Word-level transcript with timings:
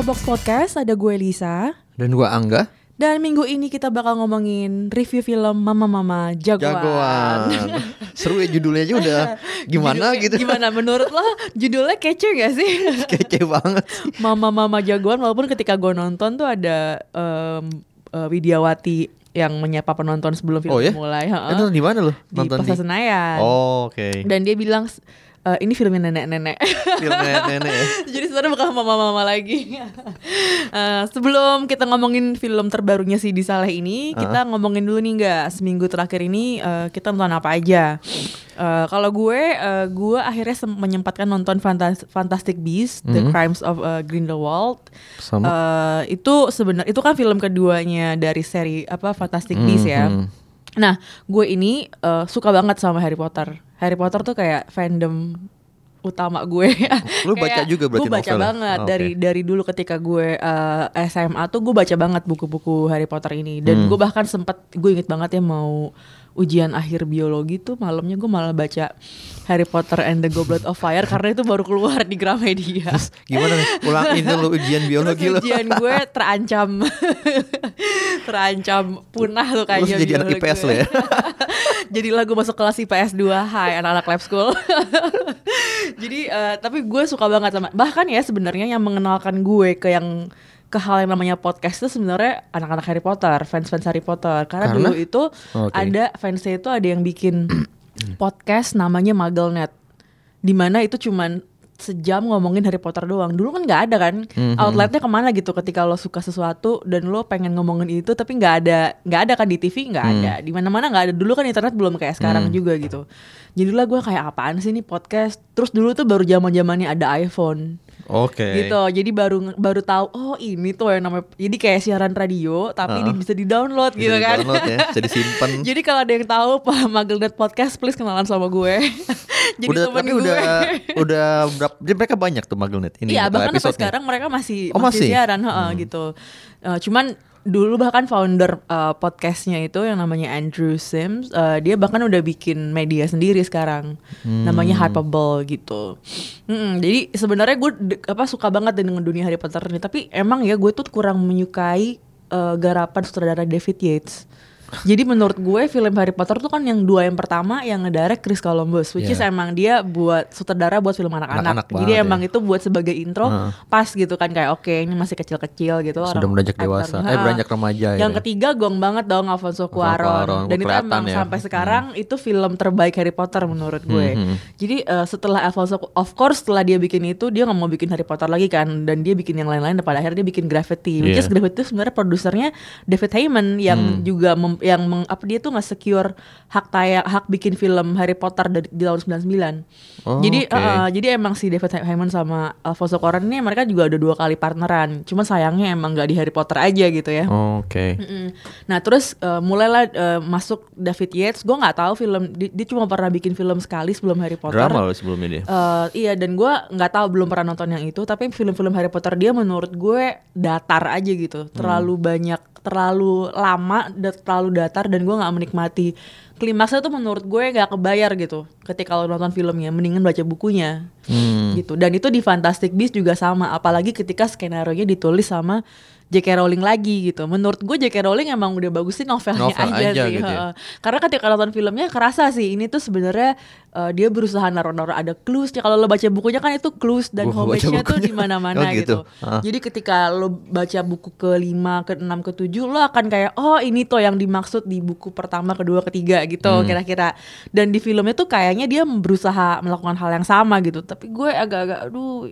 Showbox 0.00 0.24
Podcast, 0.24 0.80
ada 0.80 0.96
gue 0.96 1.12
Lisa. 1.12 1.76
Dan 1.92 2.16
gua 2.16 2.32
Angga. 2.32 2.72
Dan 2.96 3.20
minggu 3.20 3.44
ini 3.44 3.68
kita 3.68 3.92
bakal 3.92 4.16
ngomongin 4.16 4.88
review 4.88 5.20
film 5.20 5.60
Mama 5.60 5.84
Mama 5.84 6.32
Jagoan, 6.32 6.72
Jagoan. 6.72 7.38
Seru 8.16 8.40
ya 8.40 8.48
judulnya 8.48 8.88
aja 8.88 8.94
udah 8.96 9.20
gimana 9.68 10.16
Judulnya- 10.16 10.22
gitu. 10.24 10.34
Gimana? 10.40 10.72
Menurut 10.72 11.12
lo 11.12 11.20
judulnya 11.52 12.00
kece 12.00 12.32
gak 12.32 12.52
sih? 12.56 12.88
Kece 13.12 13.44
banget 13.44 13.84
sih. 13.92 14.24
Mama 14.24 14.48
Mama 14.48 14.80
Jagoan 14.80 15.20
walaupun 15.20 15.52
ketika 15.52 15.76
gue 15.76 15.92
nonton 15.92 16.40
tuh 16.40 16.48
ada 16.48 17.04
em, 17.12 17.68
eh, 18.08 18.28
Widiawati 18.32 19.04
yang 19.36 19.52
menyapa 19.60 19.92
penonton 19.92 20.32
sebelum 20.32 20.64
film 20.64 20.72
Oh 20.72 20.80
ya? 20.80 20.96
mulai 20.96 21.28
heeh. 21.28 21.60
Itu 21.60 21.68
di 21.68 21.84
mana 21.84 22.08
lu 22.08 22.16
Di 22.24 22.48
Plaza 22.48 22.72
Senayan. 22.72 23.36
Oh 23.44 23.92
oke. 23.92 24.24
Dan 24.24 24.48
dia 24.48 24.56
bilang 24.56 24.88
"Eh, 25.52 25.58
ini 25.60 25.72
filmnya 25.72 26.06
nenek-nenek 26.06 26.56
Film 26.96 27.10
nenek-nenek 27.10 27.72
ya 27.72 27.84
Jadi 28.12 28.24
sebenarnya 28.26 28.50
bukan 28.50 28.66
mama-mama 28.72 29.22
lagi. 29.22 29.58
Eh, 30.70 31.04
sebelum 31.10 31.66
kita 31.66 31.82
ngomongin 31.82 32.36
film 32.36 32.70
terbarunya 32.70 33.18
si 33.18 33.30
di 33.30 33.42
Saleh 33.42 33.74
ini, 33.74 34.14
kita 34.14 34.46
ngomongin 34.46 34.86
dulu 34.86 34.98
nih 34.98 35.12
nggak 35.16 35.44
seminggu 35.50 35.86
terakhir 35.86 36.22
ini 36.22 36.58
eh, 36.58 36.86
kita 36.88 37.10
nonton 37.10 37.32
apa 37.32 37.50
aja. 37.52 37.98
Eh, 38.52 38.84
kalau 38.86 39.10
gue, 39.10 39.34
eh, 39.50 39.86
gue 39.88 40.14
akhirnya 40.16 40.54
menyempatkan 40.68 41.26
nonton 41.26 41.58
Fantas- 41.58 42.06
Fantastic 42.06 42.54
Beasts: 42.56 43.02
The 43.02 43.26
Crimes 43.28 43.60
of 43.60 43.80
eh, 43.80 44.02
Grindelwald. 44.04 44.78
Sama 45.16 45.42
Eh, 45.42 46.14
itu 46.14 46.34
sebenarnya 46.48 46.86
itu 46.86 47.00
kan 47.00 47.14
film 47.14 47.36
keduanya 47.36 48.14
dari 48.14 48.40
seri 48.40 48.86
apa 48.86 49.10
Fantastic 49.10 49.58
Beasts 49.58 49.88
ya. 49.88 50.06
mhm. 50.06 50.24
Nah, 50.76 50.94
gue 51.26 51.44
ini 51.48 51.72
eh, 51.90 52.24
suka 52.26 52.54
banget 52.54 52.78
sama 52.78 53.02
Harry 53.02 53.18
Potter. 53.18 53.58
Harry 53.80 53.96
Potter 53.96 54.20
tuh 54.22 54.34
kayak 54.34 54.68
fandom 54.68 55.34
utama 56.00 56.40
gue. 56.42 56.68
Lu 57.22 57.34
baca 57.34 57.60
juga 57.68 57.84
berarti 57.86 58.00
Gue 58.02 58.08
baca 58.10 58.24
novelnya? 58.26 58.40
banget 58.42 58.78
Oh, 58.78 58.86
dari 58.86 59.08
oke. 59.10 59.20
dari 59.20 59.42
dulu 59.42 59.62
ketika 59.62 59.96
gue 59.96 60.26
eh, 60.34 61.06
SMA 61.06 61.42
tuh 61.46 61.60
gue 61.60 61.74
baca 61.74 61.94
banget 61.94 62.22
buku-buku 62.24 62.88
Harry 62.88 63.04
Potter 63.04 63.34
ini 63.34 63.58
Hmm. 63.58 63.66
dan 63.66 63.76
gue 63.84 63.98
bahkan 63.98 64.24
sempat 64.24 64.64
gue 64.70 64.90
inget 64.90 65.04
banget 65.04 65.36
ya 65.36 65.42
mau 65.42 65.92
ujian 66.38 66.72
akhir 66.78 67.04
biologi 67.10 67.58
tuh 67.58 67.74
malamnya 67.76 68.14
gue 68.14 68.30
malah 68.30 68.54
baca 68.54 68.94
Harry 69.50 69.66
Potter 69.66 69.98
and 70.06 70.22
the 70.22 70.30
Goblet 70.30 70.62
of 70.62 70.78
Fire 70.78 71.02
karena 71.02 71.34
itu 71.34 71.42
baru 71.42 71.66
keluar 71.66 72.06
di 72.06 72.14
Gramedia. 72.14 72.94
Gimana 73.26 73.54
nih? 73.58 73.66
Ulangin 73.82 74.24
dulu 74.30 74.46
ujian 74.54 74.82
biologi 74.86 75.26
Terus 75.26 75.34
lu. 75.34 75.38
ujian 75.42 75.66
gue 75.74 75.96
terancam. 76.14 76.70
Terancam 78.30 78.84
punah 79.10 79.48
tuh 79.50 79.66
kayaknya 79.66 79.96
jadi 80.06 80.12
anak 80.22 80.38
IPS 80.38 80.60
lo 80.62 80.72
ya? 80.72 80.86
Jadilah 81.94 82.22
gue 82.22 82.36
masuk 82.38 82.54
kelas 82.54 82.78
IPS 82.78 83.18
2 83.18 83.26
Hai 83.50 83.82
anak-anak 83.82 84.06
lab 84.06 84.22
school. 84.22 84.48
Jadi 86.02 86.30
eh, 86.30 86.54
tapi 86.62 86.86
gue 86.86 87.02
suka 87.10 87.26
banget 87.26 87.50
sama 87.56 87.68
Bahkan 87.74 88.06
ya 88.06 88.22
sebenarnya 88.22 88.70
yang 88.70 88.82
mengenalkan 88.84 89.42
gue 89.42 89.74
ke 89.74 89.90
yang 89.90 90.30
ke 90.70 90.78
hal 90.78 91.02
yang 91.02 91.10
namanya 91.10 91.34
podcast 91.34 91.82
itu 91.82 91.98
sebenarnya 91.98 92.46
anak-anak 92.54 92.86
Harry 92.86 93.02
Potter, 93.02 93.38
fans-fans 93.42 93.82
Harry 93.90 93.98
Potter. 93.98 94.46
Karena, 94.46 94.70
Karena? 94.70 94.78
dulu 94.78 94.92
itu 94.94 95.22
Oke. 95.58 95.74
ada 95.74 96.14
fansnya 96.14 96.62
itu 96.62 96.70
ada 96.70 96.86
yang 96.86 97.02
bikin 97.02 97.50
podcast 98.22 98.78
namanya 98.78 99.10
MuggleNet. 99.10 99.74
Di 100.40 100.54
mana 100.54 100.80
itu 100.86 100.96
cuman 101.10 101.42
sejam 101.80 102.22
ngomongin 102.22 102.62
Harry 102.62 102.78
Potter 102.78 103.02
doang. 103.02 103.34
Dulu 103.34 103.58
kan 103.58 103.62
nggak 103.66 103.80
ada 103.90 103.96
kan 103.98 104.14
outletnya 104.60 105.00
ke 105.02 105.10
mana 105.10 105.28
gitu 105.34 105.50
ketika 105.56 105.82
lo 105.82 105.98
suka 105.98 106.22
sesuatu 106.22 106.84
dan 106.86 107.08
lo 107.10 107.26
pengen 107.26 107.56
ngomongin 107.56 108.04
itu 108.04 108.12
tapi 108.14 108.36
nggak 108.38 108.54
ada 108.62 108.94
nggak 109.02 109.20
ada 109.26 109.32
kan 109.34 109.48
di 109.48 109.56
TV 109.58 109.90
nggak 109.90 110.06
ada 110.06 110.32
di 110.44 110.52
mana 110.52 110.68
mana 110.68 110.92
nggak 110.92 111.04
ada 111.10 111.14
dulu 111.16 111.32
kan 111.34 111.48
internet 111.48 111.74
belum 111.74 111.98
kayak 111.98 112.20
sekarang 112.20 112.52
juga 112.54 112.78
gitu. 112.78 113.10
Jadilah 113.58 113.90
gue 113.90 114.00
kayak 114.06 114.22
apaan 114.30 114.62
sih 114.62 114.70
nih 114.70 114.86
podcast. 114.86 115.42
Terus 115.58 115.74
dulu 115.74 115.96
tuh 115.98 116.06
baru 116.06 116.22
zaman 116.22 116.54
zamannya 116.54 116.86
ada 116.86 117.10
iPhone 117.18 117.82
Oke. 118.10 118.42
Gitu. 118.58 118.74
Jadi 118.92 119.10
baru 119.10 119.38
baru 119.54 119.80
tahu 119.80 120.06
oh 120.10 120.34
ini 120.36 120.70
tuh 120.70 120.90
yang 120.90 121.02
namanya 121.02 121.30
jadi 121.32 121.56
kayak 121.56 121.80
siaran 121.80 122.10
radio 122.10 122.70
tapi 122.70 123.00
di- 123.00 123.14
bisa 123.14 123.30
di 123.30 123.44
download 123.44 123.92
Bisa 123.92 124.02
gitu 124.02 124.16
kan. 124.18 124.36
di-download 124.36 124.64
ya, 124.66 124.78
bisa 124.90 125.00
disimpan. 125.00 125.48
jadi 125.62 125.80
kalau 125.80 126.00
ada 126.00 126.12
yang 126.12 126.26
tahu 126.26 126.50
Pak 126.60 126.78
Magelnet 126.86 127.32
podcast 127.32 127.74
please 127.76 127.94
kenalan 127.94 128.24
sama 128.24 128.46
gue. 128.46 128.74
Jadi 129.56 129.66
udah 129.68 129.82
temen 129.86 129.96
tapi 129.96 130.10
gue. 130.10 130.20
udah 130.22 130.42
udah 130.96 131.26
berapa 131.52 131.74
jadi 131.78 131.94
mereka 131.96 132.14
banyak 132.14 132.44
tuh 132.44 132.56
Magelnet 132.56 132.94
ini 132.98 133.12
Iya 133.12 133.26
uh, 133.26 133.30
bahkan 133.30 133.54
sampai 133.54 133.76
sekarang 133.76 134.02
mereka 134.02 134.26
masih 134.26 134.70
Oh, 134.70 134.78
masih, 134.78 135.00
masih? 135.00 135.10
siaran 135.10 135.40
heeh, 135.40 135.68
gitu. 135.80 136.04
Eh, 136.60 136.78
cuman 136.80 137.04
dulu 137.40 137.80
bahkan 137.80 138.04
founder 138.04 138.60
eh, 138.68 138.94
podcastnya 139.00 139.64
itu 139.64 139.80
yang 139.80 139.96
namanya 139.96 140.28
Andrew 140.36 140.76
Sims, 140.76 141.32
eh, 141.32 141.58
dia 141.64 141.74
bahkan 141.80 142.04
udah 142.04 142.20
bikin 142.20 142.76
media 142.76 143.08
sendiri 143.08 143.40
sekarang, 143.40 143.96
Hmm. 144.22 144.44
namanya 144.44 144.76
Hypable 144.76 145.48
gitu. 145.48 145.96
Mm-mm, 146.44 146.84
jadi 146.84 147.08
sebenarnya 147.16 147.56
gue 147.56 147.70
apa 148.04 148.28
suka 148.28 148.52
banget 148.52 148.84
dengan 148.84 149.00
dunia 149.00 149.24
Harry 149.24 149.40
Potter 149.40 149.64
ini, 149.72 149.80
tapi 149.80 150.12
emang 150.12 150.44
ya 150.44 150.54
gue 150.60 150.70
tuh 150.70 150.84
kurang 150.88 151.24
menyukai 151.24 151.96
eh, 152.30 152.54
garapan 152.60 153.02
sutradara 153.02 153.42
David 153.42 153.78
Yates. 153.80 154.28
Jadi 154.82 155.02
menurut 155.02 155.34
gue 155.34 155.62
film 155.66 155.92
Harry 155.92 156.10
Potter 156.10 156.38
tuh 156.38 156.46
kan 156.46 156.60
yang 156.60 156.80
dua 156.80 157.02
yang 157.02 157.14
pertama 157.14 157.60
yang 157.60 157.82
ngedirect 157.82 158.20
Chris 158.20 158.38
Columbus, 158.38 158.92
which 158.92 159.06
is 159.06 159.16
Yeah. 159.16 159.28
emang 159.28 159.52
dia 159.52 159.74
buat 159.80 160.30
sutradara 160.30 160.78
buat 160.78 160.92
film 160.92 161.10
anak-anak. 161.10 161.68
Jadi 161.68 161.76
banget 161.92 162.02
emang 162.02 162.20
ya. 162.20 162.26
itu 162.26 162.38
buat 162.38 162.60
sebagai 162.60 162.90
intro 162.90 163.26
Heeh. 163.26 163.50
pas 163.66 163.84
gitu 163.84 164.14
kan 164.14 164.28
kayak 164.28 164.50
oke 164.52 164.70
ini 164.70 164.94
masih 164.94 165.12
kecil-kecil 165.14 165.82
gitu 165.82 166.00
Sudah 166.02 166.24
beranjak 166.24 166.56
dewasa. 166.56 167.02
Eh, 167.02 167.16
beranjak 167.16 167.46
remaja 167.46 167.88
ya. 167.94 167.98
Yang 168.00 168.12
ketiga 168.18 168.48
gong 168.52 168.78
banget 168.78 169.04
dong 169.04 169.26
Alfonso 169.26 169.66
Cuarón 169.66 170.46
dan 170.46 170.56
itu 170.56 170.70
emang 170.70 171.04
ya. 171.04 171.20
sampai 171.20 171.38
sekarang 171.38 171.84
itu 171.94 172.14
film 172.14 172.54
terbaik 172.54 172.94
Harry 172.94 173.10
Potter 173.10 173.44
menurut 173.44 173.82
gue. 173.82 174.08
Mhm. 174.14 174.34
Jadi 174.56 174.76
eh, 174.82 175.04
setelah 175.04 175.42
Alfonso 175.42 175.76
of 175.90 176.10
course 176.14 176.40
setelah 176.40 176.62
dia 176.62 176.76
bikin 176.76 177.04
itu 177.06 177.28
dia 177.28 177.42
nggak 177.42 177.54
mau 177.54 177.66
bikin 177.66 177.88
Harry 177.88 178.02
Potter 178.02 178.26
lagi 178.26 178.46
kan 178.46 178.66
dan 178.82 179.00
dia 179.00 179.12
bikin 179.12 179.34
yang 179.34 179.46
lain-lain 179.46 179.74
dan 179.74 179.84
pada 179.84 179.98
akhirnya 179.98 180.22
dia 180.22 180.28
bikin 180.28 180.46
Gravity. 180.46 181.02
Which 181.02 181.14
Iya. 181.14 181.20
is 181.20 181.28
Gravity 181.28 181.60
sebenarnya 181.60 181.92
produsernya 181.92 182.48
David 182.84 183.10
Heyman 183.10 183.46
yang 183.58 183.80
Hmm. 183.80 184.00
juga 184.00 184.32
mem- 184.32 184.59
yang 184.60 184.84
meng- 184.84 185.04
apa 185.04 185.24
dia 185.24 185.36
tuh 185.36 185.50
nggak 185.50 185.66
secure 185.66 186.12
hak 186.46 186.66
tayang 186.68 187.02
hak 187.02 187.24
bikin 187.26 187.54
film 187.54 187.94
Harry 187.94 188.14
Potter 188.14 188.46
dari 188.46 188.68
di 188.68 188.82
tahun 188.82 189.00
99. 189.00 189.64
Oh, 190.00 190.18
jadi 190.18 190.46
oke. 190.46 190.56
eh, 190.56 190.88
jadi 190.94 191.06
emang 191.14 191.34
si 191.34 191.48
David 191.48 191.82
Heyman 191.82 192.08
sama 192.08 192.56
Alfonso 192.60 192.96
Cuarón 192.96 193.24
ini 193.24 193.38
mereka 193.38 193.64
juga 193.64 193.84
udah 193.86 193.98
dua 193.98 194.14
kali 194.14 194.34
partneran. 194.34 195.04
Cuma 195.04 195.22
sayangnya 195.22 195.68
emang 195.68 195.92
nggak 195.92 196.08
di 196.08 196.14
Harry 196.14 196.30
Potter 196.30 196.56
aja 196.56 196.86
gitu 196.86 197.10
ya. 197.10 197.24
Oh, 197.26 197.60
Oke. 197.60 197.96
Mm-mm. 197.96 198.32
Nah 198.64 198.80
terus 198.80 199.12
eh, 199.16 199.40
mulailah 199.40 199.82
eh, 199.86 200.20
masuk 200.20 200.68
David 200.72 201.10
Yates. 201.12 201.40
Gue 201.40 201.54
nggak 201.54 201.76
tahu 201.76 201.92
film 201.94 202.32
dia, 202.32 202.48
dia 202.48 202.66
cuma 202.66 202.84
pernah 202.84 203.08
bikin 203.08 203.32
film 203.32 203.58
sekali 203.58 203.92
sebelum 203.92 204.16
Harry 204.18 204.36
Potter. 204.36 204.56
Drama 204.58 204.88
loh 204.88 204.94
sebelumnya 204.94 205.28
dia. 205.30 205.42
Eh, 205.42 205.86
iya 206.00 206.12
dan 206.14 206.34
gue 206.34 206.52
nggak 206.70 206.90
tahu 206.90 207.06
belum 207.10 207.28
pernah 207.28 207.52
nonton 207.52 207.68
yang 207.68 207.84
itu. 207.84 208.02
Tapi 208.02 208.28
film-film 208.30 208.72
Harry 208.72 208.88
Potter 208.88 209.14
dia 209.14 209.30
menurut 209.30 209.70
gue 209.70 210.02
datar 210.32 210.88
aja 210.88 211.12
gitu. 211.12 211.46
Terlalu 211.50 211.94
banyak, 211.96 212.40
terlalu 212.60 213.28
lama, 213.32 213.88
da- 213.92 214.14
terlalu 214.14 214.60
datar 214.60 214.86
dan 214.86 215.02
gue 215.02 215.14
nggak 215.16 215.34
menikmati. 215.34 215.88
Klimaksnya 216.40 216.80
tuh 216.80 216.88
menurut 216.88 217.24
gue 217.28 217.52
nggak 217.52 217.68
kebayar 217.76 218.10
gitu. 218.16 218.48
Ketika 218.64 218.96
lo 218.96 219.04
nonton 219.04 219.28
filmnya, 219.28 219.68
mendingan 219.68 220.00
baca 220.00 220.24
bukunya 220.24 220.88
Hmm. 221.04 221.52
gitu. 221.52 221.76
Dan 221.76 221.92
itu 221.92 222.08
di 222.08 222.24
Fantastic 222.24 222.72
Beasts 222.72 222.96
juga 222.96 223.12
sama, 223.12 223.52
apalagi 223.52 223.92
ketika 223.92 224.24
skenario 224.24 224.72
nya 224.72 224.88
ditulis 224.88 225.28
sama 225.28 225.60
J.K. 226.10 226.28
Rowling 226.36 226.58
lagi 226.58 227.06
gitu. 227.06 227.22
Menurut 227.24 227.58
gue 227.58 227.76
J.K. 227.78 228.02
Rowling 228.02 228.28
emang 228.28 228.52
udah 228.52 228.66
bagus 228.68 228.98
sih 228.98 229.06
novelnya 229.06 229.46
Novel 229.46 229.70
aja, 229.70 229.88
aja 229.88 230.02
sih. 230.04 230.18
gitu 230.18 230.26
ya. 230.26 230.50
Karena 230.78 230.98
ketika 230.98 231.26
nonton 231.26 231.50
filmnya 231.50 231.86
kerasa 231.86 232.26
sih 232.28 232.52
ini 232.52 232.66
tuh 232.66 232.78
sebenarnya 232.78 233.38
eh, 233.70 233.90
dia 233.92 234.10
berusaha 234.10 234.42
naruh-naruh 234.44 234.90
ada 234.92 235.14
clues. 235.14 235.50
Kalau 235.52 235.74
lo 235.74 235.86
baca 235.86 236.02
bukunya 236.10 236.42
kan 236.42 236.50
itu 236.50 236.70
clues 236.72 237.08
dan 237.08 237.30
homage-nya 237.30 237.80
tuh 237.80 237.96
di 237.96 238.10
mana-mana 238.10 238.58
Oh, 238.60 238.74
gitu. 238.74 239.06
gitu. 239.06 239.22
Ah. 239.22 239.38
Jadi 239.38 239.58
ketika 239.60 240.10
lo 240.10 240.26
baca 240.28 240.80
buku 240.82 241.14
ke-5, 241.14 241.54
ke-6, 241.86 242.10
ke-7 242.26 242.54
lo 242.60 242.80
akan 242.80 243.04
kayak 243.06 243.30
oh 243.34 243.62
ini 243.62 243.86
tuh 243.86 244.02
yang 244.02 244.18
dimaksud 244.18 244.66
di 244.66 244.82
buku 244.82 245.14
pertama, 245.14 245.54
kedua, 245.54 245.78
ketiga 245.82 246.26
gitu 246.26 246.50
Hmm. 246.50 246.66
kira-kira. 246.66 247.14
Dan 247.48 247.70
di 247.70 247.78
filmnya 247.78 248.12
tuh 248.12 248.26
kayaknya 248.26 248.66
dia 248.66 248.82
berusaha 248.82 249.62
melakukan 249.62 249.94
hal 249.94 250.10
yang 250.12 250.26
sama 250.26 250.58
gitu. 250.58 250.82
Tapi 250.82 251.06
gue 251.06 251.30
agak-agak 251.30 251.86
aduh 251.86 252.26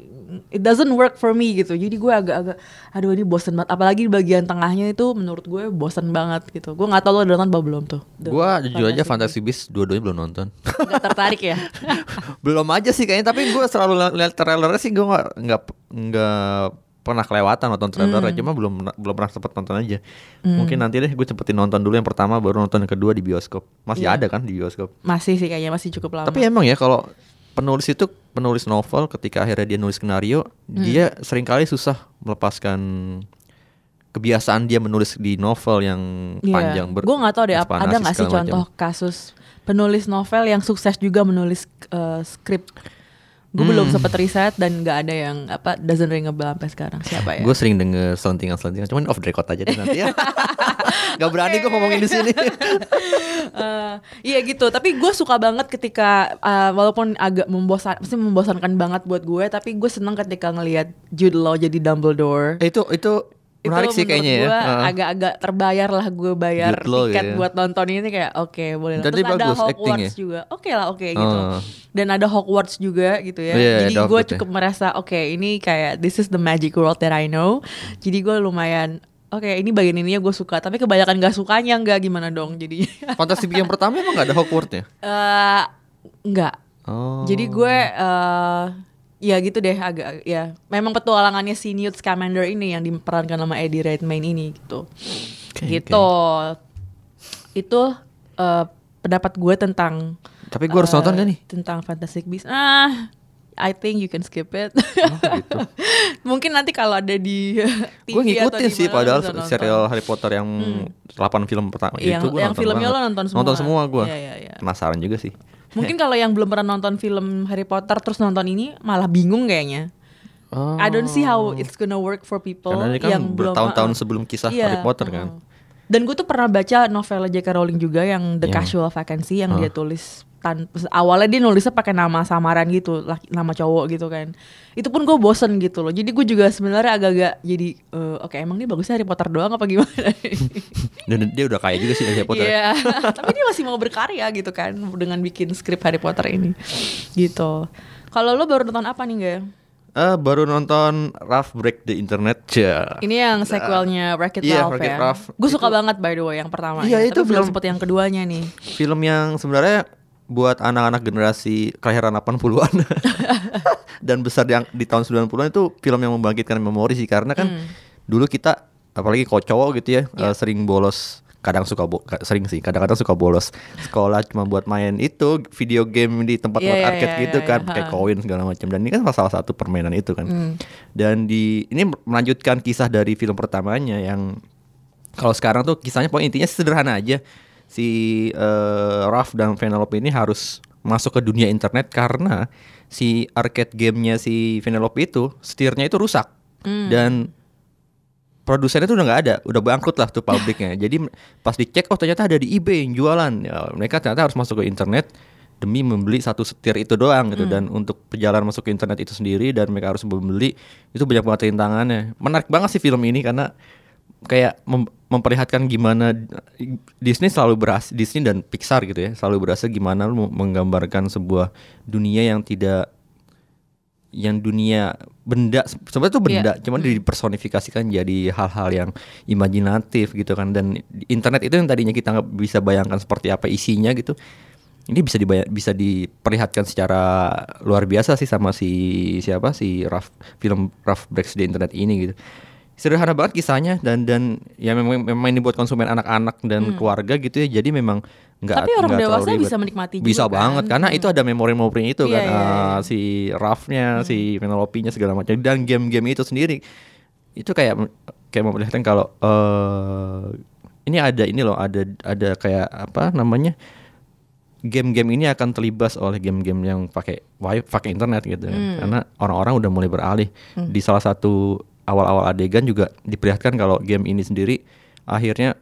it 0.50 0.58
doesn't 0.58 0.90
work 0.90 1.14
for 1.14 1.30
me 1.30 1.54
gitu. 1.54 1.72
Jadi 1.72 1.94
gue 1.94 2.10
agak-agak 2.10 2.58
aduh 2.90 3.14
ini 3.14 3.22
bosen 3.22 3.54
banget 3.54 3.67
apalagi 3.68 4.04
di 4.04 4.10
bagian 4.10 4.42
tengahnya 4.42 4.88
itu 4.88 5.12
menurut 5.12 5.44
gue 5.44 5.68
bosen 5.68 6.08
banget 6.08 6.48
gitu. 6.50 6.72
Gue 6.72 6.84
nggak 6.84 7.00
tahu 7.00 7.12
lo 7.14 7.22
udah 7.22 7.36
nonton 7.36 7.48
apa 7.48 7.60
belum 7.60 7.82
tuh. 7.84 8.00
Gua 8.18 8.58
jujur 8.58 8.88
aja 8.88 9.02
Fantasy 9.02 9.38
Beasts 9.38 9.68
dua-duanya 9.68 10.02
belum 10.02 10.18
nonton. 10.18 10.46
Nggak 10.58 11.02
tertarik 11.04 11.40
ya? 11.44 11.56
belum 12.44 12.66
aja 12.68 12.90
sih 12.90 13.04
kayaknya 13.04 13.28
tapi 13.28 13.48
gue 13.48 13.64
selalu 13.64 13.94
li- 13.94 14.14
lihat 14.16 14.32
trailernya 14.32 14.76
sih 14.76 14.88
gue 14.88 15.00
nggak 15.00 15.26
nggak 15.36 15.60
nggak 15.88 16.64
pernah 16.98 17.24
kelewatan 17.24 17.66
nonton 17.70 17.88
trailer 17.88 18.20
cuma 18.32 18.52
belum 18.52 18.72
belum 18.92 19.14
pernah 19.14 19.30
sempet 19.30 19.52
nonton 19.52 19.76
aja. 19.76 19.98
Mungkin 20.42 20.76
nanti 20.76 20.98
deh 20.98 21.08
gue 21.08 21.26
cepetin 21.26 21.54
nonton 21.54 21.78
dulu 21.78 21.94
yang 21.94 22.04
pertama 22.04 22.36
baru 22.36 22.60
nonton 22.60 22.80
yang 22.80 22.90
kedua 22.90 23.12
di 23.12 23.20
bioskop. 23.20 23.64
Masih 23.82 24.04
Iya. 24.04 24.16
ada 24.16 24.26
kan 24.26 24.42
di 24.42 24.52
bioskop. 24.52 24.92
Masih 25.00 25.34
sih 25.34 25.46
kayaknya 25.46 25.68
masih 25.68 25.88
cukup 25.90 26.16
lama. 26.16 26.26
Tapi 26.26 26.44
emang 26.44 26.62
ya 26.62 26.72
kalau 26.72 27.08
penulis 27.52 27.86
itu 27.86 28.06
penulis 28.30 28.64
novel 28.64 29.08
ketika 29.08 29.42
akhirnya 29.42 29.66
dia 29.66 29.78
nulis 29.78 29.96
skenario, 29.96 30.46
Hmm. 30.68 30.78
dia 30.78 31.10
sering 31.20 31.42
kali 31.42 31.64
susah 31.64 31.96
melepaskan 32.20 32.78
kebiasaan 34.08 34.64
dia 34.64 34.78
menulis 34.78 35.14
di 35.14 35.36
novel 35.36 35.78
yang 35.80 36.00
panjang 36.40 36.90
ber 36.90 37.04
Gue 37.04 37.16
nggak 37.16 37.34
tahu 37.34 37.44
deh 37.46 37.56
ada 37.56 37.96
nggak 37.98 38.14
sih 38.14 38.24
contoh 38.24 38.64
macam. 38.64 38.74
kasus 38.74 39.36
penulis 39.62 40.04
novel 40.04 40.44
yang 40.44 40.60
sukses 40.60 40.96
juga 40.96 41.22
menulis 41.22 41.68
eh, 41.88 42.20
skrip. 42.22 42.72
Gue 43.48 43.64
Hmm. 43.64 43.72
belum 43.72 43.86
sempet 43.88 44.12
riset 44.14 44.52
dan 44.56 44.84
nggak 44.84 44.96
ada 45.02 45.14
yang 45.14 45.36
apa 45.48 45.76
doesn't 45.76 46.08
ring 46.08 46.24
a 46.24 46.32
bell 46.32 46.52
sampai 46.52 46.68
sekarang 46.68 47.00
siapa 47.00 47.30
ya? 47.32 47.40
Gue 47.40 47.56
sering 47.56 47.76
denger 47.76 48.12
selentingan-selentingan, 48.14 48.88
cuman 48.88 49.08
off 49.08 49.16
the 49.16 49.24
record 49.24 49.48
aja 49.48 49.64
deh 49.64 49.72
nanti 49.72 49.98
ya. 49.98 50.12
Gak 51.18 51.30
berani 51.32 51.58
gue 51.58 51.66
ngomongin 51.66 51.98
di 51.98 52.08
sini. 52.08 52.32
Eh, 53.48 53.94
iya 54.22 54.38
gitu, 54.42 54.68
tapi 54.68 54.92
gue 54.94 55.12
suka 55.12 55.40
banget 55.40 55.66
ketika 55.66 56.36
eh, 56.36 56.70
walaupun 56.70 57.16
agak 57.16 57.48
membosan, 57.48 57.96
pasti 57.96 58.14
membosankan 58.14 58.76
banget 58.76 59.02
buat 59.02 59.24
gue, 59.24 59.48
tapi 59.48 59.72
gue 59.72 59.88
seneng 59.88 60.14
ketika 60.14 60.52
ngelihat 60.52 60.92
Jude 61.08 61.34
Law 61.34 61.56
jadi 61.56 61.74
Dumbledore. 61.74 62.60
Eh, 62.60 62.68
itu 62.68 62.84
itu 62.92 63.24
menarik 63.66 63.90
itu 63.90 63.96
sih 63.98 64.04
kayaknya 64.06 64.32
ya. 64.32 64.42
gua 64.46 64.58
agak-agak 64.86 65.34
terbayar 65.42 65.88
lah 65.90 66.06
gue 66.14 66.32
bayar 66.38 66.74
Law 66.86 67.10
tiket 67.10 67.24
ya. 67.26 67.34
buat 67.34 67.52
nonton 67.58 67.86
ini 67.90 68.08
kayak 68.08 68.32
oke 68.38 68.66
boleh 68.78 68.96
lah. 69.02 69.04
Dan 69.04 69.10
Terus 69.10 69.18
dia 69.18 69.26
ada 69.26 69.34
bagus 69.34 69.58
Hogwarts 69.58 69.74
acting-nya. 69.74 70.08
juga, 70.14 70.40
oke 70.54 70.70
lah 70.70 70.86
oke 70.94 71.08
gitu. 71.10 71.38
Oh. 71.42 71.60
Dan 71.90 72.06
ada 72.14 72.26
Hogwarts 72.30 72.74
juga 72.78 73.10
gitu 73.18 73.40
ya. 73.42 73.54
Iya, 73.58 73.74
Jadi 73.82 73.94
gue 73.98 74.02
Hogwarts 74.06 74.30
ya. 74.30 74.30
cukup 74.38 74.48
merasa 74.54 74.86
oke 74.94 75.18
ini 75.18 75.58
kayak 75.58 75.98
this 75.98 76.22
is 76.22 76.30
the 76.30 76.38
magic 76.38 76.72
world 76.78 77.02
that 77.02 77.10
I 77.10 77.26
know. 77.26 77.58
Jadi 77.98 78.22
gue 78.22 78.36
lumayan 78.38 79.02
oke 79.34 79.50
ini 79.50 79.74
bagian 79.74 79.98
ininya 79.98 80.22
gue 80.22 80.34
suka, 80.34 80.62
tapi 80.62 80.78
kebanyakan 80.78 81.18
gak 81.18 81.34
sukanya 81.34 81.74
nggak 81.82 81.98
gimana 82.06 82.30
dong 82.30 82.56
jadinya. 82.62 82.88
Fantastic 83.20 83.50
Beasts 83.50 83.60
yang 83.66 83.70
pertama 83.70 83.98
emang 83.98 84.14
gak 84.14 84.30
ada 84.30 84.36
Hogwarts-nya? 84.38 84.82
Eh 85.02 85.62
enggak. 86.22 86.54
Oh. 86.86 87.26
Jadi 87.26 87.44
gue 87.50 87.76
eh 87.90 88.64
ya 89.18 89.36
gitu 89.42 89.58
deh 89.58 89.74
agak 89.74 90.22
ya 90.22 90.54
memang 90.70 90.94
petualangannya 90.94 91.58
si 91.58 91.74
Newt 91.74 91.98
Scamander 91.98 92.46
ini 92.46 92.74
yang 92.74 92.82
diperankan 92.86 93.38
sama 93.38 93.58
Eddie 93.58 93.82
Redmayne 93.82 94.30
ini 94.30 94.54
gitu. 94.54 94.86
Oke, 95.54 95.64
gitu. 95.66 96.06
Itu 97.54 97.82
eh, 98.38 98.64
pendapat 99.02 99.32
gue 99.34 99.54
tentang 99.58 100.14
Tapi 100.48 100.64
gue 100.70 100.78
harus 100.78 100.94
eh, 100.94 100.96
nonton 100.96 101.12
gak 101.18 101.26
nih? 101.28 101.38
Tentang 101.50 101.78
Fantastic 101.82 102.24
Beasts. 102.30 102.48
Ah, 102.48 103.10
I 103.58 103.74
think 103.74 103.98
you 103.98 104.06
can 104.06 104.22
skip 104.22 104.54
it. 104.54 104.70
Oh, 104.72 105.18
gitu. 105.34 105.58
Mungkin 106.30 106.54
nanti 106.54 106.70
kalau 106.70 106.94
ada 107.02 107.18
di 107.18 107.58
TV 108.06 108.14
Gue 108.14 108.22
ngikutin 108.22 108.70
sih 108.70 108.86
padahal 108.86 109.20
serial 109.44 109.90
Harry 109.90 110.06
Potter 110.06 110.38
yang 110.38 110.48
8 111.18 111.50
film 111.50 111.74
pertama 111.74 111.98
yang, 111.98 112.22
itu 112.22 112.30
gue 112.30 112.38
yang 112.38 112.54
nonton 112.54 112.62
filmnya 112.62 112.88
banget. 112.88 113.02
lo 113.02 113.06
nonton 113.10 113.24
semua. 113.26 113.38
Nonton 113.42 113.56
semua 113.58 113.80
gue. 113.90 114.04
Iya, 114.06 114.16
iya, 114.16 114.34
iya. 114.46 114.54
Penasaran 114.62 114.98
juga 115.02 115.18
sih. 115.18 115.34
Mungkin 115.70 115.96
kalau 115.96 116.14
yang 116.14 116.32
belum 116.32 116.48
pernah 116.48 116.66
nonton 116.70 116.96
film 116.96 117.44
Harry 117.44 117.64
Potter 117.64 117.96
terus 117.98 118.16
nonton 118.16 118.44
ini 118.44 118.72
malah 118.80 119.04
bingung 119.04 119.44
kayaknya. 119.44 119.92
Oh. 120.48 120.80
I 120.80 120.88
don't 120.88 121.06
see 121.06 121.20
how 121.20 121.52
it's 121.52 121.76
gonna 121.76 122.00
work 122.00 122.24
for 122.24 122.40
people 122.40 122.72
Karena 122.72 122.88
ini 122.88 122.98
kan 122.98 123.10
yang 123.10 123.24
bertahun-tahun 123.36 123.92
uh-uh. 123.92 124.00
sebelum 124.00 124.22
kisah 124.24 124.48
Iya, 124.48 124.64
Harry 124.64 124.80
Potter 124.80 125.04
kan. 125.06 125.26
uh-uh. 125.36 125.44
Dan 125.88 126.04
gue 126.04 126.12
tuh 126.12 126.24
pernah 126.24 126.44
baca 126.44 126.84
novel 126.84 127.28
J.K. 127.28 127.48
Rowling 127.50 127.76
juga 127.76 128.00
yang 128.00 128.36
The 128.36 128.48
Yang- 128.48 128.56
Casual 128.60 128.88
Vacancy 128.88 129.40
yang 129.40 129.56
Ah. 129.56 129.58
dia 129.58 129.68
tulis 129.68 130.27
tan 130.38 130.64
awalnya 130.88 131.26
dia 131.26 131.40
nulisnya 131.40 131.70
pakai 131.70 131.90
nama 131.90 132.22
samaran 132.22 132.66
gitu, 132.68 133.02
laki- 133.02 133.26
nama 133.28 133.50
cowok 133.50 133.84
gitu 133.88 134.06
kan. 134.06 134.30
Itu 134.72 134.88
pun 134.88 135.02
gue 135.02 135.14
bosen 135.14 135.58
gitu 135.58 135.80
loh. 135.80 135.90
Jadi 135.90 136.08
gue 136.08 136.24
juga 136.24 136.46
sebenarnya 136.46 136.94
agak-agak 136.94 137.32
jadi 137.42 137.68
eh, 137.74 138.16
oke 138.18 138.34
emang 138.34 138.54
dia 138.54 138.64
bagusnya 138.64 138.94
Harry 138.94 139.04
Potter 139.04 139.26
doang 139.26 139.50
apa 139.50 139.64
gimana? 139.64 139.90
Dan 141.10 141.32
dia 141.32 141.44
udah 141.44 141.58
kaya 141.58 141.76
juga 141.76 141.92
sih 141.92 142.04
Harry 142.04 142.22
Potter. 142.22 142.44
Iya, 142.44 142.74
tapi 143.16 143.30
dia 143.30 143.44
masih 143.44 143.62
mau 143.62 143.74
berkarya 143.74 144.26
gitu 144.30 144.50
kan 144.50 144.70
dengan 144.94 145.18
bikin 145.18 145.50
skrip 145.50 145.82
Harry 145.82 145.98
Potter 145.98 146.28
ini. 146.28 146.54
Gitu. 147.12 147.66
Kalau 148.08 148.30
lo 148.32 148.44
baru 148.44 148.62
nonton 148.64 148.86
apa 148.86 149.02
nih 149.02 149.16
gak? 149.18 149.40
Eh, 149.90 150.14
baru 150.16 150.46
nonton 150.46 151.10
Rough 151.18 151.50
Break 151.52 151.82
the 151.82 151.98
Internet. 151.98 152.46
Ya. 152.52 153.00
Ini 153.00 153.16
yang 153.18 153.38
sequelnya 153.42 154.14
Wreck-It 154.14 154.46
Iya, 154.46 154.62
Ralph 154.62 154.78
Wreck-It 154.78 154.94
ya. 154.94 155.10
Gue 155.34 155.50
suka 155.50 155.66
banget 155.66 155.98
by 155.98 156.12
the 156.12 156.22
way 156.22 156.38
yang 156.38 156.46
pertama. 156.46 156.86
Iya, 156.86 157.02
ya. 157.02 157.10
itu 157.10 157.18
Tapi 157.18 157.26
belum 157.26 157.42
film- 157.42 157.48
sempet 157.50 157.64
yang 157.66 157.78
keduanya 157.78 158.22
nih. 158.22 158.44
Film 158.78 159.00
yang 159.00 159.34
sebenarnya 159.34 159.90
buat 160.28 160.60
anak-anak 160.60 161.00
generasi 161.02 161.72
kelahiran 161.76 162.12
80-an 162.14 162.84
dan 164.06 164.20
besar 164.20 164.44
di, 164.44 164.52
di 164.72 164.84
tahun 164.84 165.02
90-an 165.02 165.48
itu 165.48 165.72
film 165.78 165.98
yang 165.98 166.12
membangkitkan 166.14 166.58
memori 166.58 166.94
sih 166.94 167.06
karena 167.06 167.32
kan 167.32 167.48
Hmm. 167.48 167.64
dulu 168.04 168.24
kita 168.24 168.68
apalagi 168.92 169.24
kalau 169.24 169.40
cowok 169.40 169.68
gitu 169.76 169.90
ya 169.90 170.02
Iya. 170.10 170.30
eh, 170.30 170.34
sering 170.34 170.62
bolos 170.62 171.20
kadang 171.38 171.62
suka 171.62 171.86
bo- 171.86 172.02
sering 172.20 172.44
sih 172.44 172.58
kadang-kadang 172.58 172.92
suka 172.94 173.14
bolos 173.14 173.54
sekolah 173.80 174.20
cuma 174.22 174.42
buat 174.42 174.66
main 174.66 174.98
itu 174.98 175.38
video 175.50 175.82
game 175.82 176.24
di 176.24 176.34
tempat 176.34 176.60
tempat 176.60 176.76
iya, 176.76 176.88
arcade 176.88 177.08
iya, 177.08 177.22
gitu 177.22 177.38
iya, 177.38 177.46
kan 177.46 177.60
iya. 177.62 177.72
kayak 177.72 177.88
koin 177.88 178.18
segala 178.18 178.42
macam 178.42 178.66
dan 178.66 178.80
ini 178.80 178.90
kan 178.90 179.06
salah 179.08 179.32
satu 179.32 179.52
permainan 179.52 179.92
itu 179.92 180.12
kan 180.12 180.26
Hmm. 180.26 180.52
dan 180.92 181.24
di 181.24 181.64
ini 181.68 181.88
melanjutkan 182.02 182.58
kisah 182.58 182.86
dari 182.86 183.14
film 183.14 183.32
pertamanya 183.32 183.96
yang 183.96 184.42
kalau 185.14 185.32
sekarang 185.32 185.62
tuh 185.62 185.78
kisahnya 185.78 186.06
pokoknya 186.06 186.28
intinya 186.28 186.48
sederhana 186.48 186.92
aja 186.94 187.22
si 187.68 187.88
eh, 188.32 189.02
Ralph 189.06 189.36
dan 189.36 189.54
Penelope 189.54 190.00
ini 190.00 190.08
harus 190.10 190.64
masuk 190.80 191.16
ke 191.16 191.20
dunia 191.20 191.46
internet 191.52 191.92
karena 191.92 192.48
si 192.88 193.28
arcade 193.36 193.76
gamenya 193.76 194.16
si 194.16 194.64
Penelope 194.64 195.04
itu 195.04 195.30
setirnya 195.44 195.84
itu 195.84 196.00
rusak 196.00 196.32
Hmm. 196.66 196.90
dan 196.90 197.30
produsennya 198.42 198.88
tuh 198.88 198.96
udah 198.96 199.06
nggak 199.06 199.20
ada, 199.28 199.34
udah 199.44 199.60
bangkrut 199.60 199.96
lah 200.00 200.08
tuh 200.08 200.24
pabriknya. 200.24 200.74
Jadi 200.82 201.04
pas 201.44 201.54
dicek 201.54 201.86
oh 201.92 202.00
ternyata 202.00 202.24
ada 202.24 202.40
di 202.40 202.56
eBay 202.56 202.82
yang 202.82 202.96
jualan. 202.96 203.32
Ya, 203.44 203.68
mereka 203.76 204.00
ternyata 204.00 204.26
harus 204.26 204.34
masuk 204.34 204.64
ke 204.64 204.64
internet 204.66 205.12
demi 205.58 205.82
membeli 205.82 206.22
satu 206.22 206.46
setir 206.46 206.78
itu 206.78 206.94
doang 206.94 207.34
gitu 207.34 207.42
dan 207.50 207.66
untuk 207.66 207.98
perjalanan 208.06 208.46
masuk 208.46 208.66
ke 208.66 208.70
internet 208.70 209.02
itu 209.02 209.10
sendiri 209.10 209.50
dan 209.50 209.66
mereka 209.74 209.90
harus 209.90 210.06
membeli 210.06 210.54
itu 210.94 211.02
banyak 211.04 211.22
banget 211.26 211.40
rintangannya. 211.50 212.14
Menarik 212.16 212.48
banget 212.48 212.78
sih 212.78 212.82
film 212.82 213.02
ini 213.04 213.20
karena 213.26 213.52
kayak 214.20 214.58
mem- 214.64 214.90
memperlihatkan 215.06 215.64
gimana 215.64 216.10
Disney 216.98 217.28
selalu 217.28 217.54
berhasil 217.56 217.92
Disney 217.92 218.20
dan 218.20 218.40
Pixar 218.40 218.82
gitu 218.82 218.98
ya 218.98 219.10
selalu 219.12 219.46
berhasil 219.46 219.66
gimana 219.66 220.04
lu 220.04 220.26
menggambarkan 220.26 221.06
sebuah 221.06 221.54
dunia 221.84 222.26
yang 222.26 222.42
tidak 222.42 222.90
yang 224.08 224.40
dunia 224.40 224.96
benda 225.22 225.62
sebenarnya 225.64 226.10
itu 226.10 226.20
benda 226.20 226.52
Iya. 226.54 226.62
cuman 226.62 226.80
dipersonifikasikan 226.80 227.84
jadi 227.86 228.32
hal-hal 228.32 228.68
yang 228.72 228.90
imajinatif 229.24 230.12
gitu 230.12 230.32
kan 230.32 230.50
dan 230.50 230.80
internet 231.06 231.44
itu 231.44 231.54
yang 231.54 231.68
tadinya 231.68 231.92
kita 231.92 232.16
nggak 232.16 232.28
bisa 232.34 232.58
bayangkan 232.58 232.96
seperti 232.96 233.28
apa 233.28 233.44
isinya 233.46 233.92
gitu 233.92 234.16
ini 234.88 235.04
bisa 235.04 235.20
dibaya- 235.20 235.44
bisa 235.46 235.70
diperlihatkan 235.70 236.64
secara 236.64 237.28
luar 237.60 237.84
biasa 237.84 238.16
sih 238.16 238.24
sama 238.24 238.50
si 238.50 238.72
siapa 239.20 239.52
si 239.52 239.84
Raf 239.84 240.08
film 240.38 240.72
Rough 240.82 241.04
Breaks 241.08 241.36
di 241.36 241.44
internet 241.44 241.70
ini 241.72 241.94
gitu 242.02 242.14
sederhana 242.78 243.10
banget 243.10 243.34
kisahnya 243.34 243.82
dan 243.82 244.06
dan 244.06 244.38
ya 244.54 244.70
memang 244.72 245.02
memang 245.02 245.28
ini 245.28 245.42
buat 245.42 245.58
konsumen 245.58 245.90
anak-anak 245.90 246.38
dan 246.46 246.78
keluarga 246.78 247.18
gitu 247.18 247.42
ya 247.42 247.58
jadi 247.58 247.74
memang 247.74 248.00
nggak 248.38 248.54
Hmm. 248.54 248.64
Tapi 248.64 248.72
orang 248.78 248.92
dewasa 248.94 249.28
bisa 249.34 249.58
menikmati 249.58 249.98
juga 249.98 250.06
bisa 250.06 250.24
kan? 250.24 250.30
banget 250.30 250.64
karena 250.70 250.88
itu 250.94 251.10
ada 251.10 251.26
memori-memori 251.26 251.90
itu 251.90 252.06
Iya, 252.06 252.14
kan 252.14 252.22
iya, 252.22 252.30
iya. 252.30 252.46
eh, 252.46 252.78
si 252.86 252.98
Rafnya 253.34 253.86
si 254.06 254.38
Penelope-nya 254.38 254.94
segala 254.94 255.18
macam 255.18 255.34
dan 255.42 255.66
game-game 255.66 256.14
itu 256.14 256.22
sendiri 256.22 256.62
itu 257.34 257.50
kayak 257.50 257.90
kayak 258.30 258.44
memperlihatkan 258.46 258.86
kalau 258.86 259.10
eh 259.18 260.38
ini 260.86 261.02
ada 261.02 261.26
ini 261.26 261.42
loh 261.42 261.58
ada 261.58 261.82
ada 262.06 262.38
kayak 262.38 262.70
apa 262.70 263.10
namanya 263.10 263.58
game-game 264.58 265.14
ini 265.14 265.26
akan 265.26 265.54
terlibas 265.54 265.94
oleh 265.94 266.18
game-game 266.18 266.62
yang 266.62 266.80
pakai 266.86 267.22
wifi 267.38 267.62
pakai 267.62 267.90
internet 267.94 268.22
gitu 268.22 268.46
kan. 268.46 268.54
Hmm. 268.54 268.76
karena 268.78 268.98
orang-orang 269.18 269.54
udah 269.54 269.70
mulai 269.70 269.90
beralih 269.90 270.28
di 270.54 270.78
salah 270.78 271.02
satu 271.02 271.62
awal-awal 271.88 272.28
adegan 272.28 272.68
juga 272.68 272.92
diperlihatkan 273.08 273.56
kalau 273.56 273.80
game 273.80 274.04
ini 274.04 274.20
sendiri 274.20 274.60
akhirnya 275.08 275.56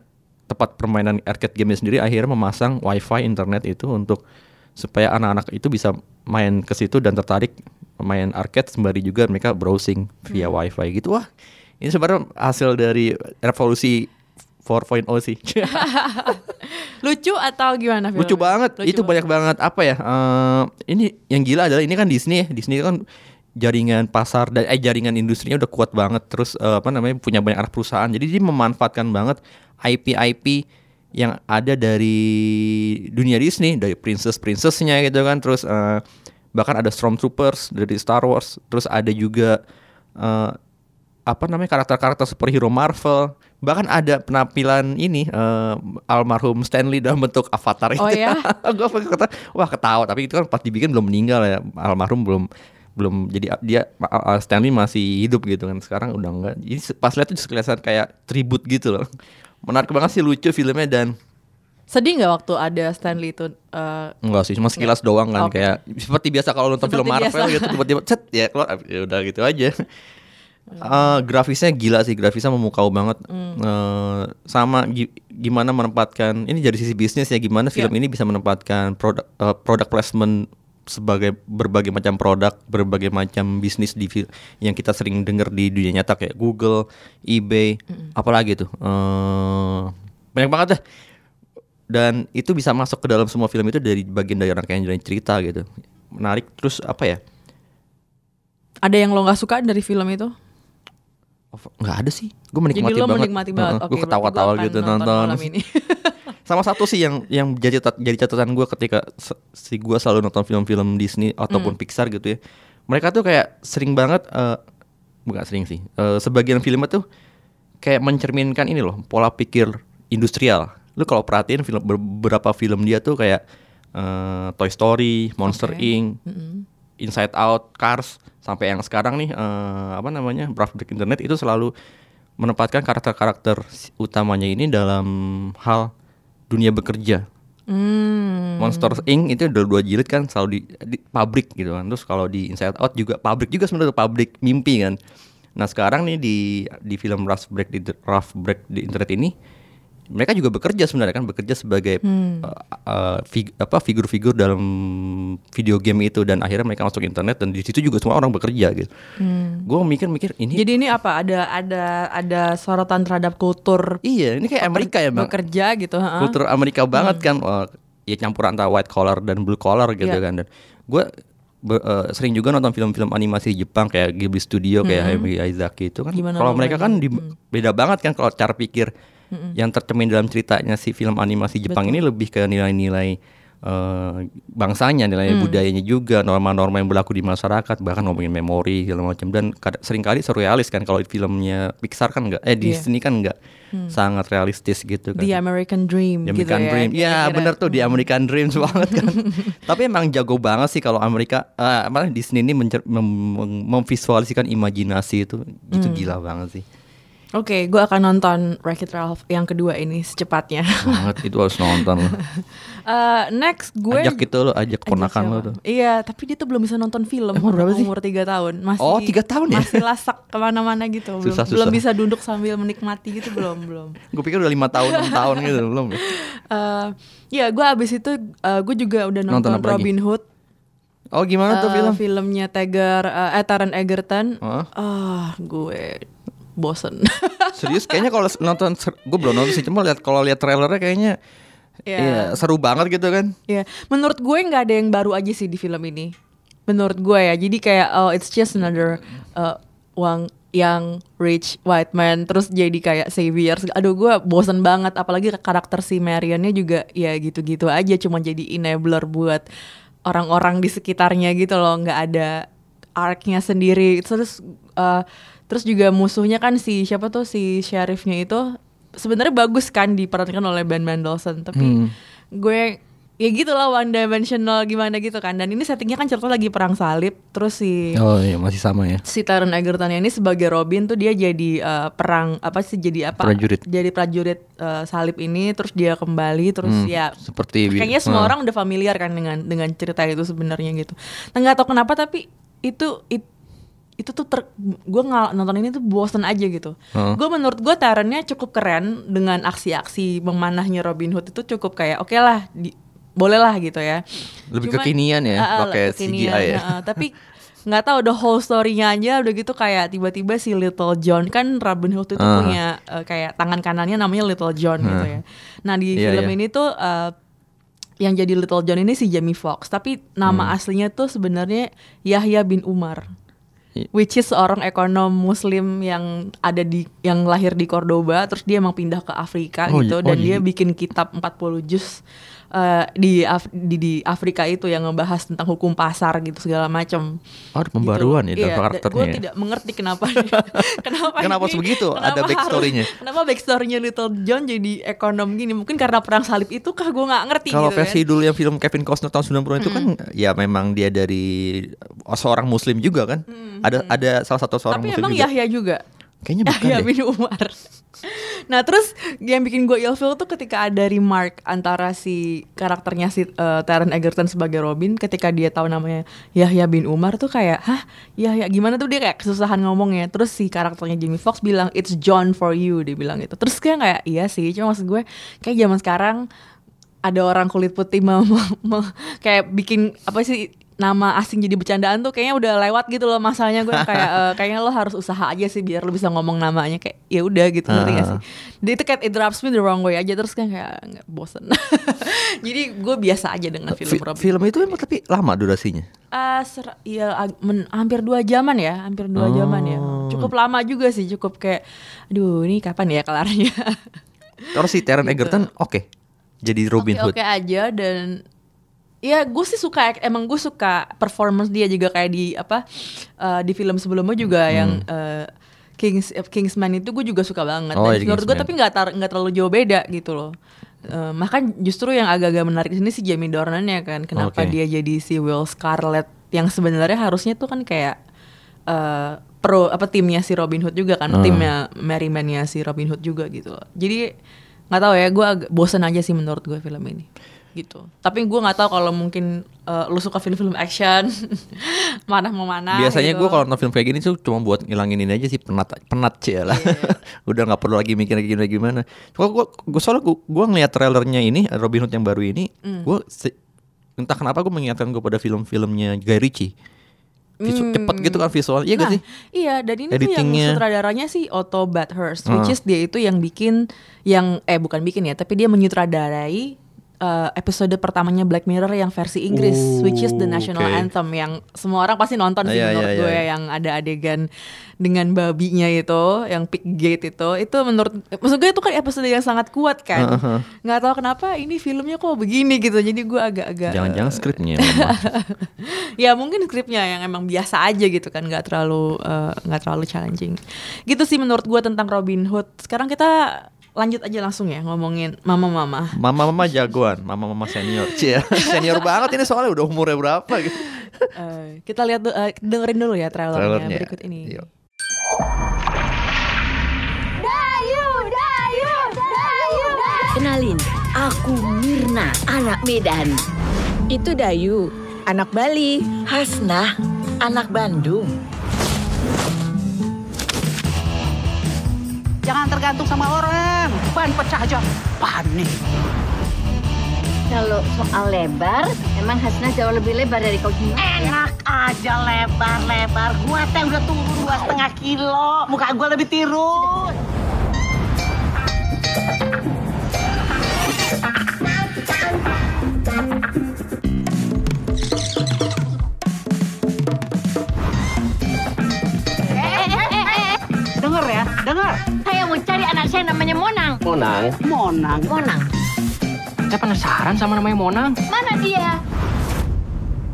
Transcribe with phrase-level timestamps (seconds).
[0.50, 4.26] tempat permainan arcade game sendiri akhirnya memasang wifi internet itu untuk
[4.75, 5.95] supaya anak-anak itu bisa
[6.26, 7.54] main ke situ dan tertarik
[8.02, 11.16] main arcade sembari juga mereka browsing via wifi gitu.
[11.16, 11.25] Wah
[11.80, 14.11] ini sebenarnya hasil dari revolusi
[14.66, 15.37] 4.0 sih.
[17.06, 18.11] Lucu atau gimana?
[18.11, 18.83] lucu banget.
[18.83, 19.56] Lucu itu banyak banget.
[19.62, 19.95] Apa ya?
[19.95, 22.47] Eh, ini yang gila adalah ini kan Disney ya.
[22.50, 23.06] Disney kan
[23.56, 26.22] jaringan pasar dan eh jaringan industrinya udah kuat banget.
[26.28, 28.06] Terus eh, apa namanya punya banyak anak perusahaan.
[28.06, 29.40] Jadi dia memanfaatkan banget
[29.80, 30.68] IP IP
[31.16, 32.20] yang ada dari
[33.08, 35.40] dunia Disney dari princess princessnya gitu kan.
[35.40, 35.98] Terus eh,
[36.52, 38.60] bahkan ada Stormtroopers dari Star Wars.
[38.68, 39.64] Terus ada juga
[40.12, 40.52] eh,
[41.26, 43.32] apa namanya karakter-karakter superhero Marvel.
[43.64, 48.04] Bahkan ada penampilan ini eh, almarhum Stanley dalam bentuk avatar itu.
[48.04, 48.36] Oh, ya?
[48.76, 50.04] gue kata wah ketawa.
[50.04, 51.58] Tapi itu kan pas dibikin belum meninggal ya.
[51.80, 52.44] Almarhum belum
[52.96, 57.28] belum jadi dia uh, Stanley masih hidup gitu kan sekarang udah enggak jadi pas lihat
[57.28, 59.04] tuh kelihatan kayak tribut gitu loh
[59.66, 61.08] menarik banget sih lucu filmnya dan
[61.84, 63.46] Sedih nggak waktu ada Stanley itu?
[63.46, 65.54] eh, Enggak sih, cuma sekilas doang kan Oke.
[65.54, 67.54] kayak seperti biasa kalau nonton film Seperti Marvel biasa.
[67.54, 69.68] gitu tiba-tiba cet ya keluar ya udah gitu aja.
[70.66, 73.22] Eh, grafisnya gila sih, grafisnya memukau banget.
[73.24, 73.54] Hmm.
[73.56, 77.96] Eh, sama gi- gimana menempatkan ini dari sisi bisnis ya gimana film Ya.
[77.96, 80.50] ini bisa menempatkan produk eh, product placement
[80.87, 84.07] sebagai berbagai macam produk, berbagai macam bisnis di
[84.59, 86.87] yang kita sering dengar di dunia nyata kayak Google,
[87.21, 88.14] eBay, Hmm.
[88.14, 88.71] apalagi tuh.
[88.73, 89.83] Eh,
[90.33, 90.81] banyak banget deh
[91.87, 95.38] dan itu bisa masuk ke dalam semua film itu dari bagian dari rangkaian jalan cerita
[95.38, 95.62] gitu
[96.11, 97.16] menarik terus apa ya
[98.83, 100.28] ada yang lo nggak suka dari film itu?
[101.81, 103.73] Nggak ada sih gue Jadi menikmati lo banget menikmati banget.
[103.81, 105.61] Heeh, Oke, gue ketawa-tawa gitu nonton, malam ini.
[106.46, 109.02] sama satu sih yang yang jadi jadi catatan gue ketika
[109.50, 111.80] si gue selalu nonton film-film Disney ataupun Hmm.
[111.82, 112.38] Pixar gitu ya
[112.86, 114.56] mereka tuh kayak sering banget eh,
[115.26, 117.04] bukan sering sih eh, sebagian filmnya tuh
[117.82, 119.68] kayak mencerminkan ini loh pola pikir
[120.08, 123.42] industrial lu kalau perhatiin film beberapa film dia tuh kayak
[123.90, 125.82] eh, Toy Story Monster Oke.
[125.82, 126.62] Inc Mm-mm.
[126.96, 131.74] Inside Out, Cars, sampai yang sekarang nih eh, apa namanya Brave Break Internet itu selalu
[132.36, 133.64] menempatkan karakter-karakter
[133.96, 135.06] utamanya ini dalam
[135.60, 135.95] hal
[136.46, 137.26] dunia bekerja.
[137.66, 138.62] Hmm.
[138.62, 141.90] Monster Inc itu udah dua jilid kan selalu di, di pabrik gitu kan.
[141.90, 144.94] Terus kalau di Inside Out juga pabrik juga sebenarnya pabrik mimpi kan.
[145.58, 146.36] Nah sekarang nih di
[146.84, 149.34] di film Rough Break di Rough Break di internet ini
[150.08, 152.38] mereka juga bekerja sebenarnya kan bekerja sebagai Hmm.
[152.38, 154.60] uh, uh, fig- apa figur-figur dalam
[155.48, 158.70] video game itu dan akhirnya mereka masuk internet dan di situ juga semua orang bekerja
[158.72, 158.90] gitu.
[159.60, 160.60] Gue mikir-mikir ini Hmm.
[160.60, 161.10] Jadi ini apa?
[161.16, 165.26] Ada ada ada sorotan terhadap kultur iya ini kayak Amerika ya bang.
[165.26, 165.96] bekerja gitu.
[165.96, 166.18] ha-ha.
[166.18, 167.66] kultur Amerika banget kan Wah,
[168.02, 170.22] ya campur antara white collar dan blue collar gitu Iya.
[170.22, 170.46] kan dan
[170.84, 171.02] gue
[172.12, 176.54] sering juga nonton film-film animasi Jepang kayak Ghibli Studio kayak Hayao Miyazaki itu kan kalau
[176.54, 177.10] mereka kan di-
[177.48, 178.94] beda banget kan kalau cara pikir
[179.52, 183.18] yang tercermin dalam ceritanya si film animasi Jepang ini lebih ke nilai-nilai
[183.59, 184.16] eh,
[184.49, 189.50] bangsanya nilai budayanya juga norma-norma yang berlaku di masyarakat bahkan ngomongin memori segala macam dan
[189.80, 192.61] sering kali surrealis kan kalau filmnya Pixar kan enggak eh Iya.
[192.61, 193.35] Disney kan enggak
[193.88, 196.71] sangat realistis gitu kan The American Dream The gitu American ya.
[196.71, 196.88] Dream.
[196.88, 197.35] Ya kira-kira.
[197.35, 199.06] bener tuh di American Dreams banget kan.
[199.66, 203.02] Tapi emang jago banget sih kalau Amerika eh apa Disney ini mencer- mem-
[203.35, 205.97] mem- memvisualisasikan imajinasi itu itu Hmm.
[205.97, 206.64] gila banget sih.
[207.35, 210.62] Oke, gue akan nonton Wreck-It Ralph yang kedua ini secepatnya.
[210.62, 212.11] Banget itu harus nonton lo.
[212.87, 215.54] Eh, next gue Ajak gitu lo, ajak keponakan lo tuh.
[215.66, 217.35] Iya, tapi dia tuh belum bisa nonton film.
[217.35, 217.83] Emang berapa sih?
[217.83, 218.62] Umur 3 tahun.
[218.62, 219.59] Masih, Oh, tiga tahun ya?
[219.59, 221.18] Masih lasak ke mana-mana gitu.
[221.18, 221.75] Belum, Susah, belum susah.
[221.75, 223.88] bisa duduk sambil menikmati gitu belum belum.
[224.14, 225.87] Gue pikir udah lima tahun, enam tahun gitu belum.
[225.90, 225.99] ya?
[226.47, 226.87] Eh,
[227.35, 229.75] ya, gue abis itu eh, gue juga udah Nonton nonton, apa lagi?
[229.83, 230.23] Robin Hood.
[231.11, 231.92] Oh gimana tuh Eh, film?
[231.99, 234.38] Filmnya Tiger, eh, eh, Taron Egerton.
[234.71, 236.06] Ah, gue
[236.56, 237.04] bosen.
[237.58, 241.14] Serius kayaknya kalau nonton gue belum nonton sih cuma lihat kalau lihat trailernya kayaknya
[241.84, 241.98] Iya.
[242.00, 243.36] iya, seru banget gitu kan.
[243.44, 246.16] Ya, menurut gue nggak ada yang baru aja sih di film ini.
[246.64, 248.96] Menurut gue ya, jadi kayak oh it's just another
[249.36, 249.60] uh,
[249.92, 253.60] uang yang rich white man terus jadi kayak savior.
[253.76, 259.04] Aduh gue bosen banget, apalagi karakter si Marionnya juga ya gitu-gitu aja, cuma jadi enabler
[259.04, 259.44] buat
[260.06, 262.48] orang-orang di sekitarnya gitu loh, nggak ada
[262.96, 264.00] arc-nya sendiri.
[264.00, 264.40] Terus
[264.80, 265.04] uh,
[265.46, 268.38] terus juga musuhnya kan si siapa tuh si sheriffnya itu
[268.92, 271.86] sebenarnya bagus kan diperankan oleh Ben Mendelsohn, tapi Hmm.
[272.30, 272.80] gue
[273.14, 276.72] ya gitu lah one dimensional gimana gitu kan dan ini settingnya kan cerita lagi perang
[276.72, 279.00] salib terus si Oh iya masih sama ya.
[279.00, 283.24] si Taron Egerton ini sebagai Robin tuh dia jadi eh, perang apa sih jadi apa
[283.24, 283.64] Prajurit.
[283.64, 288.28] jadi prajurit eh, salib ini terus dia kembali terus Hmm, ya seperti kayaknya semua Hmm.
[288.28, 290.92] orang udah familiar kan dengan dengan cerita itu sebenarnya gitu
[291.30, 292.28] nah nggak tahu kenapa tapi
[292.60, 293.32] itu it-
[293.96, 296.76] itu tuh ter, gue nonton ini tuh bosen aja gitu.
[296.92, 297.14] Heeh.
[297.16, 302.12] Gue menurut gue Taronnya cukup keren dengan aksi-aksi memanahnya Robin Hood itu cukup kayak oke
[302.12, 302.76] lah, di,
[303.12, 304.04] boleh lah gitu ya.
[304.48, 306.60] Lebih kekinian ya, ah, pakai CGI ya.
[306.60, 306.80] ah.
[306.82, 307.16] tapi
[307.66, 311.90] nggak tahu the whole story-nya aja udah gitu kayak tiba-tiba si Little John kan Robin
[311.90, 312.38] Hood itu Ah.
[312.38, 315.20] punya eh, kayak tangan kanannya namanya Little John gitu ya.
[315.64, 316.34] Nah di Iya, film iya.
[316.36, 317.10] ini tuh eh,
[317.96, 320.54] yang jadi Little John ini si Jamie Foxx, tapi nama Hmm.
[320.54, 321.72] aslinya tuh sebenarnya
[322.02, 323.08] Yahya bin Umar.
[323.90, 328.73] Which is seorang ekonom muslim yang ada di yang lahir di Cordoba terus dia emang
[328.73, 332.00] pindah ke Afrika Oh, gitu oh, dan dia jadi- bikin kitab 40 juz
[332.56, 337.20] eh, di, Af- di di Afrika itu yang ngebahas tentang hukum pasar gitu segala macam.
[337.52, 338.96] Oh, ada pembaruan ya dalam Iya, karakternya.
[338.96, 339.14] Gue ya?
[339.14, 340.04] tidak mengerti kenapa
[340.86, 341.88] kenapa Kenapa ini- sebegitu?
[341.90, 342.84] Ada kenapa backstory-nya?
[342.96, 345.52] Kenapa backstory-nya Little John jadi ekonom gini?
[345.52, 348.08] Mungkin karena perang salib itu kah gue nggak ngerti Kalau gitu versi kan.
[348.08, 351.60] dulu yang film Kevin Costner tahun 90 itu kan ya memang dia dari
[352.08, 353.20] seorang muslim juga kan.
[353.60, 355.22] Ada ada salah satu seorang Tapi muslim emang juga.
[355.26, 355.76] Yahya juga.
[356.23, 356.87] Kayaknya bukan Yahya deh.
[356.87, 357.44] bin Umar.
[358.46, 363.61] Nah terus yang bikin gue ilfeel tuh ketika ada remark antara si karakternya si eh,
[363.64, 367.82] Taron Egerton sebagai Robin ketika dia tahu namanya Yahya bin Umar tuh kayak hah?
[368.14, 368.87] Yahya gimana tuh?
[368.87, 370.06] Dia kayak kesusahan ngomongnya.
[370.06, 373.35] Terus si karakternya Jamie Foxx bilang it's John for you dia bilang gitu.
[373.35, 374.52] Terus kayak kayak iya sih.
[374.52, 375.02] Cuma maksud gue
[375.40, 376.16] kayak zaman sekarang
[377.00, 382.04] ada orang kulit putih mau, mau- mau- kayak bikin apa sih nama asing jadi bercandaan
[382.04, 385.49] tuh kayaknya udah lewat gitu loh masanya gue kayak eh, kayaknya lo harus usaha aja
[385.49, 386.76] sih biar lo bisa ngomong namanya.
[386.76, 388.18] Kayak ya udah gitu ngerti gak sih?
[388.61, 390.12] Dia itu kayak it rubs me the wrong way aja.
[390.12, 391.49] Terus kan kayak nggak bosen.
[392.47, 395.85] Jadi gue biasa aja dengan film Fi- Robin film itu emang tapi lama durasinya.
[396.12, 399.78] Ah, ser- ya men- hampir dua jaman ya hampir dua jaman ya.
[399.80, 400.09] Oh.
[400.12, 401.64] cukup lama juga sih cukup kayak
[402.12, 403.52] aduh ini kapan ya kelarnya?
[404.52, 405.88] Kalau si Taron Egerton oke.
[406.37, 407.16] Jadi Robin Hood.
[407.16, 408.21] Oke aja dan
[408.98, 412.64] ya gue sih suka emang gue suka performance dia juga kayak di apa
[413.16, 414.54] eh, di film sebelumnya juga Hmm.
[414.54, 415.26] yang eh,
[415.76, 417.76] Kings Kingsman itu gue juga suka banget.
[417.76, 420.32] Oh, Dan iya, menurut gue tapi nggak tar- nggak terlalu jauh beda gitu loh.
[420.88, 424.06] Makan justru yang agak-agak menarik di sini si Jamie Dornan ya kan.
[424.06, 424.48] Kenapa Oke.
[424.48, 428.00] dia jadi si Will Scarlet yang sebenarnya harusnya tuh kan kayak
[428.64, 429.12] eh,
[429.42, 431.20] pro apa timnya si Robin Hood juga kan, Ah.
[431.20, 433.52] timnya Merryman-nya si Robin Hood juga gitu.
[433.52, 433.66] loh.
[433.74, 434.16] Jadi
[434.66, 437.04] nggak tahu ya, gue agak bosen aja sih menurut gue film ini
[437.56, 437.88] gitu.
[437.98, 439.25] Tapi gue nggak tahu kalau mungkin
[439.62, 441.08] eh, lu suka film-film action,
[442.10, 442.76] mana mau mana.
[442.78, 443.18] Biasanya gitu.
[443.18, 446.14] gue kalau nonton film kayak gini tuh cuma buat ngilangin ini aja sih penat penat
[446.18, 446.54] sih lah.
[446.54, 446.76] Iya.
[447.30, 448.80] Udah nggak perlu lagi mikir gimana gimana.
[449.10, 452.82] Kalau gue gue soalnya gue gue ngeliat trailernya ini Robin Hood yang baru ini, Hmm.
[452.82, 452.98] gue
[453.96, 456.52] entah kenapa gue mengingatkan gue pada film-filmnya Guy Ritchie.
[457.36, 458.88] Visu- Cepet gitu kan visual, iya gak Hmm.
[458.88, 459.00] Nah, sih?
[459.36, 462.54] Iya, dan ini tuh yang sutradaranya sih Otto Bathurst, which Ah.
[462.54, 463.68] is dia itu yang bikin
[464.02, 466.56] yang eh bukan bikin ya, tapi dia menyutradarai
[466.96, 470.72] eh, episode pertamanya Black Mirror yang versi Inggris, Oh, which is the national oke.
[470.72, 473.22] anthem yang semua orang pasti nonton sih Iya, menurut iya, gue iya.
[473.30, 474.20] yang ada adegan
[474.76, 479.24] dengan babinya itu, yang pig gate itu, itu menurut maksud gue itu kan episode yang
[479.24, 480.38] sangat kuat kan, Uh-huh.
[480.61, 484.56] nggak tahu kenapa ini filmnya kok begini gitu, jadi gue agak-agak Jangan-jangan skripnya.
[486.02, 490.37] ya mungkin skripnya yang emang biasa aja gitu kan nggak terlalu eh, nggak terlalu challenging
[490.85, 493.09] gitu sih menurut gua tentang Robin Hood sekarang kita
[493.76, 497.86] lanjut aja langsung ya ngomongin mama-mama Mama-mama jagoan, mama-mama senior.
[497.92, 498.16] Cie,
[498.50, 500.56] senior banget ini soalnya udah umurnya berapa gitu.
[500.96, 503.76] Eh, kita lihat eh, dengerin dulu ya trailernya, Trailernya.
[503.76, 504.48] berikut ini Yuk.
[507.20, 509.66] Dayu, Dayu, Dayu,
[510.14, 510.58] Kenalin,
[510.96, 513.12] aku Mirna, anak Medan.
[513.86, 514.72] Itu Dayu,
[515.04, 515.84] anak Bali.
[516.08, 516.80] Hasnah,
[517.18, 518.08] anak Bandung.
[522.26, 523.70] Jangan tergantung sama orang.
[523.94, 524.58] Ban pecah aja
[524.98, 525.46] panik.
[527.30, 528.66] Kalau soal lebar,
[528.98, 530.74] emang Hasna jauh lebih lebar dari kau gini.
[530.74, 533.14] Enak aja lebar-lebar.
[533.30, 535.46] Gua teh udah turun dua setengah kilo.
[535.46, 536.94] Muka gua lebih tirus.
[554.07, 554.31] Monang.
[554.47, 555.01] Monang.
[555.11, 555.42] Monang.
[556.47, 557.90] Saya penasaran sama namanya Monang.
[558.07, 558.79] Mana dia?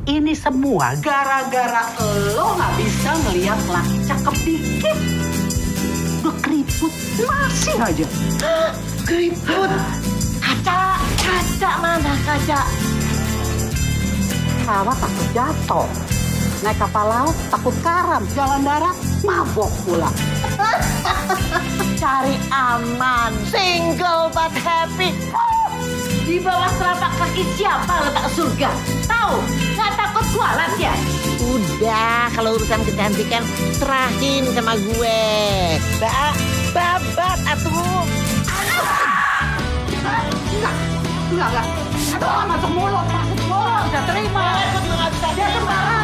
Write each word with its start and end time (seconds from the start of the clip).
Ini 0.08 0.32
semua 0.32 0.96
gara-gara 0.98 1.92
lo 2.32 2.56
nggak 2.56 2.72
bisa 2.80 3.10
ngeliat 3.28 3.60
laki 3.68 3.96
cakep 4.08 4.34
dikit. 4.48 4.98
Udah 6.24 6.34
keriput 6.40 6.92
masih 7.20 7.76
aja. 7.76 8.06
keriput. 9.04 9.70
Kaca, 10.40 10.96
kaca 11.20 11.70
mana 11.84 12.12
kaca? 12.24 12.60
Pesawat 14.56 14.96
takut 14.96 15.28
jatuh. 15.36 15.88
Naik 16.64 16.76
kapal 16.80 17.06
laut 17.12 17.36
takut 17.52 17.76
karam. 17.84 18.24
Jalan 18.32 18.64
darat 18.64 18.96
mabok 19.20 19.70
pula. 19.84 20.08
Cari 22.02 22.34
aman. 22.50 23.30
Single 23.46 24.34
but 24.34 24.50
happy. 24.58 25.14
Di 26.26 26.42
bawah 26.42 26.66
telapak 26.74 27.14
kaki 27.14 27.46
siapa 27.54 27.94
letak 28.02 28.26
surga? 28.34 28.74
Tahu? 29.06 29.38
Nggak 29.78 29.90
takut 29.94 30.26
kualat 30.34 30.74
ya? 30.82 30.90
Udah, 31.46 32.26
kalau 32.34 32.58
urusan 32.58 32.82
kecantikan 32.82 33.46
serahin 33.78 34.50
sama 34.50 34.74
gue. 34.82 35.22
Ba, 36.02 36.34
babat 36.74 37.38
atuh. 37.46 37.70
Enggak, 40.50 40.74
enggak, 41.30 41.48
enggak. 41.54 41.66
Aduh, 42.18 42.42
masuk 42.50 42.70
mulut, 42.74 43.06
masuk 43.14 43.40
mulut. 43.46 43.82
Udah 43.94 44.02
terima. 44.10 44.46
Dia 45.38 45.48
sembarangan. 45.54 46.01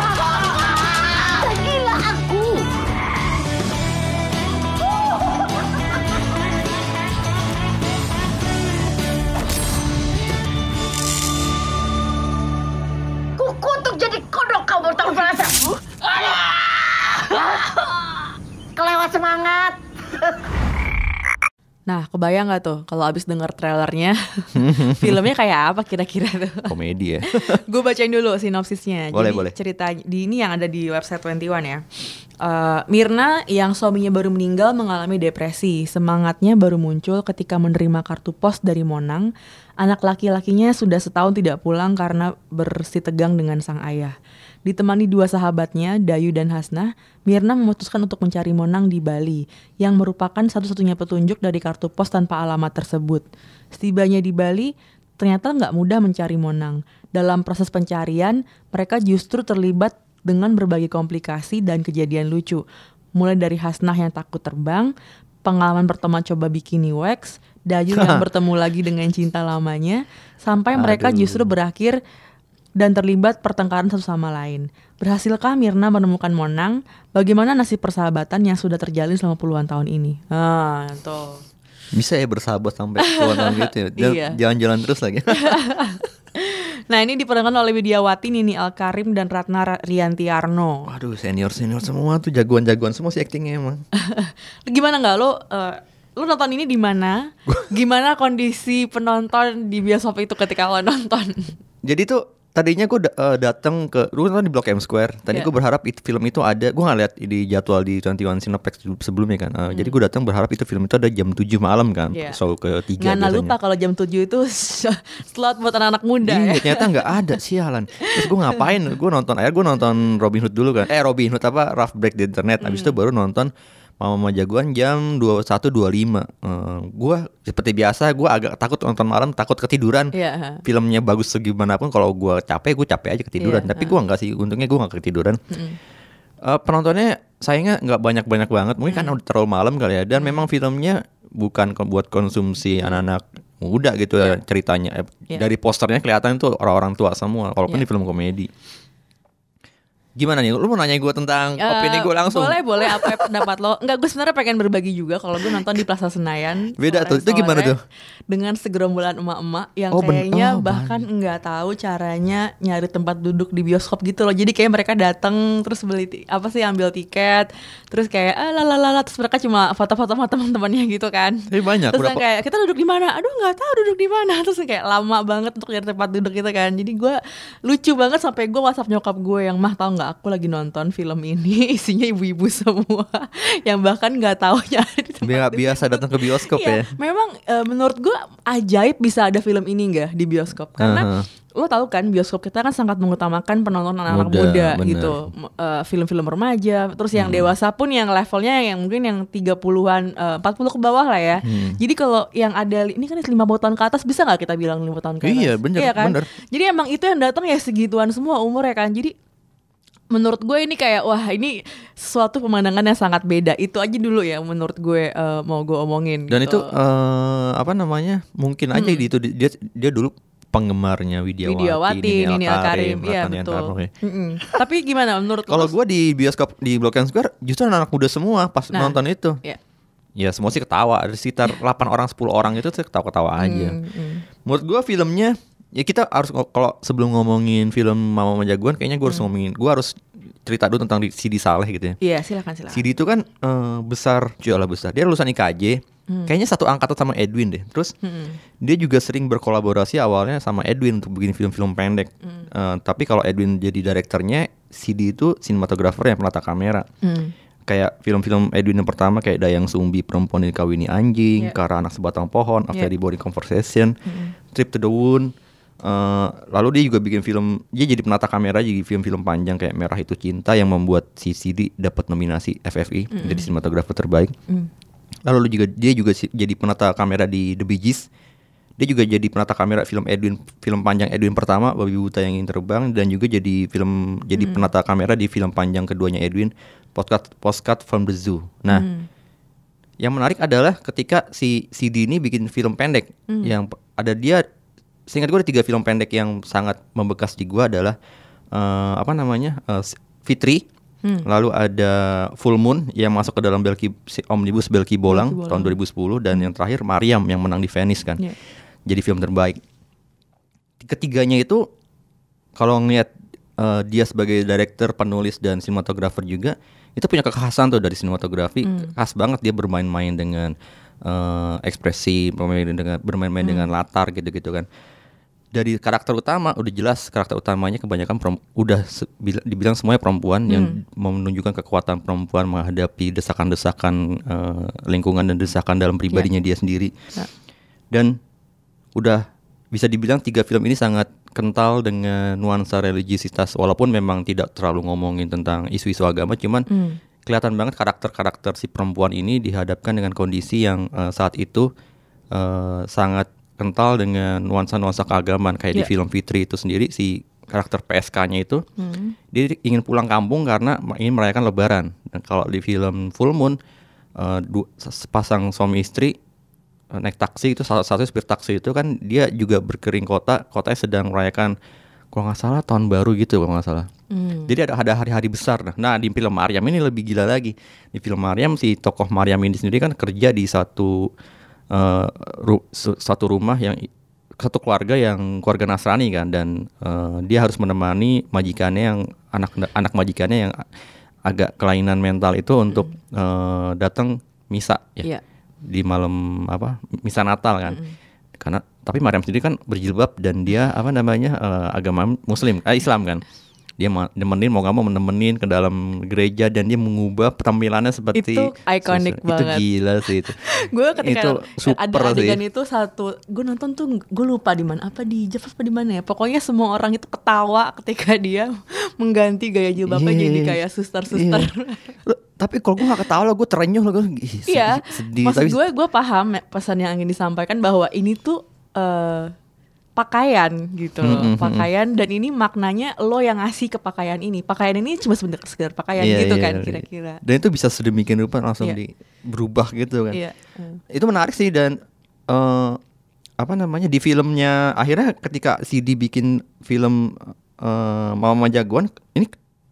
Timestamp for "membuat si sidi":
270.67-271.71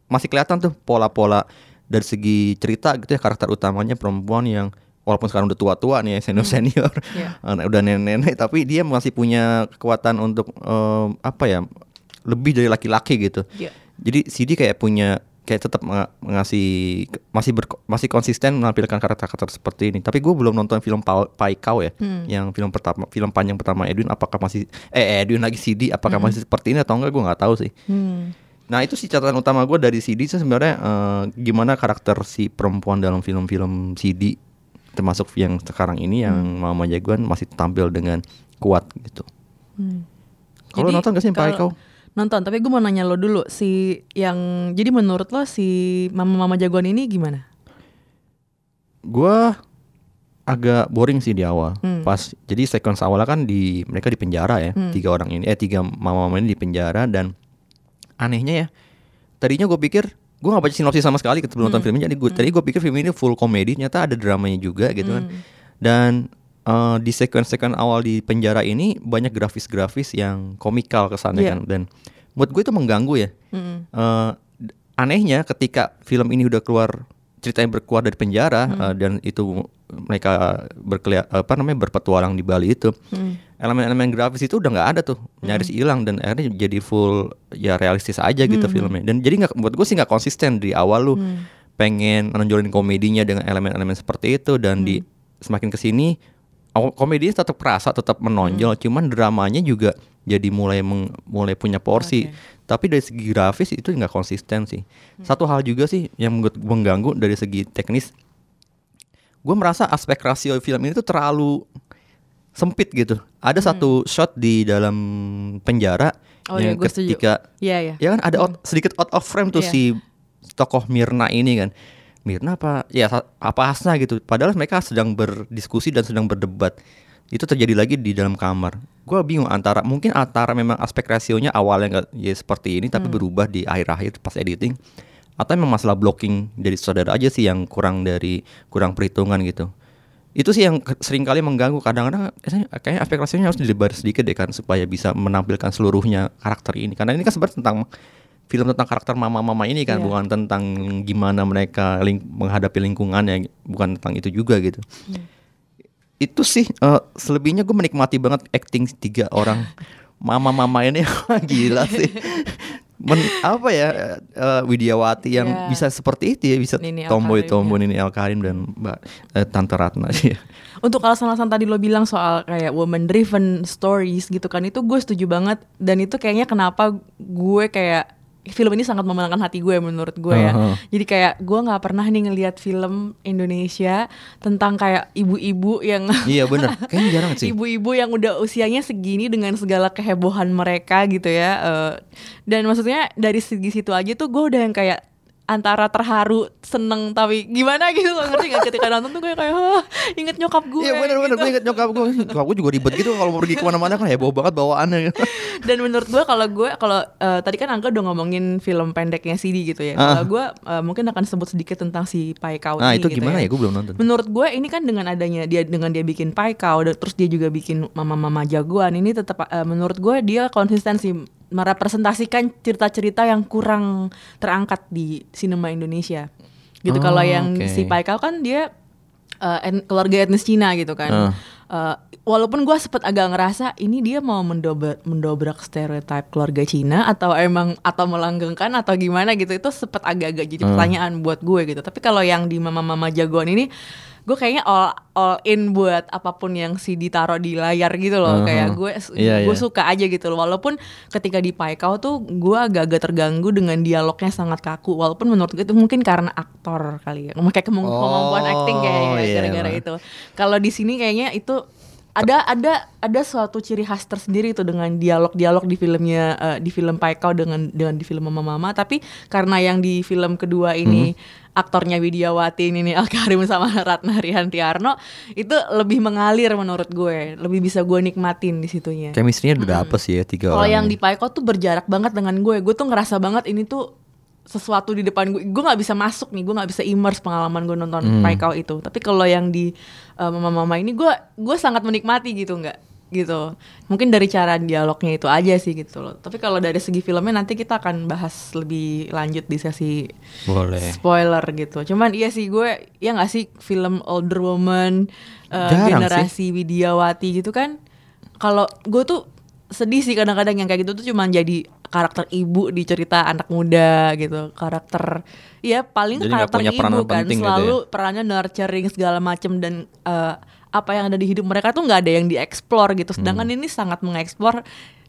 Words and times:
masih 0.06 0.26
kelihatan 0.26 0.58
tuh 0.58 0.74
pola-pola 0.80 1.46
dari 1.84 2.02
segi 2.02 2.38
cerita 2.56 2.94
gitu 2.94 3.10
ya 3.10 3.20
karakter 3.20 3.46
utamanya 3.46 3.94
perempuan 3.94 4.42
yang 4.42 4.68
walaupun 5.06 5.26
sekarang 5.26 5.46
udah 5.46 5.56
tua-tua 5.56 6.02
nih 6.02 6.18
ya 6.18 6.20
senior 6.20 6.44
senior 6.44 6.90
Iya. 7.14 7.38
udah 7.62 7.80
nenek-nenek 7.80 8.34
tapi 8.34 8.66
dia 8.66 8.82
masih 8.82 9.08
punya 9.10 9.42
kekuatan 9.70 10.18
untuk 10.18 10.50
eh, 10.52 11.06
apa 11.22 11.44
ya 11.46 11.62
lebih 12.22 12.52
dari 12.52 12.66
laki-laki 12.66 13.14
gitu 13.22 13.46
Iya. 13.54 13.70
jadi 13.96 14.26
CD 14.26 14.50
kayak 14.52 14.76
punya 14.76 15.16
kayak 15.42 15.62
tetap 15.62 15.78
menga- 15.80 16.10
mengasih 16.18 16.66
masih 17.30 17.54
ber, 17.54 17.70
masih 17.86 18.08
konsisten 18.08 18.58
menampilkan 18.58 18.98
karakter-karakter 18.98 19.46
seperti 19.48 19.94
ini. 19.94 20.02
Tapi 20.02 20.18
gue 20.18 20.34
belum 20.34 20.50
nonton 20.50 20.82
film 20.82 20.98
Pa- 20.98 21.30
Paikau 21.30 21.78
ya, 21.78 21.94
Hmm. 21.94 22.26
yang 22.26 22.50
film 22.50 22.66
pertama 22.68 23.06
film 23.06 23.30
panjang 23.30 23.54
pertama 23.54 23.86
Edwin 23.86 24.10
apakah 24.10 24.42
masih 24.42 24.66
eh 24.90 25.22
Edwin 25.22 25.38
lagi 25.38 25.54
CD 25.54 25.88
apakah 25.88 26.18
Hmm. 26.18 26.26
masih 26.26 26.42
seperti 26.42 26.74
ini 26.74 26.82
atau 26.82 26.98
enggak 26.98 27.14
gue 27.14 27.22
nggak 27.22 27.38
tahu 27.38 27.54
sih. 27.56 27.70
Hmm. 27.86 28.34
Nah 28.66 28.82
itu 28.82 28.98
sih 28.98 29.06
catatan 29.06 29.38
utama 29.38 29.62
gue 29.62 29.78
dari 29.78 30.02
CD 30.02 30.26
sebenarnya 30.26 30.74
eh, 30.74 31.22
gimana 31.38 31.78
karakter 31.78 32.18
si 32.26 32.50
perempuan 32.50 32.98
dalam 32.98 33.22
film-film 33.22 33.94
CD 33.94 34.34
termasuk 34.96 35.28
yang 35.36 35.60
sekarang 35.60 36.00
ini 36.00 36.24
yang 36.24 36.34
Mama 36.56 36.88
Jagoan 36.88 37.22
masih 37.22 37.44
tampil 37.46 37.92
dengan 37.92 38.24
kuat 38.56 38.88
gitu. 38.96 39.20
Kalau 40.72 40.88
Jadi, 40.88 40.96
nonton 40.96 41.10
gak 41.12 41.20
sih 41.20 41.30
kalau- 41.30 41.44
Paikau? 41.44 41.70
Nonton, 42.16 42.40
tapi 42.40 42.58
gue 42.58 42.72
mau 42.72 42.80
nanya 42.80 43.04
lo 43.04 43.12
dulu 43.14 43.44
si 43.44 43.92
yang 44.16 44.72
jadi 44.72 44.88
menurut 44.88 45.28
lo 45.28 45.44
si 45.44 45.68
mama-mama 46.10 46.56
jagoan 46.56 46.88
ini 46.88 47.04
gimana? 47.04 47.44
Gua 49.04 49.52
agak 50.42 50.88
boring 50.88 51.20
sih 51.20 51.36
di 51.36 51.42
awal. 51.42 51.76
Hmm. 51.78 52.00
Pas 52.00 52.16
jadi 52.46 52.64
sequence 52.64 53.04
awalnya 53.04 53.28
kan 53.28 53.44
di 53.44 53.84
mereka 53.84 54.08
di 54.08 54.16
penjara 54.16 54.62
ya, 54.62 54.72
Hmm. 54.72 54.96
tiga 54.96 55.12
orang 55.12 55.28
ini 55.28 55.44
eh 55.44 55.58
tiga 55.58 55.84
mama-mama 55.84 56.40
ini 56.40 56.54
di 56.54 56.58
penjara 56.58 57.04
dan 57.04 57.36
anehnya 58.16 58.64
ya. 58.64 58.66
Tadinya 59.36 59.68
gue 59.68 59.76
pikir 59.78 60.08
gue 60.36 60.48
nggak 60.48 60.62
baca 60.62 60.74
sinopsis 60.74 61.00
sama 61.00 61.16
sekali 61.16 61.40
ketika 61.40 61.56
nonton 61.56 61.78
Hmm. 61.78 61.84
filmnya. 61.84 62.04
Jadi 62.04 62.14
gue 62.14 62.30
tadi 62.30 62.48
gue 62.50 62.62
pikir 62.62 62.78
film 62.78 62.96
ini 62.96 63.10
full 63.10 63.32
komedi, 63.32 63.74
ternyata 63.74 64.04
ada 64.04 64.14
dramanya 64.14 64.58
juga 64.58 64.92
gitu 64.92 65.10
kan. 65.10 65.24
Hmm. 65.26 65.40
Dan 65.76 66.10
eh, 66.62 66.96
di 66.98 67.10
sequence-sequence 67.10 67.74
awal 67.74 68.02
di 68.02 68.18
penjara 68.18 68.60
ini 68.60 68.98
banyak 68.98 69.30
grafis-grafis 69.30 70.12
yang 70.12 70.54
komikal 70.56 71.06
kesannya 71.06 71.40
Iya. 71.40 71.50
kan 71.52 71.60
dan 71.64 71.80
buat 72.32 72.50
gue 72.50 72.60
itu 72.60 72.68
mengganggu 72.68 73.14
ya. 73.16 73.28
Mm. 73.48 73.86
Eh, 73.86 74.30
d- 74.60 74.74
anehnya 74.94 75.40
ketika 75.42 75.94
film 76.02 76.26
ini 76.28 76.44
udah 76.44 76.58
keluar 76.58 77.06
ceritanya 77.38 77.70
berkeluar 77.72 78.02
dari 78.02 78.14
penjara 78.14 78.66
Hmm. 78.66 78.82
eh, 78.82 78.94
dan 78.98 79.12
itu 79.22 79.62
mereka 79.88 80.32
berkelia 80.74 81.22
apa 81.26 81.54
namanya 81.54 81.78
berpetualang 81.80 82.34
di 82.34 82.42
Bali 82.42 82.72
itu 82.72 82.90
Hmm. 83.08 83.38
elemen-elemen 83.56 84.10
grafis 84.10 84.42
itu 84.42 84.58
udah 84.58 84.68
nggak 84.68 84.88
ada 84.88 85.00
tuh 85.00 85.16
nyaris 85.40 85.70
hilang 85.70 86.02
dan 86.02 86.18
akhirnya 86.18 86.50
jadi 86.50 86.78
full 86.78 87.30
ya 87.52 87.74
realistis 87.74 88.18
aja 88.18 88.42
gitu 88.42 88.62
Hmm. 88.62 88.74
filmnya 88.74 89.02
dan 89.04 89.20
jadi 89.20 89.46
nggak 89.46 89.54
buat 89.54 89.72
gue 89.72 89.84
sih 89.84 89.94
nggak 89.94 90.08
konsisten 90.08 90.58
di 90.58 90.74
awal 90.74 91.00
lu 91.02 91.14
Hmm. 91.14 91.46
pengen 91.76 92.30
menonjolin 92.30 92.68
komedinya 92.68 93.22
dengan 93.22 93.44
elemen-elemen 93.44 93.94
seperti 93.94 94.34
itu 94.34 94.56
dan 94.56 94.82
di 94.82 94.98
Hmm. 94.98 95.06
semakin 95.38 95.68
ke 95.68 95.78
sini 95.78 96.18
komedinya 96.92 97.40
tetap 97.40 97.56
kerasa 97.56 97.88
tetap 97.90 98.18
menonjol 98.18 98.74
Hmm. 98.74 98.80
cuman 98.80 99.04
dramanya 99.06 99.60
juga 99.60 99.94
jadi 100.26 100.50
mulai 100.50 100.82
meng- 100.82 101.14
mulai 101.24 101.54
punya 101.54 101.78
porsi 101.78 102.28
tapi 102.66 102.90
dari 102.90 102.98
segi 102.98 103.30
grafis 103.30 103.70
itu 103.70 103.88
nggak 103.88 104.10
konsisten 104.10 104.66
sih 104.66 104.82
Hmm. 104.82 105.22
satu 105.22 105.46
hal 105.46 105.62
juga 105.62 105.86
sih 105.86 106.10
yang 106.16 106.36
mengganggu 106.42 107.14
dari 107.14 107.32
segi 107.32 107.62
teknis 107.64 108.10
gue 109.46 109.54
merasa 109.54 109.86
aspek 109.86 110.18
rasio 110.18 110.58
film 110.58 110.82
ini 110.82 110.92
tuh 110.92 111.06
terlalu 111.06 111.62
sempit 112.50 112.90
gitu 112.90 113.14
ada 113.38 113.60
satu 113.60 114.02
shot 114.04 114.34
di 114.34 114.64
dalam 114.64 114.96
penjara 115.62 116.10
Hmm. 116.46 116.54
Oh 116.54 116.58
iya, 116.62 116.70
yang 116.70 116.78
setuju. 116.78 117.10
ketika 117.10 117.32
Iya, 117.58 117.78
iya. 117.80 117.94
ya 117.98 118.08
kan 118.14 118.22
ada 118.22 118.38
out- 118.38 118.62
sedikit 118.62 118.94
out 118.96 119.10
of 119.10 119.22
frame 119.22 119.50
tuh 119.50 119.58
Iya. 119.58 119.66
si 119.66 119.82
tokoh 120.54 120.86
Mirna 120.86 121.26
ini 121.26 121.58
kan 121.58 121.74
Mirna 122.22 122.54
apa 122.54 122.86
ya 122.88 123.10
apa 123.36 123.62
Hasna 123.66 123.98
gitu 123.98 124.22
padahal 124.22 124.54
mereka 124.54 124.78
sedang 124.78 125.10
berdiskusi 125.10 125.90
dan 125.90 126.02
sedang 126.02 126.26
berdebat 126.26 126.78
itu 127.28 127.42
terjadi 127.42 127.74
lagi 127.74 127.94
di 127.94 128.14
dalam 128.14 128.38
kamar 128.38 128.78
gue 129.02 129.18
bingung 129.22 129.46
antara 129.46 129.82
mungkin 129.82 130.14
antara 130.14 130.54
memang 130.54 130.78
aspek 130.78 131.02
rasionya 131.04 131.50
awalnya 131.50 131.86
nggak 131.98 132.06
ya 132.14 132.30
seperti 132.30 132.78
ini 132.78 132.86
tapi 132.86 133.10
berubah 133.10 133.46
di 133.46 133.62
akhir-akhir 133.62 134.22
pas 134.22 134.34
editing 134.34 134.78
atau 135.36 135.52
memang 135.52 135.70
masalah 135.70 135.92
blocking 135.92 136.48
dari 136.52 136.74
saudara 136.74 137.12
aja 137.12 137.28
sih 137.28 137.44
yang 137.44 137.64
kurang 137.64 138.02
dari 138.02 138.40
kurang 138.66 138.92
perhitungan 138.92 139.36
gitu. 139.44 139.68
Itu 140.32 140.52
sih 140.52 140.64
yang 140.64 140.80
ke- 140.80 141.00
sering 141.00 141.24
kali 141.24 141.40
mengganggu. 141.40 141.80
Kadang-kadang 141.80 142.28
eh, 142.32 142.52
kayaknya 142.76 143.00
aspek 143.00 143.16
rasionya 143.16 143.46
harus 143.46 143.56
dilebar 143.56 143.88
sedikit 143.90 144.20
deh 144.20 144.32
kan 144.32 144.48
supaya 144.50 144.84
bisa 144.84 145.12
menampilkan 145.12 145.68
seluruhnya 145.70 146.28
karakter 146.36 146.76
ini. 146.76 146.92
Karena 146.92 147.12
ini 147.12 147.20
kan 147.20 147.32
sebenarnya 147.32 147.56
tentang 147.56 147.76
film 148.46 148.68
tentang 148.68 148.86
karakter 148.86 149.12
mama-mama 149.12 149.64
ini 149.64 149.82
kan 149.82 149.98
Iya. 149.98 150.04
bukan 150.04 150.24
tentang 150.26 150.62
gimana 151.02 151.42
mereka 151.42 151.98
ling- 151.98 152.22
menghadapi 152.22 152.78
lingkungannya 152.78 153.44
bukan 153.62 153.96
tentang 153.96 154.12
itu 154.14 154.28
juga 154.30 154.60
gitu. 154.60 154.78
Itu 156.16 156.44
sih 156.44 156.64
eh, 156.64 157.00
selebihnya 157.12 157.60
gue 157.60 157.72
menikmati 157.72 158.16
banget 158.16 158.44
acting 158.50 158.88
tiga 158.94 159.28
orang 159.30 159.64
mama-mama 160.20 160.80
ini. 160.80 161.00
Gila 161.48 161.84
sih 161.86 162.08
men- 162.96 163.28
apa 163.40 163.68
ya 163.68 163.88
eh, 164.18 164.62
Widiawati 164.64 165.30
yang 165.30 165.48
Iya. 165.48 165.68
bisa 165.68 165.86
seperti 165.88 166.34
itu 166.34 166.44
ya 166.48 166.56
bisa 166.56 166.76
tomboy 167.06 167.42
tomboy 167.42 167.76
ya. 167.76 167.82
Nini 167.82 167.96
Al 167.96 168.10
Karim 168.10 168.40
dan 168.40 168.72
Mbak 168.72 168.98
eh, 169.32 169.46
Tante 169.46 169.74
Ratna 169.74 170.08
sih. 170.10 170.32
Untuk 170.86 171.00
alasan-alasan 171.00 171.48
tadi 171.48 171.64
lo 171.64 171.76
bilang 171.76 172.04
soal 172.04 172.44
kayak 172.44 172.70
woman 172.70 173.04
driven 173.04 173.62
stories 173.62 174.28
gitu 174.28 174.46
kan 174.46 174.60
itu 174.62 174.80
gue 174.80 174.98
setuju 174.98 175.24
banget 175.24 175.58
dan 175.76 175.98
itu 175.98 176.16
kayaknya 176.16 176.44
kenapa 176.44 176.92
gue 177.16 177.64
kayak 177.66 178.12
film 178.52 178.72
ini 178.74 178.86
sangat 178.86 179.02
memenangkan 179.02 179.42
hati 179.42 179.58
gue 179.62 179.78
menurut 179.78 180.14
gue 180.18 180.36
ya. 180.36 180.52
Aha. 180.54 180.78
Jadi 180.90 181.04
kayak 181.04 181.34
gue 181.42 181.58
nggak 181.66 181.82
pernah 181.82 182.06
nih 182.06 182.22
ngelihat 182.30 182.56
film 182.62 183.18
Indonesia 183.26 184.06
tentang 184.38 184.78
kayak 184.78 185.10
ibu-ibu 185.16 185.82
yang 185.82 186.06
iya 186.30 186.46
bener, 186.46 186.74
kayaknya 186.86 187.10
jarang 187.10 187.32
sih. 187.34 187.50
ibu-ibu 187.50 187.90
yang 187.96 188.10
udah 188.14 188.38
usianya 188.38 188.82
segini 188.82 189.26
dengan 189.26 189.54
segala 189.58 189.90
kehebohan 189.90 190.52
mereka 190.52 191.04
gitu 191.10 191.26
ya 191.26 191.50
eh, 191.62 191.92
dan 192.46 192.66
maksudnya 192.68 193.10
dari 193.18 193.42
segi 193.42 193.70
situ 193.74 193.90
aja 193.90 194.14
tuh 194.14 194.30
gue 194.30 194.42
udah 194.54 194.60
yang 194.62 194.74
kayak 194.74 195.02
antara 195.46 195.86
terharu 195.86 196.50
seneng 196.58 197.10
tapi 197.10 197.46
gimana 197.46 197.90
gitu 197.90 198.06
loh 198.08 198.26
ngerti 198.26 198.46
gak 198.48 198.66
ketika 198.66 198.86
nonton 198.88 199.10
tuh 199.10 199.20
kayak 199.20 199.36
kayak 199.36 199.54
"Hah, 199.54 199.82
inget 200.12 200.36
nyokap 200.36 200.64
gue 200.64 200.82
Iya 200.82 200.94
bener 200.96 201.16
bener, 201.16 201.36
gitu. 201.36 201.46
inget 201.48 201.62
nyokap 201.62 201.88
gue 201.88 202.04
Nyokap 202.20 202.44
gue 202.44 202.56
juga 202.56 202.70
ribet 202.70 202.92
gitu 202.96 203.10
kalau 203.12 203.30
mau 203.30 203.38
pergi 203.38 203.54
ke 203.54 203.62
mana-mana 203.62 203.94
kan 203.94 204.04
heboh 204.04 204.30
banget 204.30 204.52
bawaannya 204.52 205.14
dan 205.68 205.76
menurut 205.78 206.04
gue 206.04 206.18
kalau 206.20 206.46
gue 206.46 206.68
kalau 206.76 206.98
eh, 207.00 207.40
tadi 207.40 207.56
kan 207.56 207.68
Angga 207.68 207.88
udah 207.88 208.04
ngomongin 208.04 208.58
film 208.58 208.90
pendeknya 208.90 209.34
CD 209.34 209.62
gitu 209.64 209.80
ya 209.80 209.94
Ah. 209.94 210.18
kalau 210.18 210.24
gue 210.28 210.44
eh, 210.66 210.82
mungkin 210.82 211.06
akan 211.06 211.22
sebut 211.22 211.48
sedikit 211.48 211.78
tentang 211.78 212.04
si 212.04 212.34
Pai 212.34 212.58
Kau 212.58 212.76
Nah 212.76 212.92
itu 212.92 213.06
gitu 213.06 213.16
gimana 213.16 213.38
ya. 213.38 213.46
ya, 213.46 213.48
gue 213.48 213.60
belum 213.60 213.72
nonton 213.72 213.92
Menurut 213.96 214.26
gue 214.26 214.46
ini 214.50 214.66
kan 214.66 214.82
dengan 214.82 215.06
adanya 215.06 215.46
dia 215.46 215.62
dengan 215.62 215.88
dia 215.88 216.02
bikin 216.02 216.30
Pai 216.30 216.52
Kau 216.52 216.82
dan 216.82 216.92
terus 216.92 217.14
dia 217.14 217.26
juga 217.26 217.46
bikin 217.48 217.86
mama-mama 217.92 218.42
jagoan 218.42 218.92
ini 218.92 219.14
tetap 219.14 219.40
eh, 219.44 219.62
menurut 219.62 219.96
gue 219.96 220.16
dia 220.20 220.50
konsistensi 220.50 221.14
merepresentasikan 221.48 222.50
cerita-cerita 222.60 223.22
yang 223.22 223.42
kurang 223.42 224.10
terangkat 224.38 224.82
di 224.88 225.22
sinema 225.30 225.70
Indonesia. 225.70 226.28
Gitu 226.80 226.98
Oh, 226.98 227.04
kalau 227.04 227.22
yang 227.22 227.54
oke. 227.54 227.66
si 227.66 227.82
Pai 227.84 228.02
Kau 228.02 228.18
kan 228.18 228.42
dia 228.42 228.70
en- 229.62 229.84
keluarga 229.84 230.22
etnis 230.22 230.46
Cina 230.46 230.72
gitu 230.74 230.94
kan. 230.94 231.10
Ah. 231.10 231.32
Eh, 231.66 231.94
walaupun 232.22 232.62
gue 232.62 232.78
sempet 232.78 233.02
agak 233.02 233.34
ngerasa 233.34 233.74
ini 233.82 233.98
dia 233.98 234.22
mau 234.22 234.38
mendobrak 234.46 235.02
mendobrak 235.02 235.58
stereotip 235.58 236.30
keluarga 236.30 236.62
Cina 236.62 237.10
atau 237.10 237.34
emang 237.34 237.74
atau 237.82 238.06
melanggengkan 238.06 238.70
atau 238.70 238.94
gimana 238.94 239.34
gitu 239.34 239.50
itu 239.50 239.70
sempet 239.74 239.98
agak-agak 240.06 240.46
jadi 240.46 240.62
pertanyaan 240.62 241.26
buat 241.26 241.42
gue 241.42 241.74
gitu. 241.74 241.82
Tapi 241.82 241.98
kalau 241.98 242.22
yang 242.22 242.46
di 242.46 242.62
mama-mama 242.62 243.10
jagoan 243.10 243.50
ini 243.50 243.66
gue 244.26 244.34
kayaknya 244.34 244.66
all 244.66 244.90
all 245.14 245.38
in 245.46 245.70
buat 245.70 246.10
apa 246.10 246.34
pun 246.34 246.52
yang 246.52 246.74
si 246.76 246.98
ditaruh 246.98 247.38
di 247.38 247.54
layar 247.54 247.94
gitu 247.94 248.18
loh. 248.18 248.42
Uh-huh. 248.42 248.46
Kayak 248.46 248.74
gue 248.74 248.90
Iya, 249.14 249.46
gue 249.46 249.54
iya. 249.54 249.62
suka 249.62 249.86
aja 249.86 250.04
gitu 250.04 250.26
loh. 250.28 250.42
Walaupun 250.42 250.76
ketika 251.08 251.38
di 251.38 251.54
Paikau 251.54 251.96
tuh 251.96 252.20
gue 252.20 252.58
agak-agak 252.58 253.06
terganggu 253.06 253.54
dengan 253.54 253.78
dialognya 253.80 254.28
sangat 254.28 254.58
kaku. 254.60 254.98
Walaupun 254.98 255.30
menurut 255.30 255.54
gue 255.54 255.62
itu 255.62 255.72
mungkin 255.72 256.02
karena 256.02 256.34
aktor 256.34 256.98
kali 257.06 257.30
ya. 257.30 257.38
Kayak 257.38 257.70
Oh, 257.70 258.02
kemampuan 258.02 258.44
acting 258.44 258.76
kayaknya 258.82 259.08
iya, 259.22 259.34
gara-gara 259.38 259.70
emang. 259.70 259.80
itu. 259.80 259.94
Kalau 260.34 260.56
di 260.58 260.70
sini 260.74 260.98
kayaknya 260.98 261.30
itu 261.30 261.54
ada 262.16 262.40
ada 262.48 262.88
ada 263.04 263.20
suatu 263.20 263.60
ciri 263.60 263.84
khas 263.84 264.08
tersendiri 264.08 264.56
itu 264.56 264.64
dengan 264.64 264.88
dialog-dialog 264.96 265.68
di 265.68 265.76
filmnya 265.76 266.24
eh, 266.40 266.58
di 266.64 266.72
film 266.72 266.96
Paikau 266.96 267.36
dengan 267.36 267.68
dengan 267.68 268.00
di 268.00 268.04
film 268.08 268.32
Mama 268.32 268.56
Mama. 268.56 268.72
Tapi 268.72 269.04
karena 269.28 269.60
yang 269.60 269.84
di 269.84 270.00
film 270.00 270.40
kedua 270.40 270.72
ini 270.72 271.12
aktornya 271.52 272.00
Widiawati 272.00 272.72
ini 272.72 272.80
nih 272.88 272.96
Al 272.96 273.08
Karim 273.08 273.44
sama 273.44 273.68
Ratna 273.88 274.16
Rihantiarno 274.16 274.96
itu 275.36 275.56
lebih 275.76 276.00
mengalir 276.00 276.56
menurut 276.56 276.88
gue. 276.88 277.36
Lebih 277.36 277.60
bisa 277.60 277.84
gue 277.84 278.00
nikmatin 278.00 278.64
di 278.64 278.68
situnya. 278.72 279.12
Chemistry-nya 279.12 279.60
udah 279.60 279.84
dapet 279.84 279.98
sih 280.00 280.16
ya 280.16 280.24
tiga 280.24 280.56
kalau 280.56 280.64
yang 280.64 280.88
di 280.88 280.96
Paiko 280.96 281.28
tuh 281.28 281.44
berjarak 281.44 281.84
banget 281.84 282.16
dengan 282.16 282.40
gue. 282.40 282.64
Gue 282.64 282.72
tuh 282.72 282.88
ngerasa 282.88 283.20
banget 283.20 283.44
ini 283.44 283.68
tuh 283.68 284.05
sesuatu 284.46 284.94
di 284.94 285.02
depan 285.02 285.34
gue. 285.34 285.42
Gue 285.50 285.62
nggak 285.66 285.80
bisa 285.82 285.92
masuk 285.92 286.30
nih. 286.30 286.46
Gue 286.46 286.54
nggak 286.54 286.70
bisa 286.70 286.82
immerse 286.86 287.20
pengalaman 287.20 287.66
gue 287.66 287.76
nonton 287.76 288.02
Hmm. 288.06 288.22
Itu. 288.54 288.78
Tapi 288.78 288.98
kalau 289.02 289.26
yang 289.26 289.50
di 289.50 289.74
uh, 290.16 290.30
mama-mama 290.30 290.78
ini 290.78 290.94
gue 290.94 291.10
gue 291.36 291.56
sangat 291.58 291.82
menikmati 291.82 292.32
gitu 292.32 292.54
nggak 292.56 292.78
gitu. 293.10 293.54
Mungkin 293.86 294.10
dari 294.10 294.26
cara 294.26 294.58
dialognya 294.58 295.18
itu 295.18 295.26
aja 295.26 295.54
sih 295.58 295.74
gitu 295.74 296.02
loh. 296.02 296.14
Tapi 296.18 296.38
kalau 296.38 296.58
dari 296.58 296.78
segi 296.78 297.02
filmnya 297.02 297.42
nanti 297.42 297.58
kita 297.58 297.78
akan 297.78 298.06
bahas 298.06 298.54
lebih 298.54 299.10
lanjut 299.10 299.46
di 299.46 299.58
sesi 299.58 299.92
Boleh 300.46 300.94
spoiler 300.94 301.42
gitu. 301.54 301.82
Cuman 301.82 302.14
iya 302.14 302.30
sih 302.30 302.46
gue 302.50 302.90
ya 303.02 303.14
nggak 303.14 303.30
sih 303.30 303.50
film 303.58 304.02
older 304.06 304.38
woman 304.42 305.10
uh, 305.50 305.70
Jarang 305.70 306.02
generasi 306.02 306.54
Widiawati 306.54 307.42
gitu 307.42 307.50
kan. 307.50 307.78
Kalau 308.38 308.66
gue 308.86 309.02
tuh 309.06 309.26
sedih 309.66 310.02
sih 310.02 310.14
kadang-kadang 310.14 310.62
yang 310.62 310.70
kayak 310.70 310.86
gitu 310.86 310.94
tuh 310.94 311.06
cuman 311.10 311.30
jadi 311.34 311.66
karakter 311.96 312.24
ibu 312.28 312.68
di 312.68 312.82
cerita 312.84 313.24
anak 313.24 313.48
muda 313.48 314.12
gitu. 314.20 314.52
Karakter 314.52 315.24
ya 315.64 315.80
paling 315.80 316.20
Jadi 316.20 316.32
karakter 316.32 316.58
punya 316.60 316.72
ibu 316.76 317.00
kan 317.08 317.24
penting 317.24 317.38
gitu 317.40 317.48
selalu 317.48 317.76
perannya 317.88 318.22
nurturing 318.22 318.86
segala 318.92 319.18
macem 319.18 319.56
dan 319.56 319.88
eh, 320.04 320.34
apa 320.68 320.90
yang 320.92 321.08
ada 321.08 321.16
di 321.16 321.24
hidup 321.24 321.48
mereka 321.48 321.72
tuh 321.72 321.88
nggak 321.88 322.04
ada 322.04 322.12
yang 322.20 322.26
dieksplor 322.28 322.92
gitu. 323.00 323.16
Sedangkan 323.16 323.48
Hmm. 323.48 323.56
ini 323.56 323.66
sangat 323.72 324.04
mengeksplor 324.04 324.60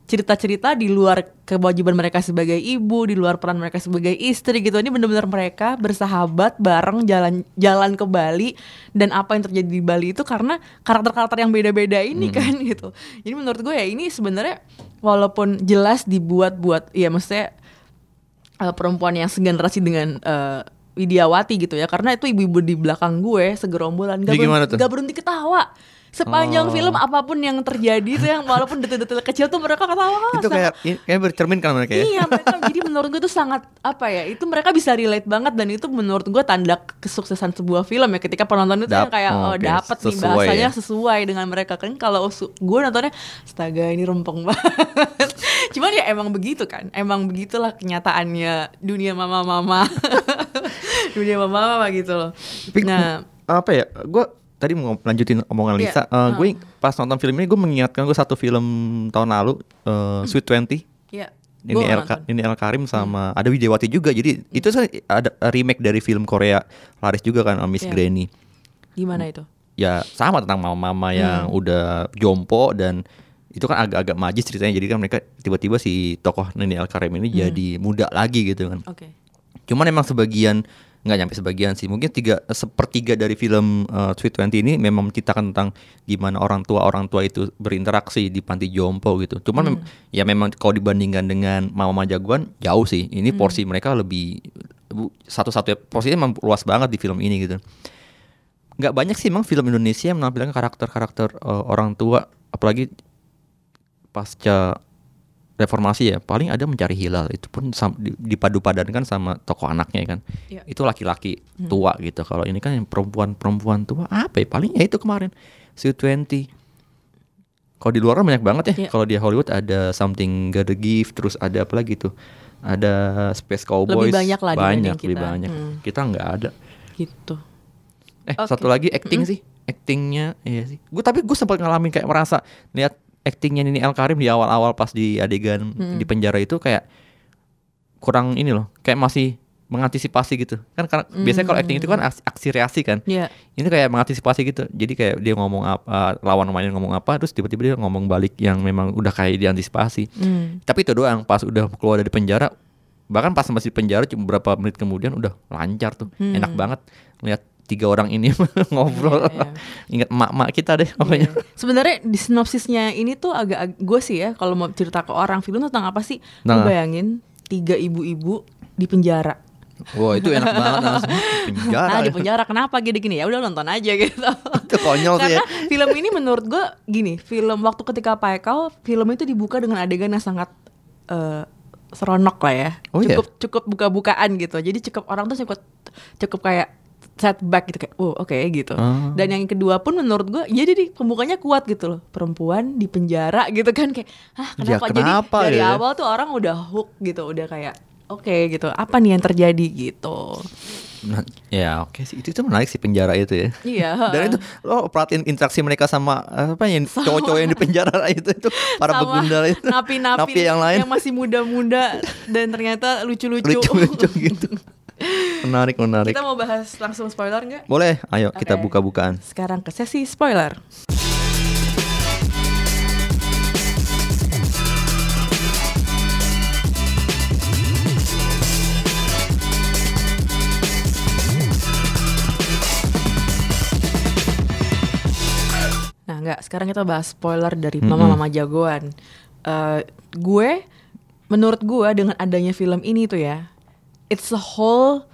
cerita-cerita 0.07 0.71
di 0.71 0.87
luar 0.87 1.19
kewajiban 1.43 1.91
mereka 1.91 2.23
sebagai 2.23 2.55
ibu, 2.55 3.03
di 3.03 3.13
luar 3.19 3.43
peran 3.43 3.59
mereka 3.59 3.75
sebagai 3.75 4.15
istri 4.15 4.63
gitu. 4.63 4.79
Ini 4.79 4.87
benar-benar 4.87 5.27
mereka 5.27 5.75
bersahabat 5.75 6.55
bareng 6.63 7.03
jalan 7.03 7.43
jalan 7.59 7.99
ke 7.99 8.07
Bali 8.07 8.55
dan 8.95 9.11
apa 9.11 9.35
yang 9.35 9.43
terjadi 9.51 9.67
di 9.67 9.83
Bali 9.83 10.15
itu 10.15 10.23
karena 10.23 10.63
karakter-karakter 10.87 11.43
yang 11.43 11.51
beda-beda 11.51 11.99
ini 11.99 12.31
kan 12.31 12.55
gitu. 12.71 12.95
Jadi 13.19 13.35
menurut 13.35 13.59
gue 13.59 13.75
ya 13.75 13.83
ini 13.83 14.07
sebenarnya 14.07 14.63
walaupun 15.01 15.61
jelas 15.61 16.05
dibuat 16.05 16.57
buat 16.57 16.89
ya 16.93 17.09
maksudnya 17.13 17.53
eh, 18.61 18.73
perempuan 18.73 19.13
yang 19.17 19.29
segenerasi 19.29 19.79
dengan 19.81 20.17
eh, 20.21 20.61
Widiawati 20.97 21.61
gitu 21.61 21.77
ya 21.77 21.85
karena 21.85 22.17
itu 22.17 22.25
ibu-ibu 22.25 22.57
di 22.65 22.73
belakang 22.73 23.21
gue 23.21 23.53
segerombolan 23.53 24.25
gak, 24.25 24.33
tuh? 24.73 24.77
gak 24.81 24.89
berhenti 24.89 25.13
ketawa 25.13 25.69
sepanjang 26.17 26.65
Oh. 26.67 26.73
film 26.73 26.97
apa 26.97 27.21
pun 27.21 27.37
yang 27.37 27.61
terjadi 27.61 28.11
tuh 28.17 28.25
yang 28.25 28.41
walaupun 28.41 28.81
detil-detil 28.81 29.21
kecil 29.21 29.45
tuh 29.47 29.61
mereka 29.61 29.85
ketawa 29.85 30.17
Itu 30.33 30.49
kayak 30.49 30.73
kayak 31.05 31.19
bercerminkan 31.21 31.77
mereka 31.77 31.93
ya? 31.93 32.03
Iya 32.03 32.23
mereka. 32.25 32.57
Jadi 32.65 32.79
menurut 32.81 33.09
gue 33.13 33.21
tuh 33.21 33.29
sangat 33.29 33.61
apa 33.85 34.09
ya 34.09 34.25
itu 34.25 34.41
mereka 34.49 34.73
bisa 34.73 34.97
relate 34.97 35.29
banget 35.29 35.53
dan 35.53 35.67
itu 35.69 35.85
menurut 35.85 36.25
gue 36.25 36.41
tanda 36.41 36.81
kesuksesan 36.97 37.53
sebuah 37.53 37.85
film 37.85 38.09
ya. 38.09 38.19
Ketika 38.19 38.49
penonton 38.49 38.81
itu 38.81 38.89
yang 38.89 39.05
Dap- 39.05 39.13
kayak 39.13 39.31
oh, 39.37 39.37
oh, 39.37 39.53
oke. 39.53 39.61
dapat 39.61 39.97
nih 40.01 40.15
bahasanya 40.17 40.69
ya. 40.73 40.77
sesuai 40.81 41.19
dengan 41.29 41.45
mereka. 41.45 41.73
Kan 41.77 41.93
kalau 42.01 42.25
gue 42.33 42.79
nontonnya 42.81 43.13
astaga 43.45 43.85
ini 43.93 44.01
rempong 44.01 44.41
banget. 44.41 45.29
Cuman 45.77 45.91
ya 45.93 46.03
emang 46.09 46.33
begitu 46.33 46.65
kan. 46.65 46.89
Emang 46.97 47.29
begitulah 47.29 47.77
kenyataannya 47.77 48.81
dunia 48.81 49.13
mama-mama. 49.13 49.85
Dunia 51.15 51.37
mama-mama 51.37 51.85
gitu 51.93 52.13
loh. 52.13 52.31
Nah. 52.83 53.25
apa 53.47 53.71
ya? 53.71 53.85
Gue 54.05 54.27
tadi 54.57 54.73
mau 54.73 54.97
lanjutin 54.97 55.41
omongan 55.45 55.75
Iya. 55.75 55.81
Lisa. 55.81 56.01
Eh, 56.03 56.29
Gue 56.33 56.47
pas 56.77 56.93
nonton 56.93 57.17
film 57.17 57.33
ini 57.33 57.45
gue 57.45 57.55
mengingatkan 57.55 58.03
gue 58.03 58.13
satu 58.13 58.33
film 58.33 58.65
tahun 59.09 59.29
lalu, 59.29 59.53
eh, 59.83 60.21
Sweet 60.25 60.43
Twenty. 60.43 60.81
ya 61.07 61.29
Ini 61.61 61.83
El, 61.83 62.01
ini 62.27 62.39
El 62.39 62.55
Karim 62.55 62.85
sama 62.85 63.31
ada 63.31 63.47
Widiawati 63.47 63.85
juga. 63.85 64.09
Jadi 64.09 64.39
itu 64.47 64.67
kan 64.67 64.87
ada 65.05 65.29
remake 65.49 65.79
dari 65.79 65.99
film 65.99 66.23
Korea 66.23 66.63
laris 66.97 67.19
juga 67.19 67.43
kan 67.43 67.59
Miss 67.65 67.83
Iya. 67.83 67.91
Granny. 67.91 68.25
gimana 68.93 69.25
itu 69.25 69.45
Ya 69.75 70.01
sama 70.07 70.41
tentang 70.41 70.57
mama-mama 70.57 71.13
yang 71.13 71.51
udah 71.51 72.09
jompo 72.13 72.73
dan 72.73 73.05
itu 73.47 73.61
kan 73.63 73.85
agak-agak 73.85 74.15
magis 74.15 74.41
ceritanya. 74.43 74.73
Jadi 74.73 74.85
kan 74.85 74.97
mereka 74.97 75.17
tiba-tiba 75.37 75.77
si 75.77 76.17
tokoh 76.17 76.49
Nini 76.53 76.73
El 76.73 76.87
Karim 76.87 77.13
ini 77.15 77.29
jadi 77.29 77.67
muda 77.77 78.09
lagi 78.09 78.41
gitu 78.47 78.69
kan. 78.69 78.81
oke 78.83 79.05
Cuman 79.65 79.85
emang 79.85 80.01
sebagian 80.01 80.63
nggak 81.07 81.19
nyampe 81.23 81.33
sebagian 81.39 81.73
sih. 81.79 81.87
Mungkin 81.87 82.11
tiga 82.11 82.43
sepertiga 82.51 83.15
dari 83.15 83.39
film 83.39 83.87
uh, 83.87 84.11
Sweet 84.11 84.35
Twenty 84.35 84.59
ini 84.59 84.75
memang 84.75 85.07
menceritakan 85.07 85.55
tentang 85.55 85.71
gimana 86.03 86.43
orang 86.43 86.67
tua 86.67 86.83
orang 86.83 87.07
tua 87.07 87.23
itu 87.23 87.47
berinteraksi 87.55 88.27
di 88.27 88.43
panti 88.43 88.67
jompo 88.67 89.15
gitu. 89.23 89.39
Cuman 89.39 89.63
mem- 89.71 89.81
ya 90.11 90.27
memang 90.27 90.51
kalau 90.59 90.75
dibandingkan 90.75 91.23
dengan 91.23 91.71
mama 91.71 92.03
jagoan 92.03 92.51
jauh 92.59 92.83
sih. 92.83 93.07
Ini 93.07 93.31
porsi 93.33 93.63
mereka 93.63 93.95
lebih 93.95 94.43
satu-satunya 95.27 95.79
porsinya 95.87 96.19
memang 96.19 96.35
luas 96.43 96.67
banget 96.67 96.91
di 96.91 96.99
film 96.99 97.23
ini 97.23 97.47
gitu. 97.47 97.55
Nggak 98.77 98.93
banyak 98.93 99.15
sih 99.17 99.31
emang 99.33 99.41
film 99.47 99.65
Indonesia 99.71 100.11
yang 100.11 100.21
menampilkan 100.21 100.51
karakter-karakter 100.53 101.41
uh, 101.41 101.63
orang 101.65 101.95
tua. 101.95 102.27
Apalagi 102.51 102.91
pasca 104.11 104.79
reformasi 105.57 106.13
ya 106.13 106.17
paling 106.21 106.53
ada 106.53 106.63
mencari 106.69 106.93
hilal. 106.93 107.27
Itu 107.33 107.49
pun 107.49 107.73
dipadu-padankan 108.21 109.03
sama 109.03 109.41
tokoh 109.41 109.67
anaknya 109.67 110.17
kan. 110.17 110.19
Iya. 110.47 110.61
itu 110.69 110.81
laki-laki 110.85 111.41
tua 111.65 111.97
gitu. 111.97 112.21
Kalau 112.21 112.45
ini 112.45 112.61
kan 112.61 112.77
yang 112.77 112.85
perempuan-perempuan 112.85 113.89
tua 113.89 114.05
apa 114.07 114.39
ya? 114.39 114.47
Paling 114.47 114.77
ya 114.77 114.85
itu 114.85 115.01
kemarin. 115.01 115.33
Sweet 115.77 115.97
Twenty 115.97 116.49
kalau 117.77 117.93
di 117.93 118.01
luar 118.01 118.21
kan 118.21 118.25
banyak 118.25 118.43
banget 118.43 118.63
ya. 118.73 118.75
Iya. 118.85 118.89
kalau 118.89 119.05
di 119.05 119.15
Hollywood 119.17 119.49
ada 119.53 119.93
Something 119.93 120.49
Gotta 120.49 120.73
Give 120.73 121.09
terus 121.13 121.37
ada 121.37 121.61
apa 121.61 121.73
lagi 121.77 121.93
tuh? 121.93 122.13
Ada 122.65 122.93
Space 123.37 123.69
Cowboys. 123.69 124.09
Banyak 124.09 124.41
lah 124.41 124.53
banyak 124.57 124.97
lebih 124.97 125.13
kita. 125.13 125.21
banyak. 125.21 125.51
Hmm. 125.53 125.73
kita 125.85 125.99
nggak 126.09 126.27
ada. 126.41 126.49
Gitu. 126.97 127.35
Eh 128.25 128.33
Oke. 128.33 128.49
satu 128.49 128.65
lagi 128.65 128.89
acting 128.89 129.23
sih, 129.29 129.39
actingnya 129.69 130.33
iya 130.41 130.65
sih. 130.65 130.81
Gue 130.89 131.05
tapi 131.05 131.21
gue 131.21 131.37
sempat 131.37 131.61
ngalamin 131.61 131.93
kayak 131.93 132.09
merasa 132.09 132.41
lihat 132.73 132.97
actingnya 133.27 133.67
Nini 133.67 133.83
El 133.83 133.91
Karim 133.91 134.15
di 134.15 134.31
awal-awal 134.31 134.71
pas 134.71 134.95
di 134.95 135.19
adegan 135.19 135.75
di 135.99 136.07
penjara 136.07 136.39
itu 136.39 136.55
kayak 136.55 136.87
kurang 137.99 138.39
ini 138.39 138.55
loh, 138.55 138.71
kayak 138.85 138.95
masih 138.95 139.35
mengantisipasi 139.67 140.39
gitu. 140.39 140.55
Kan 140.79 140.87
karena 140.87 141.03
biasanya 141.11 141.43
kalau 141.43 141.59
acting 141.59 141.75
itu 141.75 141.91
kan 141.91 141.99
aksi, 141.99 142.23
aksi 142.23 142.47
reaksi 142.55 142.81
kan. 142.87 143.03
Iya. 143.03 143.27
Ini 143.59 143.67
kayak 143.67 143.91
mengantisipasi 143.91 144.39
gitu. 144.47 144.63
Jadi 144.71 144.93
kayak 144.95 145.15
dia 145.19 145.35
ngomong 145.35 145.67
apa, 145.67 146.15
lawan 146.23 146.47
mainnya 146.55 146.71
ngomong 146.71 146.95
apa, 146.95 147.19
terus 147.19 147.35
tiba-tiba 147.35 147.73
dia 147.73 147.75
ngomong 147.75 148.07
balik 148.07 148.39
yang 148.39 148.63
memang 148.63 148.95
udah 148.95 149.11
kayak 149.11 149.35
diantisipasi. 149.35 150.07
Hmm. 150.15 150.63
Tapi 150.63 150.87
itu 150.87 150.95
doang. 150.95 151.27
Pas 151.27 151.43
udah 151.43 151.67
keluar 151.75 151.99
dari 151.99 152.07
penjara, 152.07 152.47
bahkan 153.11 153.35
pas 153.35 153.43
masih 153.51 153.67
di 153.67 153.75
penjara 153.75 154.07
cuma 154.07 154.23
beberapa 154.23 154.55
menit 154.55 154.79
kemudian 154.79 155.11
udah 155.11 155.35
lancar 155.51 155.99
tuh, 155.99 156.07
Hmm. 156.15 156.31
enak 156.39 156.51
banget 156.55 156.79
lihat 157.27 157.41
tiga 157.67 157.85
orang 157.91 158.07
ini 158.09 158.31
ngobrol. 158.73 159.27
Iya, 159.27 159.51
Ingat 159.91 160.09
emak-emak 160.09 160.49
kita 160.55 160.71
deh 160.79 160.89
pokoknya. 160.95 161.29
Iya. 161.29 161.43
Sebenarnya 161.53 161.95
di 162.01 162.17
sinopsisnya 162.17 162.95
ini 162.95 163.19
tuh 163.19 163.35
agak 163.35 163.75
gue 163.77 163.99
sih 163.99 164.23
ya 164.23 164.29
kalau 164.39 164.55
mau 164.55 164.71
cerita 164.71 165.03
ke 165.03 165.11
orang 165.11 165.43
film 165.43 165.59
tentang 165.67 165.83
apa 165.85 165.99
sih? 166.01 166.23
Nah. 166.47 166.63
Lu 166.63 166.71
bayangin 166.71 167.19
tiga 167.51 167.75
ibu-ibu 167.75 168.47
di 168.79 168.87
penjara. 168.87 169.35
Wah 169.93 170.17
itu 170.17 170.33
enak 170.33 170.49
banget 170.57 170.81
langsung 170.81 171.13
penjara. 171.53 171.89
Nah 171.93 171.99
di 172.01 172.09
ya. 172.09 172.15
penjara 172.15 172.43
kenapa 172.49 172.75
gini-gini 172.81 173.21
ya 173.21 173.29
udah 173.29 173.39
nonton 173.45 173.67
aja 173.69 173.91
gitu. 173.93 174.25
Itu 174.65 174.77
konyol 174.81 175.15
sih 175.21 175.37
ya. 175.37 175.41
Karena 175.45 175.69
film 175.69 175.89
ini 175.93 176.09
menurut 176.09 176.45
gue 176.49 176.63
gini, 176.89 177.21
film 177.21 177.61
waktu 177.61 177.85
ketika 177.85 178.17
Paekal, 178.17 178.73
film 178.81 179.07
itu 179.13 179.23
dibuka 179.23 179.61
dengan 179.61 179.79
adegan 179.79 180.09
yang 180.09 180.23
sangat 180.23 180.49
eh, 181.07 181.45
seronok 181.93 182.37
lah 182.41 182.53
ya. 182.57 182.69
Oh, 182.91 182.99
iya? 183.05 183.15
cukup 183.15 183.27
cukup 183.37 183.63
buka-bukaan 183.69 184.29
gitu. 184.41 184.57
Jadi 184.59 184.79
cukup 184.89 185.05
orang 185.13 185.29
tuh 185.29 185.37
cukup 185.45 185.61
cukup 186.19 186.39
kayak 186.41 186.73
setback 187.17 187.67
gitu 187.67 187.77
kayak, 187.81 187.95
oh 187.97 188.13
oke 188.13 188.37
gitu. 188.49 188.73
Ah. 188.73 189.11
Dan 189.11 189.27
yang 189.29 189.43
kedua 189.43 189.77
pun 189.77 189.97
menurut 189.97 190.27
gue, 190.27 190.43
ya 190.47 190.63
jadi 190.63 190.93
pembukanya 190.93 191.35
kuat 191.35 191.65
gitu 191.65 191.97
loh. 191.97 191.99
Perempuan 192.09 192.77
di 192.77 192.85
penjara 192.85 193.49
gitu 193.49 193.69
kan 193.69 193.91
kayak, 193.91 194.07
ah 194.35 194.53
Ya, 194.57 194.77
kenapa? 194.77 194.85
kenapa 194.93 195.37
jadi 195.43 195.47
dari 195.49 195.59
ya? 195.59 195.75
awal 195.75 195.91
tuh 195.93 196.05
orang 196.05 196.29
udah 196.31 196.55
hook 196.69 196.93
gitu, 196.99 197.25
udah 197.25 197.45
kayak 197.45 197.75
oke 198.07 198.35
gitu. 198.47 198.69
Apa 198.69 198.97
nih 198.97 199.17
yang 199.17 199.23
terjadi 199.23 199.65
gitu? 199.67 200.37
Nah, 200.97 201.21
ya 201.53 201.85
oke 201.85 202.01
sih 202.01 202.17
itu 202.17 202.33
tuh 202.33 202.41
menarik 202.41 202.65
sih 202.65 202.81
penjara 202.81 203.13
itu 203.13 203.37
ya. 203.37 203.49
Iya. 203.61 203.89
Dan 204.13 204.33
itu 204.33 204.37
lo 204.65 204.89
perhatiin 204.89 205.23
interaksi 205.25 205.61
mereka 205.61 205.85
sama 205.85 206.25
eh, 206.25 206.57
apa 206.57 206.65
yang 206.65 206.89
cowok-cowok 206.89 207.37
yang 207.37 207.51
di 207.53 207.59
penjara 207.59 208.01
itu 208.11 208.33
itu 208.33 208.49
para 208.81 208.97
begundal 208.97 209.45
itu. 209.45 209.61
napi-napi 209.61 210.21
Napi 210.25 210.39
yang 210.41 210.57
lain 210.57 210.81
masih 210.89 211.13
muda-muda 211.13 212.01
dan 212.25 212.49
ternyata 212.49 213.05
lucu-lucu. 213.05 213.45
lucu-lucu 213.45 214.09
gitu. 214.17 214.49
Menarik 215.45 215.77
menarik. 215.77 216.11
Kita 216.11 216.25
mau 216.25 216.33
bahas 216.33 216.73
langsung 216.81 217.07
spoiler 217.13 217.41
nggak? 217.45 217.63
Boleh, 217.69 218.01
ayo 218.09 218.33
kita 218.33 218.57
Oke. 218.57 218.63
buka-bukaan. 218.67 219.21
Sekarang 219.21 219.61
ke 219.61 219.69
sesi 219.69 220.03
spoiler. 220.03 220.57
Nah, 236.07 236.23
nggak. 236.23 236.39
Sekarang 236.39 236.71
kita 236.71 236.87
bahas 236.87 237.11
spoiler 237.11 237.51
dari 237.53 237.83
mama-mama 237.83 238.31
jagoan. 238.31 238.95
Eh, 239.43 239.79
gue, 240.15 240.49
menurut 241.27 241.61
gue 241.61 241.89
dengan 241.93 242.15
adanya 242.15 242.55
film 242.55 242.79
ini 242.83 243.05
tuh 243.05 243.19
ya, 243.19 243.51
it's 244.07 244.31
a 244.31 244.39
whole 244.39 245.07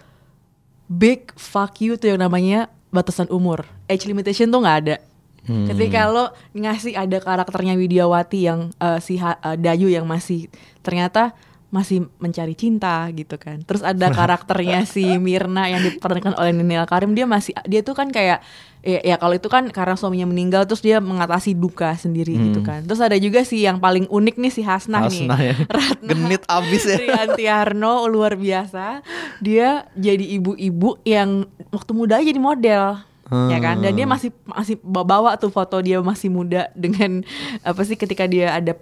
big 0.88 1.34
fuck 1.36 1.82
you 1.82 1.98
tuh 1.98 2.14
yang 2.14 2.22
namanya 2.22 2.70
batasan 2.90 3.26
umur. 3.30 3.66
Age 3.90 4.06
limitation 4.06 4.50
tuh 4.50 4.62
nggak 4.62 4.80
ada. 4.86 4.98
Ketika 5.44 6.08
lo 6.08 6.32
ngasih 6.56 6.96
ada 6.96 7.20
karakternya 7.20 7.76
Widiawati 7.76 8.40
yang 8.48 8.72
eh, 8.80 9.00
si 9.04 9.20
Ha- 9.20 9.40
eh, 9.44 9.58
Dayu 9.60 9.92
yang 9.92 10.08
masih 10.08 10.48
ternyata 10.80 11.36
masih 11.74 12.06
mencari 12.22 12.54
cinta 12.54 13.10
gitu 13.18 13.42
kan. 13.42 13.66
Terus 13.66 13.82
ada 13.82 14.14
karakternya 14.14 14.86
si 14.86 15.18
Mirna 15.18 15.66
yang 15.66 15.82
diperankan 15.82 16.38
oleh 16.38 16.54
Ninil 16.54 16.86
Karim 16.86 17.18
dia 17.18 17.26
masih 17.26 17.58
dia 17.66 17.82
tuh 17.82 17.98
kan 17.98 18.14
kayak 18.14 18.46
ya, 18.86 19.02
ya 19.02 19.16
kalau 19.18 19.34
itu 19.34 19.50
kan 19.50 19.66
karena 19.74 19.98
suaminya 19.98 20.30
meninggal 20.30 20.70
terus 20.70 20.86
dia 20.86 21.02
mengatasi 21.02 21.58
duka 21.58 21.98
sendiri 21.98 22.38
gitu 22.38 22.62
kan. 22.62 22.86
Terus 22.86 23.02
ada 23.02 23.18
juga 23.18 23.42
sih 23.42 23.66
yang 23.66 23.82
paling 23.82 24.06
unik 24.06 24.36
nih 24.38 24.52
si 24.54 24.62
Hasnah, 24.62 25.10
Hasnah 25.10 25.40
nih. 25.42 25.50
ya. 25.50 25.56
Ratna 25.82 26.14
Genit 26.14 26.44
abis 26.46 26.84
ya. 26.86 26.98
Riantiarno 27.02 28.06
luar 28.06 28.38
biasa. 28.38 29.02
Dia 29.42 29.90
jadi 29.98 30.38
ibu-ibu 30.38 31.02
yang 31.02 31.50
waktu 31.74 31.92
muda 31.98 32.22
jadi 32.22 32.38
model. 32.38 33.02
Ya 33.34 33.58
kan? 33.58 33.82
Dan 33.82 33.98
dia 33.98 34.06
masih 34.06 34.30
masih 34.46 34.78
bawa 34.84 35.34
tuh 35.42 35.50
foto 35.50 35.82
dia 35.82 35.98
masih 36.06 36.30
muda 36.30 36.70
dengan 36.78 37.26
apa 37.66 37.82
sih 37.82 37.98
ketika 37.98 38.30
dia 38.30 38.54
ada 38.54 38.78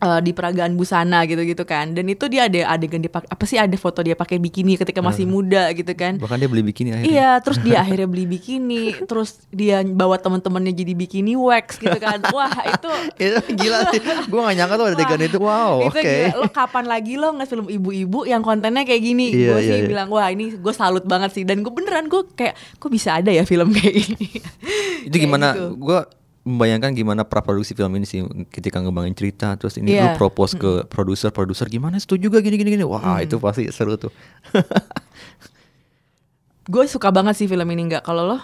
eh, 0.00 0.20
di 0.20 0.32
peragaan 0.32 0.74
busana 0.74 1.22
gitu-gitu 1.24 1.62
kan. 1.62 1.92
Dan 1.92 2.08
itu 2.08 2.26
dia 2.26 2.48
ada 2.48 2.72
adegan 2.72 3.00
dipakai 3.00 3.28
apa 3.28 3.44
sih 3.44 3.60
ada 3.60 3.76
foto 3.76 4.00
dia 4.00 4.16
pakai 4.16 4.40
bikini 4.40 4.74
ketika 4.74 5.00
masih 5.00 5.28
muda 5.28 5.68
gitu 5.76 5.92
kan. 5.92 6.16
Bahkan 6.16 6.36
dia 6.40 6.48
beli 6.48 6.64
bikini 6.64 6.90
akhirnya. 6.96 7.12
Iya, 7.12 7.30
terus 7.44 7.58
dia 7.60 7.76
akhirnya 7.84 8.08
beli 8.08 8.24
bikini, 8.26 8.84
terus 9.04 9.44
dia 9.52 9.84
bawa 9.84 10.16
teman-temannya 10.16 10.72
jadi 10.72 10.92
bikini 10.96 11.36
wax 11.36 11.76
gitu 11.78 11.96
kan. 12.00 12.20
Wah, 12.32 12.52
itu 12.66 12.90
itu 13.28 13.40
gila 13.56 13.78
sih. 13.92 14.00
Gue 14.26 14.40
gak 14.40 14.56
nyangka 14.56 14.74
tuh 14.76 14.86
ada 14.88 14.96
adegan 14.96 15.20
itu. 15.20 15.38
Wow, 15.40 15.88
oke. 15.88 16.00
gila. 16.00 16.36
Lo 16.36 16.48
kapan 16.48 16.84
lagi 16.88 17.14
lo 17.20 17.32
nggak 17.36 17.48
film 17.48 17.66
ibu-ibu 17.68 18.24
yang 18.24 18.40
kontennya 18.40 18.82
kayak 18.84 19.02
gini? 19.02 19.32
Iya, 19.32 19.48
gue 19.52 19.60
sih 19.64 19.78
iya. 19.82 19.88
bilang 19.88 20.08
wah 20.10 20.28
ini 20.28 20.56
gue 20.56 20.74
salut 20.74 21.04
banget 21.04 21.30
sih. 21.36 21.44
Dan 21.44 21.60
gue 21.60 21.72
beneran 21.72 22.08
gue 22.08 22.22
kayak 22.32 22.56
kok 22.76 22.90
bisa 22.90 23.20
ada 23.20 23.30
ya 23.30 23.44
film 23.44 23.70
kayak 23.76 23.94
gini? 23.94 24.28
Itu 25.06 25.16
Kayak 25.16 25.24
gimana? 25.24 25.48
gitu. 25.56 25.66
Gue 25.80 26.00
membayangkan 26.40 26.96
gimana 26.96 27.22
praproduksi 27.28 27.76
film 27.76 27.92
ini 28.00 28.08
sih 28.08 28.24
ketika 28.48 28.80
ngembangin 28.80 29.12
cerita 29.12 29.52
terus 29.60 29.76
ini 29.76 29.92
Iya. 29.92 30.16
lu 30.16 30.16
propose 30.16 30.56
ke 30.56 30.88
produser 30.88 31.28
produser 31.28 31.68
gimana? 31.68 32.00
Setuju 32.00 32.32
gak 32.32 32.40
gini 32.40 32.56
gini 32.56 32.80
gini 32.80 32.84
wah 32.84 33.20
itu 33.20 33.36
pasti 33.36 33.68
seru 33.68 34.00
tuh. 34.00 34.08
Gue 36.72 36.84
suka 36.88 37.12
banget 37.12 37.36
sih 37.36 37.46
film 37.50 37.66
ini 37.68 37.92
nggak? 37.92 38.04
Kalau 38.06 38.24
lo? 38.24 38.38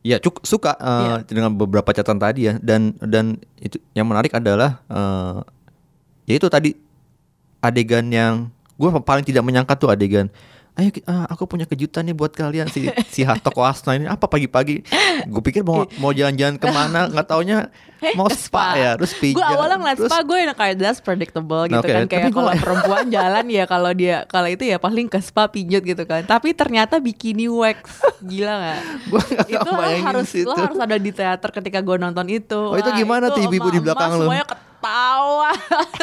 ya 0.00 0.16
cuk 0.16 0.40
suka 0.48 0.80
uh, 0.80 1.20
dengan 1.28 1.52
beberapa 1.52 1.92
catatan 1.92 2.16
tadi 2.16 2.48
ya. 2.48 2.56
Dan 2.56 2.96
dan 3.04 3.36
itu 3.60 3.76
yang 3.92 4.08
menarik 4.08 4.32
adalah 4.32 4.80
uh, 4.88 5.44
ya 6.24 6.40
itu 6.40 6.48
tadi 6.48 6.72
adegan 7.60 8.08
yang 8.08 8.48
gue 8.80 8.88
paling 9.04 9.24
tidak 9.28 9.44
menyangka 9.44 9.76
tuh 9.76 9.92
adegan 9.92 10.32
ayo 10.78 10.90
ah, 11.10 11.26
aku 11.28 11.50
punya 11.50 11.66
kejutan 11.66 12.06
nih 12.06 12.16
buat 12.16 12.30
kalian 12.30 12.70
si 12.70 12.86
si 13.10 13.26
Hatok 13.26 13.58
Wasna 13.58 13.98
ini 13.98 14.06
apa 14.06 14.30
pagi-pagi 14.30 14.86
gue 15.26 15.42
pikir 15.42 15.66
mau 15.66 15.84
mau 16.02 16.14
jalan-jalan 16.14 16.56
ke 16.56 16.66
mana 16.70 17.10
nggak 17.10 17.26
taunya 17.26 17.68
mau 18.16 18.32
Ke 18.32 18.36
spa, 18.36 18.80
ya 18.80 18.90
terus 18.96 19.12
pijat 19.12 19.36
Gue 19.36 19.44
awalnya 19.44 19.76
ngeliat 19.76 19.98
terus 20.00 20.08
spa 20.08 20.18
gue 20.24 20.38
yang 20.40 20.56
kayak 20.56 20.76
that's 20.80 21.00
predictable 21.04 21.68
gitu 21.68 21.84
Oke, 21.84 21.92
kan 21.92 22.08
tapi 22.08 22.12
kayak 22.16 22.32
kalau 22.32 22.52
perempuan 22.64 23.06
jalan 23.12 23.44
ya 23.52 23.64
kalau 23.68 23.90
dia 23.92 24.16
kalau 24.24 24.48
itu 24.48 24.64
ya 24.64 24.76
paling 24.80 25.06
ke 25.10 25.20
spa 25.20 25.52
pijat 25.52 25.82
gitu 25.84 26.04
kan. 26.08 26.24
Tapi 26.24 26.56
ternyata 26.56 26.96
bikini 26.96 27.50
wax 27.52 27.84
gila 28.24 28.54
nggak? 28.56 28.80
Itu 29.52 29.68
lo 29.68 29.84
harus 29.84 30.26
situ. 30.32 30.48
lo 30.48 30.56
harus 30.56 30.78
ada 30.80 30.96
di 30.96 31.12
teater 31.12 31.50
ketika 31.52 31.84
gue 31.84 31.96
nonton 32.00 32.26
itu. 32.32 32.56
Oh, 32.56 32.78
itu 32.78 32.88
gimana 32.96 33.28
tuh 33.28 33.44
ibu-ibu 33.44 33.68
di 33.68 33.80
belakang 33.84 34.16
lo? 34.16 34.24
Semuanya 34.24 34.46
ketawa. 34.80 35.52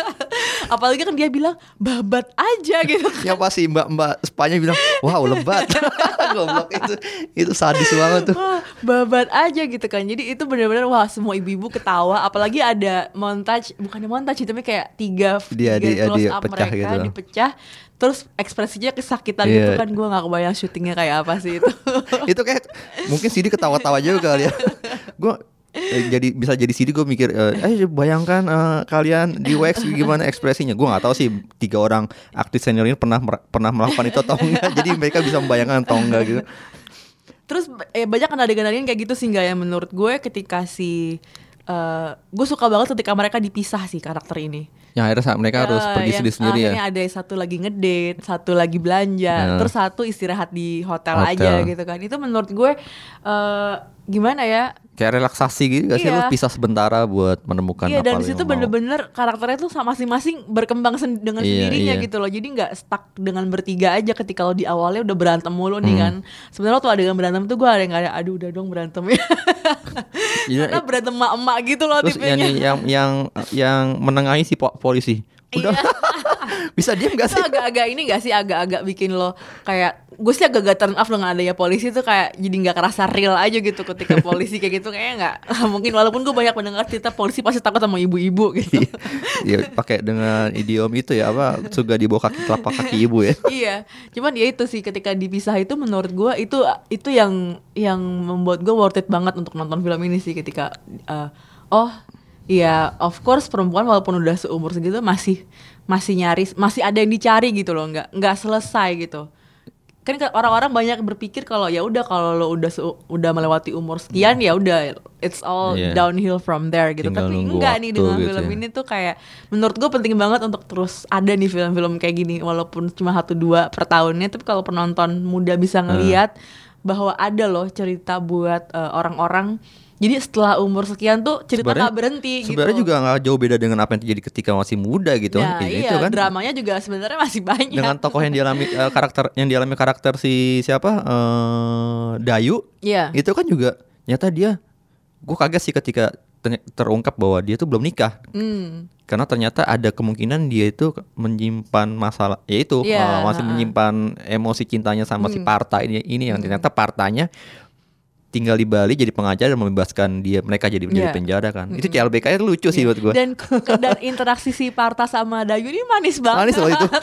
Apalagi 0.73 1.01
kan 1.01 1.11
dia 1.11 1.25
bilang 1.27 1.57
babat 1.75 2.29
aja 2.31 2.77
gitu. 2.83 3.09
yang 3.23 3.33
pasti 3.35 3.65
mbak-mbak 3.65 4.21
spanya 4.21 4.61
bilang 4.61 4.77
wow 5.01 5.25
lebat 5.25 5.65
goblok 6.35 6.69
itu 6.69 6.93
itu 7.35 7.51
sadis 7.51 7.89
banget 7.89 8.29
tuh 8.29 8.35
Wah, 8.37 8.61
babat 8.79 9.27
aja 9.27 9.61
gitu 9.63 9.81
kan. 9.83 10.03
Jadi 10.03 10.29
itu 10.29 10.43
benar-benar 10.43 10.85
wah 10.85 11.07
semua 11.07 11.33
ibu-ibu 11.33 11.67
ketawa. 11.67 12.21
Apalagi 12.21 12.61
ada 12.61 13.09
montage, 13.11 13.73
bukannya 13.75 14.05
montage 14.05 14.43
tapi 14.43 14.61
kayak 14.61 14.93
tiga, 14.93 15.41
Dia- 15.49 15.81
tiga 15.81 15.81
dia- 15.81 16.05
close 16.05 16.19
dia 16.19 16.29
up 16.31 16.41
pecah 16.43 16.67
mereka 16.69 16.75
gitu. 16.77 16.95
dipecah. 17.03 17.51
Terus 17.97 18.29
ekspresinya 18.37 18.93
kesakitan 18.93 19.49
Iya. 19.49 19.55
gitu 19.57 19.71
kan. 19.73 19.87
Gue 19.89 20.05
nggak 20.05 20.23
kebayang 20.23 20.53
syutingnya 20.53 20.93
kayak 20.93 21.25
apa 21.25 21.33
sih 21.41 21.57
itu. 21.57 21.69
itu 22.31 22.41
kayak 22.43 22.61
mungkin 23.07 23.29
Sidi 23.31 23.49
ketawa-tawa 23.49 23.97
juga 23.97 24.21
kali 24.29 24.45
ya 24.45 24.53
gue 25.17 25.33
jadi 26.07 26.27
bisa 26.29 26.53
jadi 26.53 26.69
Sidi 26.69 26.89
gue 26.89 27.03
mikir 27.03 27.29
eh 27.29 27.53
eh, 27.57 27.85
bayangkan 27.85 28.43
eh, 28.43 28.79
kalian 28.85 29.37
di 29.37 29.53
wax 29.53 29.81
gimana 29.83 30.23
ekspresinya 30.23 30.71
gue 30.71 30.83
nggak 30.83 31.01
tahu 31.01 31.13
sih 31.13 31.27
tiga 31.57 31.77
orang 31.77 32.03
aktif 32.31 32.61
senior 32.61 32.83
ini 32.83 32.93
pernah 32.93 33.19
pernah 33.45 33.69
melakukan 33.69 34.05
itu 34.05 34.19
atau 34.19 34.35
enggak 34.37 34.71
jadi 34.73 34.89
mereka 34.93 35.19
bisa 35.19 35.37
membayangkan 35.37 35.83
atau 35.83 35.97
enggak 35.97 36.23
gitu 36.25 36.43
Terus 37.45 37.63
eh, 37.91 38.03
banyak 38.03 38.27
kan 38.27 38.35
adegan-adegan 38.37 38.83
kayak 38.83 38.99
gitu 39.01 39.13
sih 39.13 39.27
nggak 39.27 39.45
yang 39.45 39.57
menurut 39.57 39.87
gue 39.89 40.19
ketika 40.19 40.63
si 40.63 41.15
eh 41.63 42.09
gue 42.27 42.45
suka 42.45 42.65
banget 42.65 42.91
ketika 42.91 43.11
mereka 43.13 43.37
dipisah 43.37 43.83
sih 43.85 43.99
karakter 43.99 44.37
ini. 44.37 44.67
yang 44.91 45.05
akhirnya 45.05 45.23
sa- 45.23 45.37
mereka 45.37 45.63
harus 45.63 45.77
Eh, 45.79 45.93
pergi 45.93 46.09
yang 46.09 46.17
sendiri-sendiri 46.17 46.59
ya 46.65 46.71
ada 46.83 47.01
satu 47.05 47.37
lagi 47.37 47.55
ngedate, 47.55 48.17
satu 48.19 48.51
lagi 48.51 48.81
belanja, 48.81 49.29
Ya. 49.37 49.55
terus 49.55 49.69
satu 49.71 50.01
istirahat 50.01 50.49
di 50.49 50.81
hotel, 50.81 51.21
Hotel. 51.21 51.37
aja 51.37 51.51
gitu 51.63 51.83
kan. 51.85 52.01
Itu 52.01 52.17
menurut 52.17 52.49
gue 52.49 52.71
eh 53.23 53.75
gimana 54.07 54.41
ya? 54.41 54.71
kayak 54.93 55.13
relaksasi 55.13 55.63
gitu 55.69 55.83
gak 55.87 55.99
sih 55.99 56.09
Iya. 56.09 56.17
lu 56.17 56.33
pisah 56.33 56.49
sementara 56.49 57.05
buat 57.05 57.45
menemukan 57.45 57.85
Iya 57.85 58.01
apa 58.01 58.07
dan 58.09 58.25
situ 58.25 58.33
yang 58.35 58.49
bener-bener 58.49 59.13
karakternya 59.13 59.57
tuh 59.59 59.69
sama 59.69 59.93
masing-masing 59.93 60.41
berkembang 60.47 60.97
sen- 60.97 61.21
dengan 61.21 61.45
Iya, 61.45 61.69
sendirinya 61.69 61.93
iya. 61.93 62.01
gitu 62.01 62.17
loh. 62.17 62.25
Jadi 62.25 62.47
nggak 62.49 62.71
stuck 62.73 63.13
dengan 63.13 63.45
bertiga 63.45 63.93
aja 63.93 64.09
ketika 64.11 64.41
lo 64.41 64.51
di 64.51 64.65
awalnya 64.65 65.05
udah 65.05 65.13
berantem 65.13 65.51
mulu 65.51 65.77
Hmm. 65.77 65.85
nih 65.85 65.95
kan. 65.95 66.13
Sebenarnya 66.49 66.81
tuh 66.81 66.89
adegan 66.89 67.13
berantem 67.13 67.45
tuh 67.45 67.55
gue 67.55 67.69
ada 67.69 67.77
yang 67.79 67.93
kayak 67.93 68.09
aduh 68.11 68.33
udah 68.33 68.49
dong 68.49 68.67
berantem 68.67 69.03
ya. 69.07 69.21
Iya, 70.47 70.59
Karena 70.65 70.81
berantem 70.81 71.13
emak-emak 71.13 71.57
gitu 71.67 71.83
loh 71.85 71.99
Terus 72.01 72.15
yang 72.15 72.39
tipenya. 72.39 72.47
yang 72.57 72.77
yang 72.83 73.11
yang 73.51 73.83
menengahi 73.97 74.41
si 74.41 74.55
po- 74.55 74.73
polisi. 74.73 75.21
Udah. 75.55 75.71
Bisa 76.77 76.91
diem 76.91 77.15
gak 77.15 77.31
sih? 77.31 77.39
agak-agak 77.39 77.85
ini 77.87 78.01
gak 78.11 78.19
sih 78.19 78.35
agak-agak 78.35 78.83
bikin 78.83 79.15
lo 79.15 79.31
kayak 79.63 80.07
gue 80.17 80.33
sih 80.35 80.43
agak-agak 80.43 80.75
turn 80.75 80.95
off 80.99 81.07
dengan 81.07 81.31
adanya 81.31 81.55
polisi 81.55 81.93
tuh 81.93 82.03
kayak 82.03 82.35
jadi 82.35 82.55
nggak 82.67 82.75
kerasa 82.75 83.05
real 83.07 83.37
aja 83.37 83.55
gitu 83.61 83.85
ketika 83.85 84.19
polisi 84.27 84.59
kayak 84.59 84.81
gitu 84.81 84.89
kayaknya 84.91 85.13
nggak 85.15 85.35
mungkin 85.73 85.93
walaupun 85.95 86.25
gue 86.25 86.33
banyak 86.35 86.51
mendengar 86.57 86.83
cerita 86.89 87.13
polisi 87.13 87.39
pasti 87.39 87.63
takut 87.63 87.79
sama 87.79 88.01
ibu-ibu 88.01 88.51
gitu 88.59 88.83
Iya, 89.45 89.69
pakai 89.69 90.01
dengan 90.01 90.49
idiom 90.49 90.89
itu 90.97 91.13
ya 91.13 91.29
apa? 91.29 91.61
Suga 91.69 91.93
di 91.93 92.09
bawah 92.09 92.27
kaki 92.27 92.49
telapak 92.49 92.73
kaki 92.73 92.95
ibu 93.05 93.21
ya. 93.21 93.33
iya 93.47 93.75
cuman 94.11 94.33
ya 94.33 94.49
itu 94.49 94.65
sih 94.65 94.81
ketika 94.81 95.13
dipisah 95.13 95.55
itu 95.61 95.77
menurut 95.77 96.11
gue 96.11 96.33
itu 96.41 96.57
itu 96.89 97.09
yang 97.13 97.61
yang 97.77 98.01
membuat 98.01 98.65
gue 98.65 98.73
worth 98.73 98.97
it 98.99 99.07
banget 99.07 99.37
untuk 99.37 99.53
nonton 99.53 99.79
film 99.85 100.01
ini 100.03 100.17
sih 100.17 100.33
ketika 100.33 100.73
uh, 101.05 101.29
oh 101.69 101.91
iya 102.47 102.95
of 102.97 103.19
course 103.21 103.51
perempuan 103.51 103.83
walaupun 103.83 104.17
udah 104.17 104.35
seumur 104.35 104.71
segitu 104.71 105.03
masih 105.03 105.43
masih 105.83 106.15
nyari 106.15 106.47
masih 106.55 106.81
ada 106.83 106.99
yang 106.99 107.11
dicari 107.11 107.51
gitu 107.51 107.71
loh 107.75 107.87
nggak 107.87 108.11
nggak 108.11 108.35
selesai 108.35 108.89
gitu 108.97 109.27
kan 110.07 110.15
orang-orang 110.31 110.71
banyak 110.71 111.03
berpikir 111.03 111.43
kalau 111.43 111.67
ya 111.67 111.83
udah 111.83 111.99
kalau 112.07 112.31
lo 112.39 112.47
udah 112.55 112.71
udah 113.11 113.31
melewati 113.35 113.75
umur 113.75 113.99
sekian 113.99 114.39
ya 114.39 114.55
udah 114.55 114.95
it's 115.19 115.43
all 115.43 115.75
Iya. 115.75 115.91
downhill 115.91 116.39
from 116.39 116.71
there 116.71 116.95
gitu 116.95 117.11
Tinggal 117.11 117.27
tapi 117.27 117.43
enggak 117.43 117.75
nih 117.83 117.91
dengan 117.91 118.15
gitu 118.15 118.31
film 118.31 118.45
ya. 118.47 118.53
ini 118.55 118.65
tuh 118.71 118.85
kayak 118.87 119.19
menurut 119.51 119.75
gue 119.75 119.89
penting 119.91 120.15
banget 120.15 120.47
untuk 120.47 120.63
terus 120.63 121.03
ada 121.11 121.35
nih 121.35 121.51
film-film 121.51 121.99
kayak 121.99 122.15
gini 122.23 122.39
walaupun 122.39 122.87
cuma 122.95 123.11
satu 123.11 123.35
dua 123.35 123.67
per 123.67 123.83
tahunnya 123.83 124.31
tapi 124.31 124.47
kalau 124.47 124.63
penonton 124.63 125.27
muda 125.27 125.59
bisa 125.59 125.83
ngelihat 125.83 126.39
bahwa 126.87 127.11
ada 127.19 127.43
loh 127.51 127.67
cerita 127.67 128.23
buat 128.23 128.71
eh, 128.71 128.91
orang-orang 128.95 129.59
jadi 129.97 130.15
setelah 130.17 130.57
umur 130.57 130.83
sekian 130.83 131.19
tuh 131.19 131.41
cerita 131.43 131.67
Sebenarnya- 131.67 131.83
nggak 131.83 131.95
berhenti 131.95 132.33
Sebenarnya 132.41 132.71
gitu. 132.71 132.81
juga 132.81 132.93
nggak 132.97 133.17
jauh 133.19 133.37
beda 133.37 133.55
dengan 133.55 133.77
apa 133.77 133.91
yang 133.91 134.01
terjadi 134.01 134.21
ketika 134.23 134.51
masih 134.53 134.75
muda 134.75 135.13
gitu 135.15 135.37
Nah, 135.37 135.57
kan. 135.57 135.65
Iya, 135.65 135.81
gitu 135.83 135.95
kan. 135.97 136.09
dramanya 136.09 136.51
juga 136.51 136.73
sebenarnya 136.77 137.17
masih 137.17 137.41
banyak. 137.41 137.73
Dengan 137.73 137.95
tokoh 137.95 138.19
yang 138.19 138.31
dialami 138.31 138.65
eh, 138.65 138.89
karakter 138.89 139.33
yang 139.33 139.47
dialami 139.47 139.73
karakter 139.73 140.13
si 140.15 140.33
siapa? 140.61 140.91
eh 141.01 142.09
Dayu. 142.19 142.61
Iya. 142.79 143.09
Itu 143.11 143.31
kan 143.31 143.43
juga 143.43 143.75
nyata 144.03 144.29
dia 144.29 144.61
gue 145.19 145.35
kaget 145.35 145.61
sih 145.61 145.73
ketika 145.73 146.13
terungkap 146.71 147.13
bahwa 147.13 147.41
dia 147.41 147.55
tuh 147.55 147.65
belum 147.65 147.81
nikah. 147.81 148.21
Hmm. 148.29 148.87
Karena 149.03 149.23
ternyata 149.23 149.63
ada 149.63 149.89
kemungkinan 149.89 150.47
dia 150.47 150.67
itu 150.67 150.91
menyimpan 151.13 151.89
masalah 151.89 152.39
yaitu 152.45 152.83
Iya, 152.83 152.99
eh, 152.99 153.19
masih 153.21 153.41
ha-ha. 153.41 153.49
menyimpan 153.49 153.93
emosi 154.21 154.63
cintanya 154.63 155.03
sama 155.03 155.27
si 155.27 155.39
Hmm. 155.39 155.47
Parta 155.47 155.79
ini 155.79 155.99
ini 156.01 156.27
yang 156.27 156.37
ternyata 156.37 156.69
Partanya 156.69 157.27
tinggal 158.37 158.53
di 158.53 158.63
Bali 158.63 158.93
jadi 158.93 159.09
pengajar 159.09 159.47
dan 159.47 159.57
membebaskan 159.57 160.21
dia 160.21 160.39
mereka 160.39 160.67
jadi 160.67 160.85
jadi 160.85 160.93
Iya. 161.03 161.11
penjara 161.11 161.49
kan. 161.49 161.67
Itu 161.69 161.87
CLBK 161.87 162.25
itu 162.31 162.43
lucu 162.43 162.69
sih 162.69 162.83
buat 162.83 162.95
gue. 162.95 163.11
Dan 163.11 163.33
dan 163.81 163.97
interaksi 163.99 164.49
si 164.49 164.69
Parta 164.69 165.03
sama 165.03 165.41
Dayu 165.41 165.65
ini 165.65 165.81
manis 165.83 166.17
banget. 166.17 166.39
Manis 166.43 166.55
loh 166.55 166.69
itu. 166.69 166.87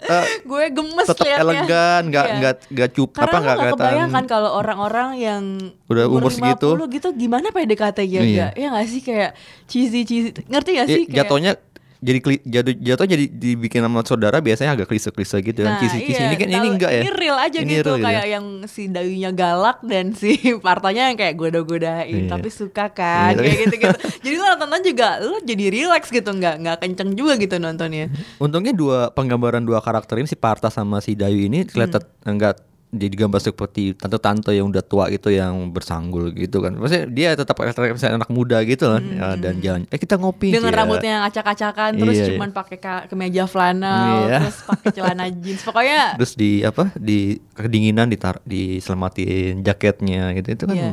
Eh, 0.00 0.24
gue 0.40 0.64
gemes 0.72 1.04
tetap 1.04 1.20
liatnya. 1.20 1.42
elegan, 1.42 2.00
nggak 2.08 2.24
Iya. 2.24 2.36
nggak 2.38 2.54
nggak 2.70 2.88
cup 2.94 3.10
Karena 3.12 3.28
apa 3.28 3.36
nggak 3.36 3.56
kelihatan. 3.58 3.76
kebayang 3.84 4.08
kan 4.10 4.24
kalau 4.26 4.50
orang-orang 4.54 5.08
yang 5.18 5.42
Udah 5.84 6.04
umur 6.08 6.32
segitu. 6.32 6.68
50 6.72 6.88
gitu 6.90 7.08
gimana 7.12 7.52
PDKT-nya 7.52 8.20
Iya. 8.22 8.46
ya? 8.46 8.48
Ya 8.56 8.66
nggak 8.70 8.86
sih 8.88 9.02
kayak 9.02 9.36
cheesy 9.66 10.00
cheesy. 10.02 10.32
Ngerti 10.42 10.70
gak 10.72 10.86
Ya, 10.86 10.88
sih 10.88 11.04
kayak 11.04 11.16
jatuhnya 11.18 11.52
jadi 11.98 12.18
jatuh 12.40 12.74
jatuh 12.76 13.06
jadi 13.06 13.24
dibikin 13.26 13.80
sama 13.80 14.00
saudara 14.00 14.38
biasanya 14.38 14.72
agak 14.72 14.86
klise-klise 14.86 15.38
gitu 15.40 15.60
kan. 15.60 15.74
Nah, 15.74 15.80
Kisi-kisi 15.80 16.14
iya, 16.16 16.28
ini 16.28 16.36
kan 16.36 16.48
ini 16.48 16.68
enggak 16.70 16.90
ya. 16.90 17.02
Ini 17.02 17.10
real 17.12 17.36
aja 17.36 17.58
Ini 17.58 17.72
gitu 17.74 17.92
real 17.92 18.04
kayak 18.04 18.26
yang 18.28 18.44
si 18.64 18.82
Dayunya 18.86 19.30
galak 19.30 19.82
dan 19.82 20.14
si 20.18 20.30
Partanya 20.56 21.08
yang 21.08 21.16
kayak 21.16 21.34
goda-godain 21.34 22.06
Iya. 22.20 22.30
tapi 22.30 22.48
suka 22.48 22.88
kan 22.88 23.32
Iya, 23.32 23.36
kayak 23.36 23.50
tapi- 23.50 23.60
gitu-gitu. 23.64 23.96
jadi 24.20 24.34
lo 24.36 24.46
nonton 24.56 24.80
juga 24.84 25.08
lo 25.18 25.36
jadi 25.40 25.64
relax 25.68 26.02
gitu 26.08 26.30
nggak 26.30 26.54
nggak 26.60 26.76
kenceng 26.78 27.10
juga 27.12 27.34
gitu 27.34 27.56
nontonnya. 27.56 28.06
Untungnya 28.36 28.70
dua 28.70 29.10
penggambaran 29.10 29.60
dua 29.60 29.78
karakter 29.78 30.16
ini 30.16 30.26
si 30.26 30.34
Parta 30.34 30.68
sama 30.68 30.98
si 30.98 31.12
Dayu 31.12 31.42
ini 31.42 31.64
kelihatan 31.64 32.00
Hmm. 32.00 32.30
enggak 32.30 32.62
jadi 32.88 33.14
gambar 33.20 33.36
seperti 33.38 33.92
tante-tante 33.92 34.48
yang 34.50 34.68
udah 34.68 34.80
tua 34.80 35.06
gitu 35.08 35.28
yang 35.28 35.68
bersanggul 35.68 36.32
gitu 36.32 36.58
kan. 36.58 36.72
Maksudnya 36.72 37.04
dia 37.06 37.28
tetap 37.32 37.52
karakter 37.54 37.84
misalnya 37.86 38.24
anak 38.24 38.30
muda 38.30 38.64
gitu 38.64 38.88
kan 38.88 39.02
ya, 39.04 39.36
dan 39.36 39.60
jalan. 39.60 39.84
Eh 39.86 39.96
kita 39.96 40.16
ngopi. 40.16 40.48
Hmm. 40.48 40.56
Dengan 40.56 40.72
ya. 40.72 40.78
rambutnya 40.80 41.10
yang 41.12 41.24
acak-acakan 41.26 41.90
terus 41.94 42.14
Iya, 42.14 42.24
iya. 42.24 42.30
cuman 42.32 42.50
pakai 42.50 42.76
ka- 42.76 43.04
kemeja 43.06 43.44
flanel 43.44 44.24
Iya. 44.24 44.38
terus 44.40 44.58
pakai 44.64 44.88
celana 44.90 45.24
jeans 45.44 45.60
pokoknya 45.60 46.16
Terus 46.16 46.32
di 46.32 46.50
apa 46.62 46.88
di 46.94 47.18
kedinginan 47.52 48.08
ditar 48.08 48.40
diselamatin 48.42 49.60
jaketnya 49.60 50.32
gitu 50.32 50.48
itu 50.50 50.64
kan 50.64 50.76
Iya. 50.76 50.90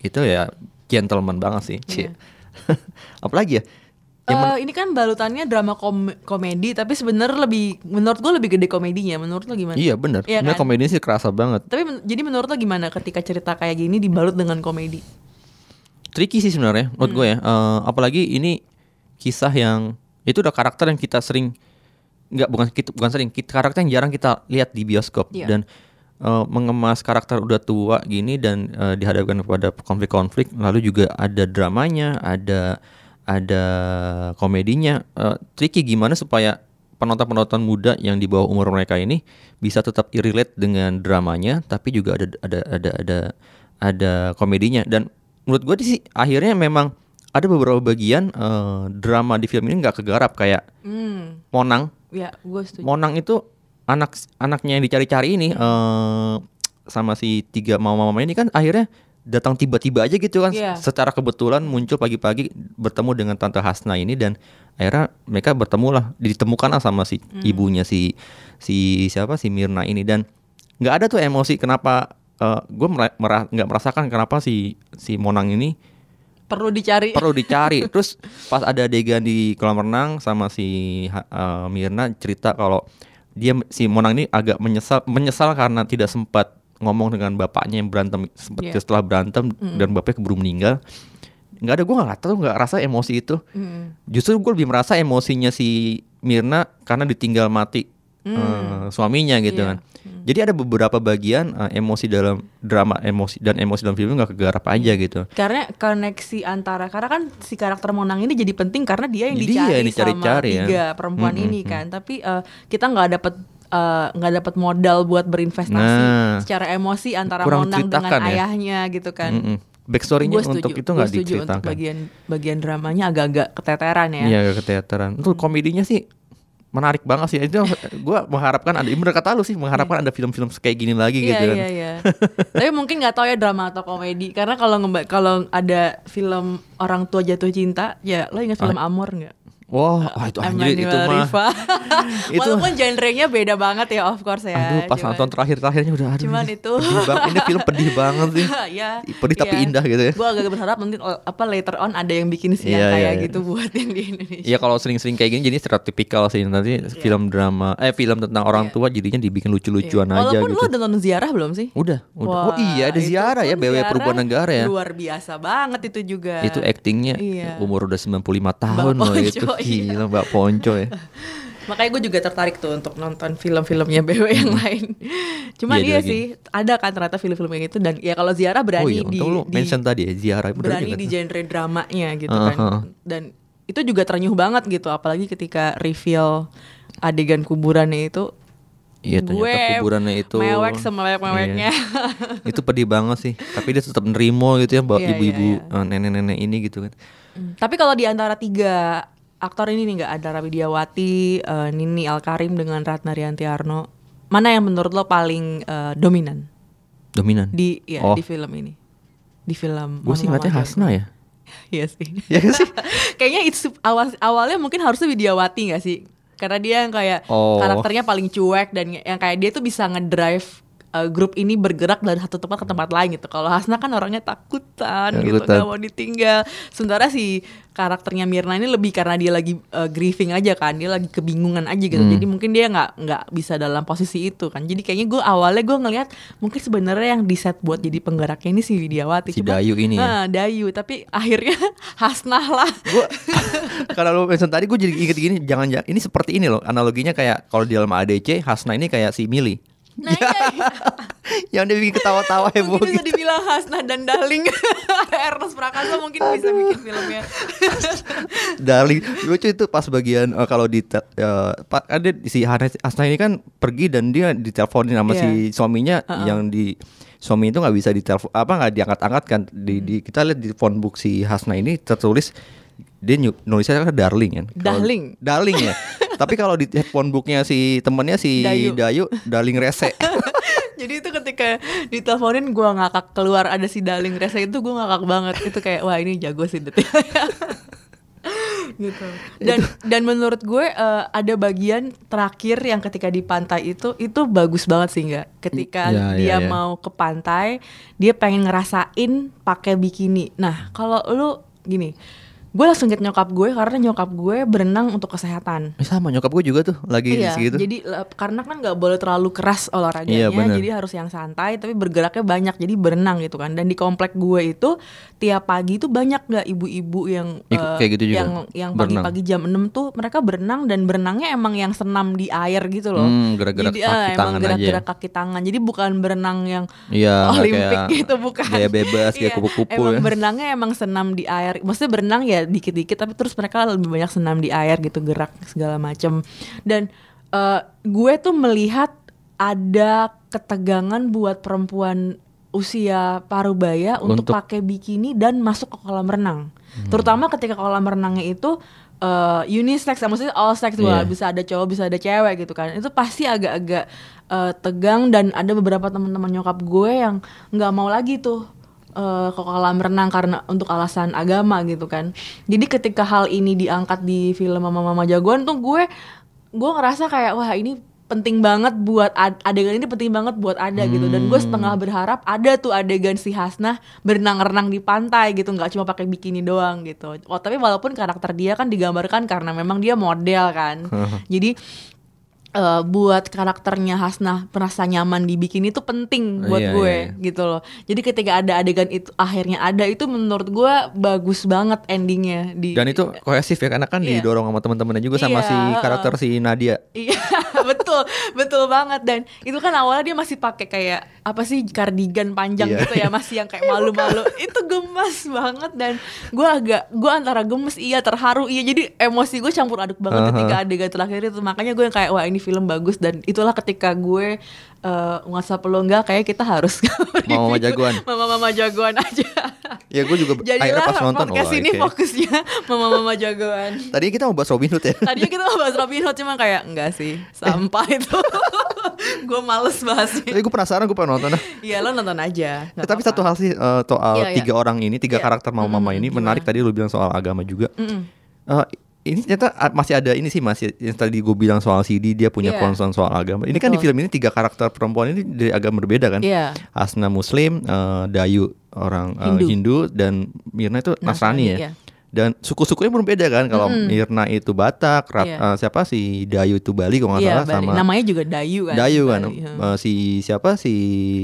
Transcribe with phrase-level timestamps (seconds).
[0.00, 0.42] itu ya
[0.86, 1.78] gentleman banget sih.
[1.90, 2.14] Iya.
[3.24, 3.62] Apalagi ya?
[4.22, 9.18] Eh, ini kan balutannya drama kom- komedi tapi sebenarnya lebih menurut gue lebih gede komedinya
[9.18, 9.74] menurut lo gimana?
[9.74, 10.22] Iya benar.
[10.24, 10.62] Iya Sebenarnya kan?
[10.62, 11.66] komedi sih kerasa banget.
[11.66, 15.02] Tapi men- jadi menurut lo gimana ketika cerita kayak gini dibalut dengan komedi?
[16.12, 17.18] Tricky sih sebenarnya menurut Hmm.
[17.18, 17.36] gue ya.
[17.36, 18.62] Eh, apalagi ini
[19.18, 21.58] kisah yang itu udah karakter yang kita sering
[22.28, 25.50] nggak bukan kita bukan sering kita, karakter yang jarang kita lihat di bioskop Iya.
[25.50, 25.60] dan
[26.18, 32.22] eh, mengemas karakter udah tua gini dan eh, dihadapkan kepada konflik-konflik lalu juga ada dramanya
[32.22, 32.78] ada
[33.22, 33.64] ada
[34.36, 36.58] komedinya Eh, tricky gimana supaya
[36.98, 39.26] penonton-penonton muda yang di bawah umur mereka ini
[39.58, 43.18] bisa tetap relate dengan dramanya tapi juga ada ada ada ada
[43.82, 44.86] ada komedinya.
[44.86, 45.10] Dan
[45.46, 46.94] menurut gue sih akhirnya memang
[47.34, 51.90] ada beberapa bagian eh, drama di film ini nggak kegarap kayak Hmm, Monang.
[52.14, 52.84] Ya gue setuju.
[52.86, 53.42] Monang itu
[53.86, 56.34] anak anaknya yang dicari-cari ini eh
[56.86, 58.90] sama si tiga mama-mama ini kan akhirnya
[59.22, 60.74] datang tiba-tiba aja gitu kan Iya.
[60.74, 64.34] secara kebetulan muncul pagi-pagi bertemu dengan tante Hasna ini dan
[64.74, 68.18] akhirnya mereka bertemu lah ditemukan lah sama si ibunya si
[68.58, 70.26] si siapa si Mirna ini dan
[70.78, 72.18] nggak ada tuh emosi kenapa
[72.66, 75.78] gue nggak merasakan kenapa si si Monang ini
[76.42, 77.16] Perlu dicari.
[77.16, 77.80] perlu dicari.
[77.88, 78.20] Terus
[78.50, 80.66] pas ada adegan di kolam renang sama si
[81.08, 82.84] eh, Mirna cerita kalau
[83.32, 86.52] dia si Monang ini agak menyesal menyesal karena tidak sempat
[86.82, 88.80] ngomong dengan bapaknya yang berantem seperti Iya.
[88.80, 90.82] setelah berantem dan bapaknya keburu meninggal.
[91.54, 93.38] nggak ada gue nggak tahu nggak rasa emosi itu.
[93.54, 93.94] Mm.
[94.04, 97.86] Justru gue lebih merasa emosinya si Mirna karena ditinggal mati
[98.22, 99.68] eh, suaminya gitu Iya.
[99.70, 99.78] kan.
[100.22, 104.64] Jadi ada beberapa bagian eh, emosi dalam drama emosi dan emosi dalam film nggak kegarap
[104.68, 105.20] aja gitu.
[105.28, 109.46] Karena koneksi antara karena kan si karakter Monang ini jadi penting karena dia yang Dia
[109.46, 110.66] dicari yang sama ya.
[110.66, 111.86] tiga perempuan Mm-mm, ini kan.
[111.88, 113.34] Tapi eh, kita nggak dapet
[113.72, 116.38] eh, nggak dapet modal buat berinvestasi Nah.
[116.38, 118.28] secara emosi antara Monang dengan ya.
[118.28, 119.32] ayahnya gitu kan.
[119.32, 119.56] Mm-mm.
[119.82, 121.58] Backstory-nya Gua untuk itu nggak diceritakan.
[121.58, 121.98] Untuk bagian
[122.30, 124.24] bagian dramanya agak-agak keteteran ya.
[124.24, 125.10] Iya agak keteateran.
[125.18, 126.06] Itu komedinya sih
[126.70, 127.40] menarik banget sih.
[127.42, 127.66] Itu
[128.06, 131.44] gue mengharapkan ada, bener kata lu sih mengharapkan ada film-film kayak gini lagi Iya gitu
[131.44, 131.56] kan.
[131.58, 131.92] iya iya.
[132.56, 137.20] Tapi mungkin nggak tahu ya drama atau komedi karena kalau kalau ada film orang tua
[137.20, 139.34] jatuh cinta ya lo ingat film Amor nggak?
[139.72, 141.24] Wah, ah, itu anjir itu mah.
[142.28, 144.52] Itu- Walaupun genrenya beda banget ya of course ya.
[144.52, 146.22] Aduh, pas Cuman- nonton terakhir-terakhirnya udah aduh.
[146.22, 146.72] Cuman itu.
[146.76, 147.30] Pedih banget.
[147.32, 148.46] Ini film pedih banget sih.
[148.70, 150.12] ya, Pedih tapi indah gitu ya.
[150.12, 153.00] Gue agak berharap nanti oh, apa later on ada yang bikin sih Iya, yang kayak
[153.00, 153.24] iya, iya.
[153.24, 154.44] gitu buat yang di Indonesia.
[154.44, 156.92] Iya kalau sering-sering kayak gini jadi stereotipikal sih nanti Iya.
[156.94, 160.58] film drama eh film tentang orang tua jadinya dibikin lucu-lucuan aja Walaupun gitu.
[160.58, 161.72] lo udah nonton ziarah belum sih?
[161.72, 162.28] Udah, udah.
[162.28, 164.64] Wah, oh iya ada ziarah ya BW Perubahan Negara ya.
[164.64, 166.44] Luar biasa banget itu juga.
[166.44, 167.56] Itu actingnya Iya.
[167.56, 168.20] umur udah 95
[168.52, 169.61] tahun loh Ponco, itu iya.
[169.62, 170.88] Gila Mbak Ponco ya.
[171.70, 174.98] Makanya gue juga tertarik tuh untuk nonton film-filmnya BW yang lain.
[175.62, 176.10] Cuman Iya, iya, lagi.
[176.10, 179.18] sih, ada kan ternyata film-film yang itu dan ya kalau ziarah berani oh iya, di,
[179.22, 182.50] lu di mention tadi ya ziarah berani di genre dramanya gitu Aha.
[182.50, 182.58] kan.
[183.06, 183.22] Dan
[183.70, 186.50] itu juga ternyuh banget gitu, apalagi ketika reveal
[186.98, 188.34] adegan kuburannya itu
[189.02, 191.70] Iya ternyata gue kuburannya itu mewek semewek-meweknya.
[191.74, 192.46] Iya.
[192.46, 193.34] Itu pedih banget sih.
[193.34, 196.92] Tapi dia tetap nerimo gitu ya bawa Iya, ibu-ibu iya, eh, nenek-nenek ini gitu kan.
[197.34, 197.58] Hmm.
[197.58, 199.02] Tapi kalau di antara tiga
[199.42, 203.90] aktor ini nih nggak ada Rabidiawati, eh, Nini Alkarim dengan Ratna Rianti Arno,
[204.30, 206.46] mana yang menurut lo paling eh, dominan
[207.10, 207.50] Dominan.
[207.50, 208.14] di ya Oh.
[208.14, 208.72] di film ini?
[209.42, 211.04] Di film Gue sih ngeliatnya Hasna ya.
[211.74, 212.08] Iya sih.
[212.30, 212.64] Iya sih?
[213.18, 216.06] Kayaknya itu awal awalnya mungkin harusnya Widiawati gak sih?
[216.38, 217.58] Karena dia yang kayak Oh.
[217.60, 220.61] karakternya paling cuek dan yang kayak dia tuh bisa ngedrive
[220.92, 223.26] uh, grup ini bergerak dari satu tempat ke tempat lain gitu.
[223.26, 225.56] Kalau Hasna kan orangnya takutan, gitu, Takutan.
[225.58, 226.40] gak mau ditinggal.
[226.70, 227.40] Sementara si
[227.72, 231.80] karakternya Mirna ini lebih karena dia lagi uh, grieving aja kan, dia lagi kebingungan aja
[231.80, 232.04] gitu.
[232.04, 232.12] Hmm.
[232.12, 234.68] Jadi mungkin dia nggak nggak bisa dalam posisi itu kan.
[234.68, 238.60] Jadi kayaknya gue awalnya gue ngelihat mungkin sebenarnya yang di set buat jadi penggeraknya ini
[238.60, 239.32] si Widiawati.
[239.32, 240.04] Si Cuma- Dayu ini ya?
[240.04, 241.56] Nah, Dayu, tapi akhirnya
[242.02, 242.70] Hasnah lah.
[242.84, 243.06] Gue
[243.96, 247.16] kalau lu mention tadi gue jadi inget gini jangan jangan ini seperti ini loh analoginya
[247.16, 250.68] kayak kalau di dalam ADC Hasna ini kayak si Mili Nah, iya, iya.
[251.60, 253.08] yang dia bikin ketawa-tawa heboh mungkin bisa gitu.
[253.12, 254.48] dibilang Hasnah dan Darling.
[255.28, 257.22] Ernest Prakasa mungkin bisa bikin filmnya.
[258.68, 263.32] Darling lucu itu pas bagian eh, kalau di eh, pa- ada si Hasna ini kan
[263.58, 265.20] pergi dan dia diteleponin sama Iya.
[265.20, 266.24] si suaminya Uh-uh.
[266.24, 266.72] yang di
[267.18, 269.84] suami itu nggak bisa ditelepon apa nggak diangkat-angkat kan di, Hmm.
[269.84, 272.32] di- kita lihat di phone book si Hasna ini tertulis
[272.98, 275.18] dia nulisnya kan darling kan Darling.
[275.18, 275.74] darling ya
[276.22, 278.70] tapi kalau di phone booknya si temennya si Dayu.
[278.72, 279.92] Dayu, darling rese
[280.82, 281.62] Jadi itu ketika
[281.94, 285.34] diteleponin gue ngakak keluar ada si Darling Resa itu gue ngakak banget.
[285.46, 286.58] Itu kayak wah ini jago sih
[288.82, 289.06] gitu.
[289.38, 294.66] Dan dan menurut gue eh, ada bagian terakhir yang ketika di pantai itu itu bagus
[294.66, 295.26] banget sih nggak?
[295.38, 296.48] Ketika Ya, dia ya, ya.
[296.50, 297.62] mau ke pantai,
[297.98, 300.34] dia pengen ngerasain pakai bikini.
[300.34, 301.30] Nah, kalau lu
[301.62, 301.94] gini,
[302.52, 305.72] gue langsung get nyokap gue karena nyokap gue berenang untuk kesehatan.
[305.74, 308.96] Eh, sama nyokap gue juga tuh lagi Iya, segitu jadi le- karena kan nggak boleh
[308.96, 310.60] terlalu keras olahraganya, Iya, bener.
[310.60, 313.52] jadi harus yang santai tapi bergeraknya banyak, jadi berenang gitu kan.
[313.52, 314.76] Dan di komplek gue itu
[315.16, 318.44] tiap pagi itu banyak nggak ibu-ibu yang Ikut eh, kayak gitu juga?
[318.52, 322.92] yang pagi-pagi jam 6 tuh mereka berenang dan berenangnya emang yang senam di air gitu
[322.92, 323.08] loh.
[323.08, 324.90] Hmm, gerak-gerak Jadi, kaki eh, emang tangan aja gerak-gerak ya?
[324.92, 325.40] kaki tangan.
[325.40, 328.44] Jadi bukan berenang yang Iya, Olimpik kayak gitu bukan.
[328.46, 330.00] gaya bebas, kayak Iya, kupu-kupu Emang ya.
[330.04, 331.56] berenangnya emang senam di air.
[331.62, 335.76] Maksudnya berenang ya dikit-dikit tapi terus mereka lebih banyak senam di air gitu, gerak segala
[335.76, 336.20] macem.
[336.62, 336.88] Dan
[337.30, 338.92] eh, gue tuh melihat
[339.36, 342.16] ada ketegangan buat perempuan
[342.52, 346.40] usia parubaya untuk, Untuk- pakai bikini dan masuk ke kolam renang.
[346.88, 348.60] Terutama ketika kolam renangnya itu
[349.02, 351.02] eh, unisex, ya, maksudnya all sex, Iya.
[351.02, 352.70] bisa ada cowok, bisa ada cewek gitu kan.
[352.70, 353.90] Itu pasti agak-agak
[354.30, 357.18] eh, tegang dan ada beberapa teman-teman nyokap gue yang
[357.50, 358.46] nggak mau lagi tuh
[358.92, 362.12] eh, ke kolam renang karena untuk alasan agama gitu kan.
[362.46, 365.82] Jadi ketika hal ini diangkat di film Mama Mama Jagoan tuh gue
[366.52, 367.80] gue ngerasa kayak wah ini
[368.12, 372.20] penting banget buat ad- adegan ini penting banget buat ada gitu dan gue setengah berharap
[372.28, 377.16] ada tuh adegan si Hasnah berenang-renang di pantai gitu nggak cuma pakai bikini doang gitu.
[377.24, 380.92] Oh tapi walaupun karakter dia kan digambarkan karena memang dia model kan.
[381.32, 381.56] Jadi
[382.52, 387.22] eh, buat karakternya Hasnah merasa nyaman di bikini itu penting buat Iya, gue iya, iya.
[387.22, 387.60] gitu loh.
[387.82, 392.86] Jadi ketika ada adegan itu akhirnya ada itu menurut gue bagus banget endingnya di dan
[392.86, 394.18] itu kohesif ya karena kan Iya.
[394.18, 397.16] didorong sama teman-temannya juga sama Iya, si karakter si Nadia Iya
[397.68, 402.66] betul betul banget dan itu kan awalnya dia masih pakai kayak apa sih kardigan panjang
[402.68, 402.82] Iya.
[402.82, 405.92] gitu ya masih yang kayak malu-malu itu gemes banget dan
[406.28, 410.28] gue agak gue antara gemes iya terharu iya jadi emosi gue campur aduk banget Aha.
[410.32, 413.94] ketika adegan terakhir itu makanya gue yang kayak wah ini film bagus dan itulah ketika
[413.94, 414.42] gue
[414.82, 416.82] eh WhatsApp lo enggak kayak kita harus
[417.30, 417.94] Mama-mama review jagoan.
[418.02, 419.30] mama-mama jagoan aja
[419.88, 421.80] ya gue juga akhirnya jadilah pas nonton podcast wah, ini oke.
[421.80, 422.32] fokusnya
[422.66, 426.16] mama-mama jagoan tadi kita mau bahas Robin Hood ya Tadinya kita mau bahas Robin Hood
[426.16, 428.18] cuma kayak enggak sih sampah itu.
[429.22, 430.26] gue males bahasnya.
[430.26, 431.30] tapi gue penasaran gue pengen nonton
[431.60, 432.66] Iya lo nonton aja.
[432.68, 434.34] Eh, tapi satu hal sih eh, soal iya.
[434.34, 435.22] tiga orang ini tiga Iya.
[435.22, 436.18] karakter mama mama Mm-mm, ini gimana?
[436.34, 438.02] menarik tadi lu bilang soal agama juga Mm-mm.
[438.42, 438.64] Eh,
[439.04, 442.50] ini ternyata masih ada ini sih masih yang tadi gue bilang soal CD dia punya
[442.50, 442.60] Iya.
[442.60, 443.44] concern soal agama.
[443.44, 443.90] Ini kan di Betul.
[443.90, 446.20] film ini tiga karakter perempuan ini dari agama berbeda kan?
[446.20, 446.54] Iya.
[446.70, 449.44] Asna Muslim, eh, Dayu orang eh, Hindu.
[449.44, 449.76] Hindu.
[449.88, 450.12] dan
[450.48, 451.58] Mirna itu Nasrani, Nasrani ya.
[451.58, 451.70] iya.
[452.08, 453.48] Dan suku-sukunya berbeda kan?
[453.48, 455.38] Kalau Mirna itu Batak, Rat- Iya.
[455.42, 457.56] eh, siapa si Dayu itu Bali kalau nggak Iya, salah Bali.
[457.58, 458.76] sama namanya juga Dayu kan.
[458.76, 459.58] Dayu kan, Bali, hmm.
[459.58, 460.72] Eh, si siapa si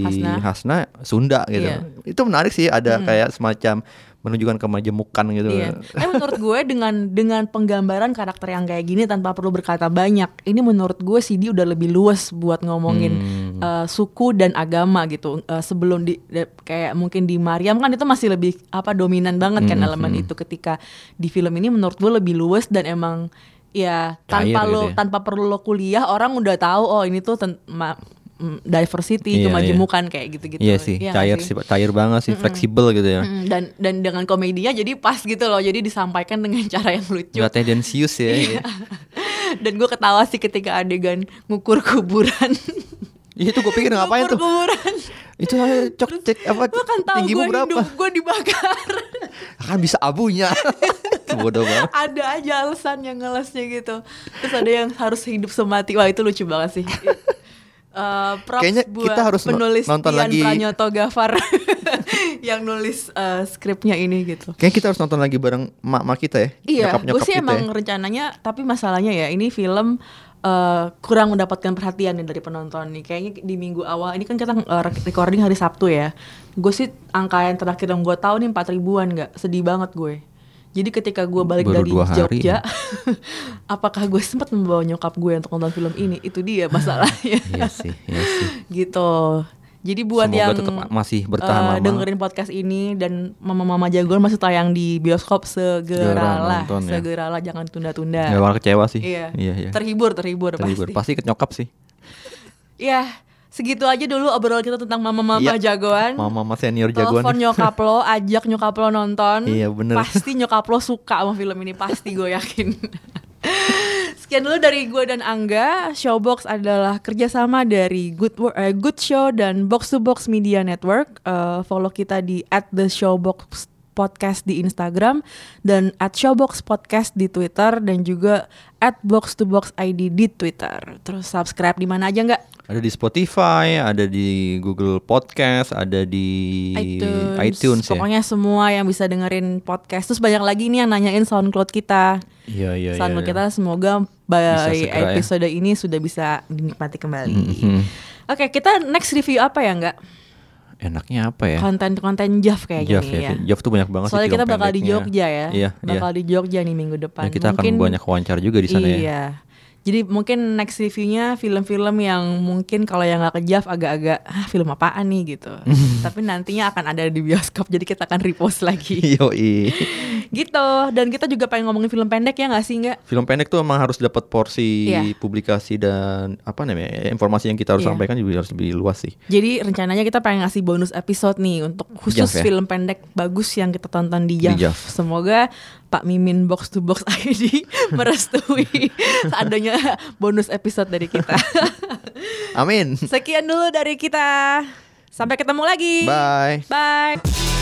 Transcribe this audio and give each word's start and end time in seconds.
Hasna. 0.03 0.33
Hasna, 0.41 0.77
Sunda 1.03 1.41
gitu. 1.47 1.63
Iya. 1.63 1.79
Hmm. 1.79 2.03
Itu 2.05 2.21
menarik 2.25 2.51
sih, 2.51 2.67
ada 2.67 2.99
kayak 2.99 3.31
semacam 3.31 3.85
menunjukkan 4.19 4.59
kemajemukan 4.59 5.25
gitu. 5.31 5.49
Iya. 5.49 5.79
Tapi 5.79 6.07
menurut 6.11 6.39
gue 6.39 6.59
dengan 6.67 6.95
dengan 7.09 7.43
penggambaran 7.45 8.11
karakter 8.11 8.51
yang 8.51 8.65
kayak 8.65 8.85
gini 8.85 9.03
tanpa 9.05 9.31
perlu 9.31 9.49
berkata 9.49 9.87
banyak, 9.87 10.43
ini 10.43 10.61
menurut 10.61 10.99
gue 10.99 11.19
CD 11.19 11.49
udah 11.49 11.63
lebih 11.65 11.89
luas 11.89 12.31
buat 12.31 12.61
ngomongin 12.61 13.13
Hmm. 13.15 13.59
eh, 13.59 13.87
suku 13.87 14.33
dan 14.33 14.51
agama 14.55 15.07
gitu. 15.07 15.41
Eh, 15.41 15.61
sebelum 15.61 16.03
di 16.03 16.19
de- 16.25 16.51
kayak 16.61 16.93
mungkin 16.93 17.25
di 17.25 17.37
Mariam 17.37 17.77
kan 17.77 17.89
itu 17.89 18.03
masih 18.03 18.29
lebih 18.31 18.59
apa 18.69 18.91
dominan 18.91 19.37
banget 19.37 19.65
kan 19.65 19.77
Hmm, 19.77 19.87
elemen 19.87 20.13
itu 20.17 20.35
ketika 20.35 20.83
di 21.15 21.27
film 21.27 21.55
ini 21.55 21.69
menurut 21.69 21.95
gue 21.95 22.11
lebih 22.13 22.35
luas 22.35 22.67
dan 22.67 22.85
emang 22.85 23.31
ya 23.69 24.17
tanpa 24.25 24.65
Cair 24.65 24.67
lo 24.67 24.81
gitu 24.81 24.91
ya. 24.91 24.97
tanpa 24.97 25.19
perlu 25.21 25.45
lo 25.45 25.61
kuliah 25.61 26.05
orang 26.07 26.33
udah 26.33 26.57
tahu 26.57 26.83
oh 26.83 27.03
ini 27.03 27.21
tuh 27.21 27.37
ten- 27.37 27.61
ma- 27.67 28.01
diversity 28.63 29.33
Iya, 29.37 29.45
kemajemukan 29.47 30.07
kayak 30.07 30.27
gitu-gitu. 30.33 30.61
Iya 30.61 30.77
sih, 30.77 30.95
Iya 30.97 31.11
nggak 31.11 31.17
cair 31.17 31.39
sih, 31.41 31.55
cair 31.61 31.91
banget 31.91 32.21
sih, 32.23 32.35
fleksibel 32.35 32.91
gitu 32.93 33.09
ya. 33.09 33.21
Mm, 33.21 33.43
dan 33.45 33.63
dan 33.75 33.95
dengan 34.01 34.23
komedinya 34.25 34.71
jadi 34.71 34.95
pas 34.95 35.19
gitu 35.19 35.43
loh 35.43 35.59
jadi 35.59 35.79
disampaikan 35.79 36.39
dengan 36.39 36.63
cara 36.71 36.93
yang 36.93 37.05
lucu 37.05 37.35
Gak 37.35 37.53
tendensius 37.53 38.15
ya. 38.17 38.31
Iya. 38.33 38.61
dan 39.63 39.73
gue 39.75 39.89
ketawa 39.89 40.23
sih 40.23 40.37
ketika 40.37 40.77
adegan 40.77 41.27
ngukur 41.47 41.81
kuburan 41.81 42.53
Iya 43.35 43.51
itu 43.51 43.61
gue 43.61 43.71
pikir 43.73 43.91
ngapain 43.93 44.23
ngukur 44.25 44.35
tuh? 44.35 44.39
kuburan 44.41 44.95
Itu 45.37 45.55
cok 45.93 46.11
cek 46.23 46.39
apa? 46.45 46.63
lo 46.67 46.83
kan 46.83 46.99
tahu 47.05 47.19
gue 47.25 47.45
berapa? 47.45 47.71
hidup 47.71 47.87
gue 47.93 48.09
dibakar 48.13 48.91
Kan 49.61 49.79
bisa 49.79 49.95
abunya. 49.99 50.51
Bodoh 51.31 51.63
banget. 51.63 51.87
ada 51.93 52.23
aja 52.33 52.53
alasan 52.61 52.99
yang 53.01 53.15
ngelesnya 53.17 53.63
gitu 53.69 54.03
terus 54.37 54.51
ada 54.53 54.67
yang 54.67 54.91
harus 54.93 55.23
hidup 55.23 55.49
semati 55.49 55.95
wah 55.95 56.07
itu 56.07 56.19
lucu 56.19 56.43
banget 56.43 56.71
sih 56.75 56.85
Eh, 57.89 58.35
props 58.45 58.63
Kayaknya 58.63 58.85
buat 58.85 59.07
kita 59.11 59.23
harus 59.25 59.43
penulis 59.49 59.85
nonton 59.89 60.13
Pian 60.13 60.21
lagi. 60.29 60.41
Pranyoto 60.45 60.87
Gafar 60.93 61.33
yang 62.49 62.61
nulis 62.61 63.09
eh, 63.17 63.43
skripnya 63.49 63.97
ini 63.97 64.29
gitu 64.29 64.53
Kayaknya 64.55 64.75
kita 64.77 64.87
harus 64.93 65.01
nonton 65.01 65.17
lagi 65.17 65.41
bareng 65.41 65.73
mak-mak 65.81 66.21
kita 66.21 66.37
ya. 66.37 66.51
Iya, 66.69 66.87
gue 67.01 67.21
sih 67.25 67.35
emang 67.35 67.65
ya. 67.65 67.73
rencananya, 67.73 68.25
tapi 68.45 68.61
masalahnya 68.63 69.11
ya 69.11 69.33
ini 69.33 69.49
film 69.49 69.97
eh, 70.45 70.85
kurang 71.01 71.33
mendapatkan 71.33 71.73
perhatian 71.73 72.21
nih 72.21 72.29
dari 72.29 72.41
penonton 72.45 72.93
nih. 72.93 73.03
Kayaknya 73.09 73.31
di 73.41 73.55
minggu 73.57 73.83
awal 73.83 74.21
ini 74.21 74.29
kan 74.29 74.37
kita 74.37 74.53
rec- 74.85 75.03
recording 75.09 75.41
hari 75.41 75.57
Sabtu 75.57 75.89
ya. 75.89 76.13
Gue 76.61 76.71
sih 76.77 76.93
angka 77.17 77.41
yang 77.41 77.57
terakhir 77.57 77.89
yang 77.89 78.05
gue 78.05 78.17
tahu 78.21 78.37
nih 78.45 78.53
4 78.53 78.75
ribuan 78.77 79.09
nggak, 79.17 79.31
sedih 79.41 79.65
banget 79.65 79.97
gue. 79.97 80.28
Jadi 80.79 80.91
ketika 80.95 81.27
gue 81.27 81.43
balik 81.43 81.67
Baru 81.67 81.83
dari 81.83 81.91
Jogja, 81.91 82.39
ya. 82.39 82.59
apakah 83.75 84.07
gue 84.07 84.23
sempat 84.23 84.55
membawa 84.55 84.87
nyokap 84.87 85.19
gue 85.19 85.33
untuk 85.35 85.51
nonton 85.51 85.75
film 85.75 85.93
ini? 85.99 86.23
Itu 86.23 86.39
dia 86.41 86.71
masalahnya. 86.71 87.43
Iya 87.59 87.67
sih, 87.67 87.91
iya 88.07 88.23
sih. 88.23 88.47
gitu. 88.71 89.43
Jadi 89.79 90.03
buat 90.03 90.27
Semoga 90.27 90.43
yang 90.43 90.51
tetap 90.55 90.75
masih 90.91 91.23
bertahan 91.27 91.79
lama. 91.79 91.83
dengerin 91.83 92.19
podcast 92.19 92.51
ini 92.51 92.95
dan 92.95 93.35
mama-mama 93.39 93.87
jagoan 93.87 94.19
masih 94.19 94.35
tayang 94.37 94.75
di 94.75 94.99
bioskop 94.99 95.47
Segera 95.47 96.15
segeralah, 96.15 96.63
nonton 96.67 96.83
ya. 96.85 96.99
segeralah 96.99 97.41
jangan 97.43 97.65
tunda-tunda. 97.67 98.27
Gak 98.27 98.55
kecewa 98.59 98.85
sih. 98.91 99.03
Iya. 99.03 99.31
iya, 99.39 99.55
iya. 99.55 99.71
Terhibur, 99.71 100.15
terhibur, 100.15 100.55
Terhibur. 100.55 100.91
pasti. 100.91 100.95
Pasti 100.95 101.13
kenyokap 101.23 101.51
sih. 101.55 101.67
Iya, 102.79 103.07
segitu 103.49 103.89
aja 103.89 104.05
dulu 104.05 104.29
obrolan 104.29 104.61
kita 104.61 104.77
tentang 104.77 105.01
mama-mama 105.01 105.41
Iya. 105.41 105.73
jagoan. 105.75 106.15
Mama-mama 106.15 106.55
senior 106.55 106.93
jagoan. 106.93 107.25
Telepon 107.25 107.37
nyokap 107.37 107.75
lo, 107.81 107.99
ajak 108.17 108.45
nyokap 108.45 108.75
lo 108.77 108.89
nonton. 108.93 109.41
Iya, 109.49 109.73
bener. 109.73 109.97
Pasti 109.97 110.37
nyokap 110.37 110.65
lo 110.69 110.79
suka 110.79 111.25
sama 111.25 111.33
film 111.33 111.57
ini, 111.65 111.73
pasti 111.73 112.13
gue 112.13 112.31
yakin. 112.31 112.69
Sekian 114.19 114.45
dulu 114.45 114.59
dari 114.59 114.85
gue 114.87 115.03
dan 115.09 115.23
Angga. 115.23 115.95
Showbox 115.95 116.45
adalah 116.45 116.99
kerjasama 116.99 117.65
dari 117.65 118.13
Good 118.13 118.37
eh, 118.53 118.75
Good 118.75 118.99
Show 118.99 119.33
dan 119.33 119.71
Box 119.71 119.89
to 119.89 120.03
Box 120.03 120.27
Media 120.29 120.61
Network. 120.61 121.23
Eh, 121.25 121.61
follow 121.65 121.89
kita 121.89 122.21
di 122.21 122.45
@the_showbox 122.51 123.71
podcast 123.95 124.47
di 124.47 124.61
Instagram 124.61 125.23
dan 125.63 125.91
@showbox 125.99 126.63
podcast 126.63 127.15
di 127.15 127.27
Twitter 127.27 127.81
dan 127.81 128.05
juga 128.05 128.47
@box 129.03 129.35
to 129.35 129.43
box 129.43 129.75
ID 129.75 130.13
di 130.13 130.27
Twitter. 130.29 130.79
Terus 131.03 131.27
subscribe 131.27 131.75
di 131.75 131.87
mana 131.89 132.11
aja 132.13 132.23
nggak? 132.23 132.43
Ada 132.69 132.85
di 132.85 132.93
Spotify, 132.93 133.81
ada 133.81 134.05
di 134.05 134.61
Google 134.61 135.01
Podcast, 135.01 135.73
ada 135.73 136.05
di 136.05 136.77
iTunes, 137.41 137.89
ya. 137.89 137.97
Pokoknya 137.97 138.21
semua 138.21 138.69
yang 138.69 138.85
bisa 138.85 139.09
dengerin 139.09 139.65
podcast. 139.65 140.13
Terus 140.13 140.21
banyak 140.21 140.45
lagi 140.45 140.69
nih 140.69 140.85
yang 140.85 140.93
nanyain 140.93 141.25
SoundCloud 141.25 141.73
kita. 141.73 142.21
Iya, 142.45 142.77
iya, 142.77 142.93
iya. 142.93 143.01
SoundCloud 143.01 143.25
iya. 143.25 143.33
kita 143.33 143.45
semoga 143.57 144.05
by 144.29 144.69
segera 144.69 145.01
ya. 145.01 145.17
episode 145.17 145.49
ini 145.49 145.73
sudah 145.73 145.97
bisa 145.97 146.45
dinikmati 146.53 147.01
kembali. 147.01 147.33
Mhm. 147.57 147.81
Oke, 148.37 148.53
kita 148.53 148.85
next 148.85 149.17
review 149.17 149.41
apa 149.41 149.65
ya 149.65 149.73
enggak? 149.73 149.97
Enaknya 150.77 151.33
apa 151.33 151.49
ya? 151.49 151.65
Konten-konten 151.65 152.45
Jav 152.45 152.69
kayaknya 152.69 153.01
Jav 153.01 153.05
nih 153.09 153.17
ya. 153.17 153.31
ya. 153.33 153.33
Jav 153.49 153.65
tuh 153.65 153.73
banyak 153.73 153.89
banget 153.89 154.09
sih 154.09 154.15
Soalnya 154.15 154.29
film 154.29 154.45
kita 154.45 154.53
bakal 154.53 154.71
di. 154.77 154.81
Jogja 154.85 155.27
ya. 155.27 155.49
Iya, 155.57 155.69
bakal 155.81 156.11
iya. 156.13 156.17
di 156.21 156.23
Jogja 156.29 156.61
nih 156.61 156.77
minggu 156.77 156.97
depan. 157.01 157.25
Dan 157.25 157.33
kita 157.33 157.49
Mungkin- 157.57 157.81
akan 157.81 157.85
banyak 157.89 158.03
wawancara 158.05 158.39
juga 158.45 158.61
di 158.61 158.69
sana 158.69 158.85
ya. 158.93 159.41
Jadi 159.89 160.05
mungkin 160.05 160.39
next 160.55 160.77
reviewnya 160.77 161.33
film-film 161.35 161.97
yang 161.97 162.21
mungkin 162.39 162.85
kalau 162.85 163.01
yang 163.03 163.19
nggak 163.19 163.41
ke 163.41 163.43
Jav 163.43 163.65
agak-agak 163.65 164.21
ah 164.21 164.45
film 164.45 164.69
apaan 164.69 165.09
nih 165.09 165.35
gitu. 165.35 165.49
Tapi 166.05 166.21
nantinya 166.21 166.69
akan 166.69 166.93
ada 166.93 167.09
di 167.09 167.25
bioskop 167.25 167.65
jadi 167.67 167.89
kita 167.89 168.05
akan 168.05 168.21
repost 168.21 168.61
lagi. 168.61 169.01
Yoi. 169.17 169.73
gitu. 170.39 170.69
Dan 170.93 171.09
kita 171.09 171.25
juga 171.25 171.49
pengen 171.49 171.65
ngomongin 171.65 171.89
film 171.89 172.05
pendek 172.05 172.37
ya 172.37 172.53
nggak 172.53 172.61
sih 172.61 172.77
nggak? 172.79 173.09
Film 173.09 173.25
pendek 173.25 173.49
tuh 173.49 173.65
emang 173.65 173.81
harus 173.81 173.97
dapat 173.97 174.29
porsi 174.29 174.93
Iya. 174.93 175.17
publikasi 175.17 175.81
dan 175.81 176.37
apa 176.45 176.69
namanya 176.69 177.09
informasi 177.09 177.49
yang 177.49 177.57
kita 177.57 177.73
harus 177.73 177.89
Iya. 177.89 177.97
sampaikan 177.97 178.21
juga 178.21 178.45
harus 178.45 178.53
lebih 178.53 178.77
luas 178.77 179.01
sih. 179.01 179.17
Jadi 179.27 179.65
rencananya 179.65 180.05
kita 180.05 180.21
pengen 180.21 180.45
ngasih 180.45 180.61
bonus 180.61 180.93
episode 180.93 181.41
nih 181.41 181.65
untuk 181.65 181.89
khusus 181.97 182.29
Jav 182.29 182.29
ya? 182.29 182.45
film 182.45 182.69
pendek 182.69 183.09
bagus 183.17 183.57
yang 183.57 183.73
kita 183.73 183.89
tonton 183.89 184.29
di. 184.29 184.37
Jav. 184.39 184.77
Semoga 184.77 185.49
Pak 185.89 186.05
Mimin 186.05 186.45
Box 186.47 186.69
to 186.73 186.85
Box 186.85 187.01
ID 187.25 187.65
merestui 187.97 188.93
adanya 189.33 189.97
bonus 190.21 190.53
episode 190.53 190.93
dari 190.93 191.09
kita. 191.09 191.35
Amin. 192.55 192.97
Sekian 192.97 193.49
dulu 193.49 193.73
dari 193.73 193.97
kita. 193.97 194.63
Sampai 195.09 195.35
ketemu 195.35 195.63
lagi. 195.65 196.07
Bye. 196.07 196.63
Bye. 196.71 197.58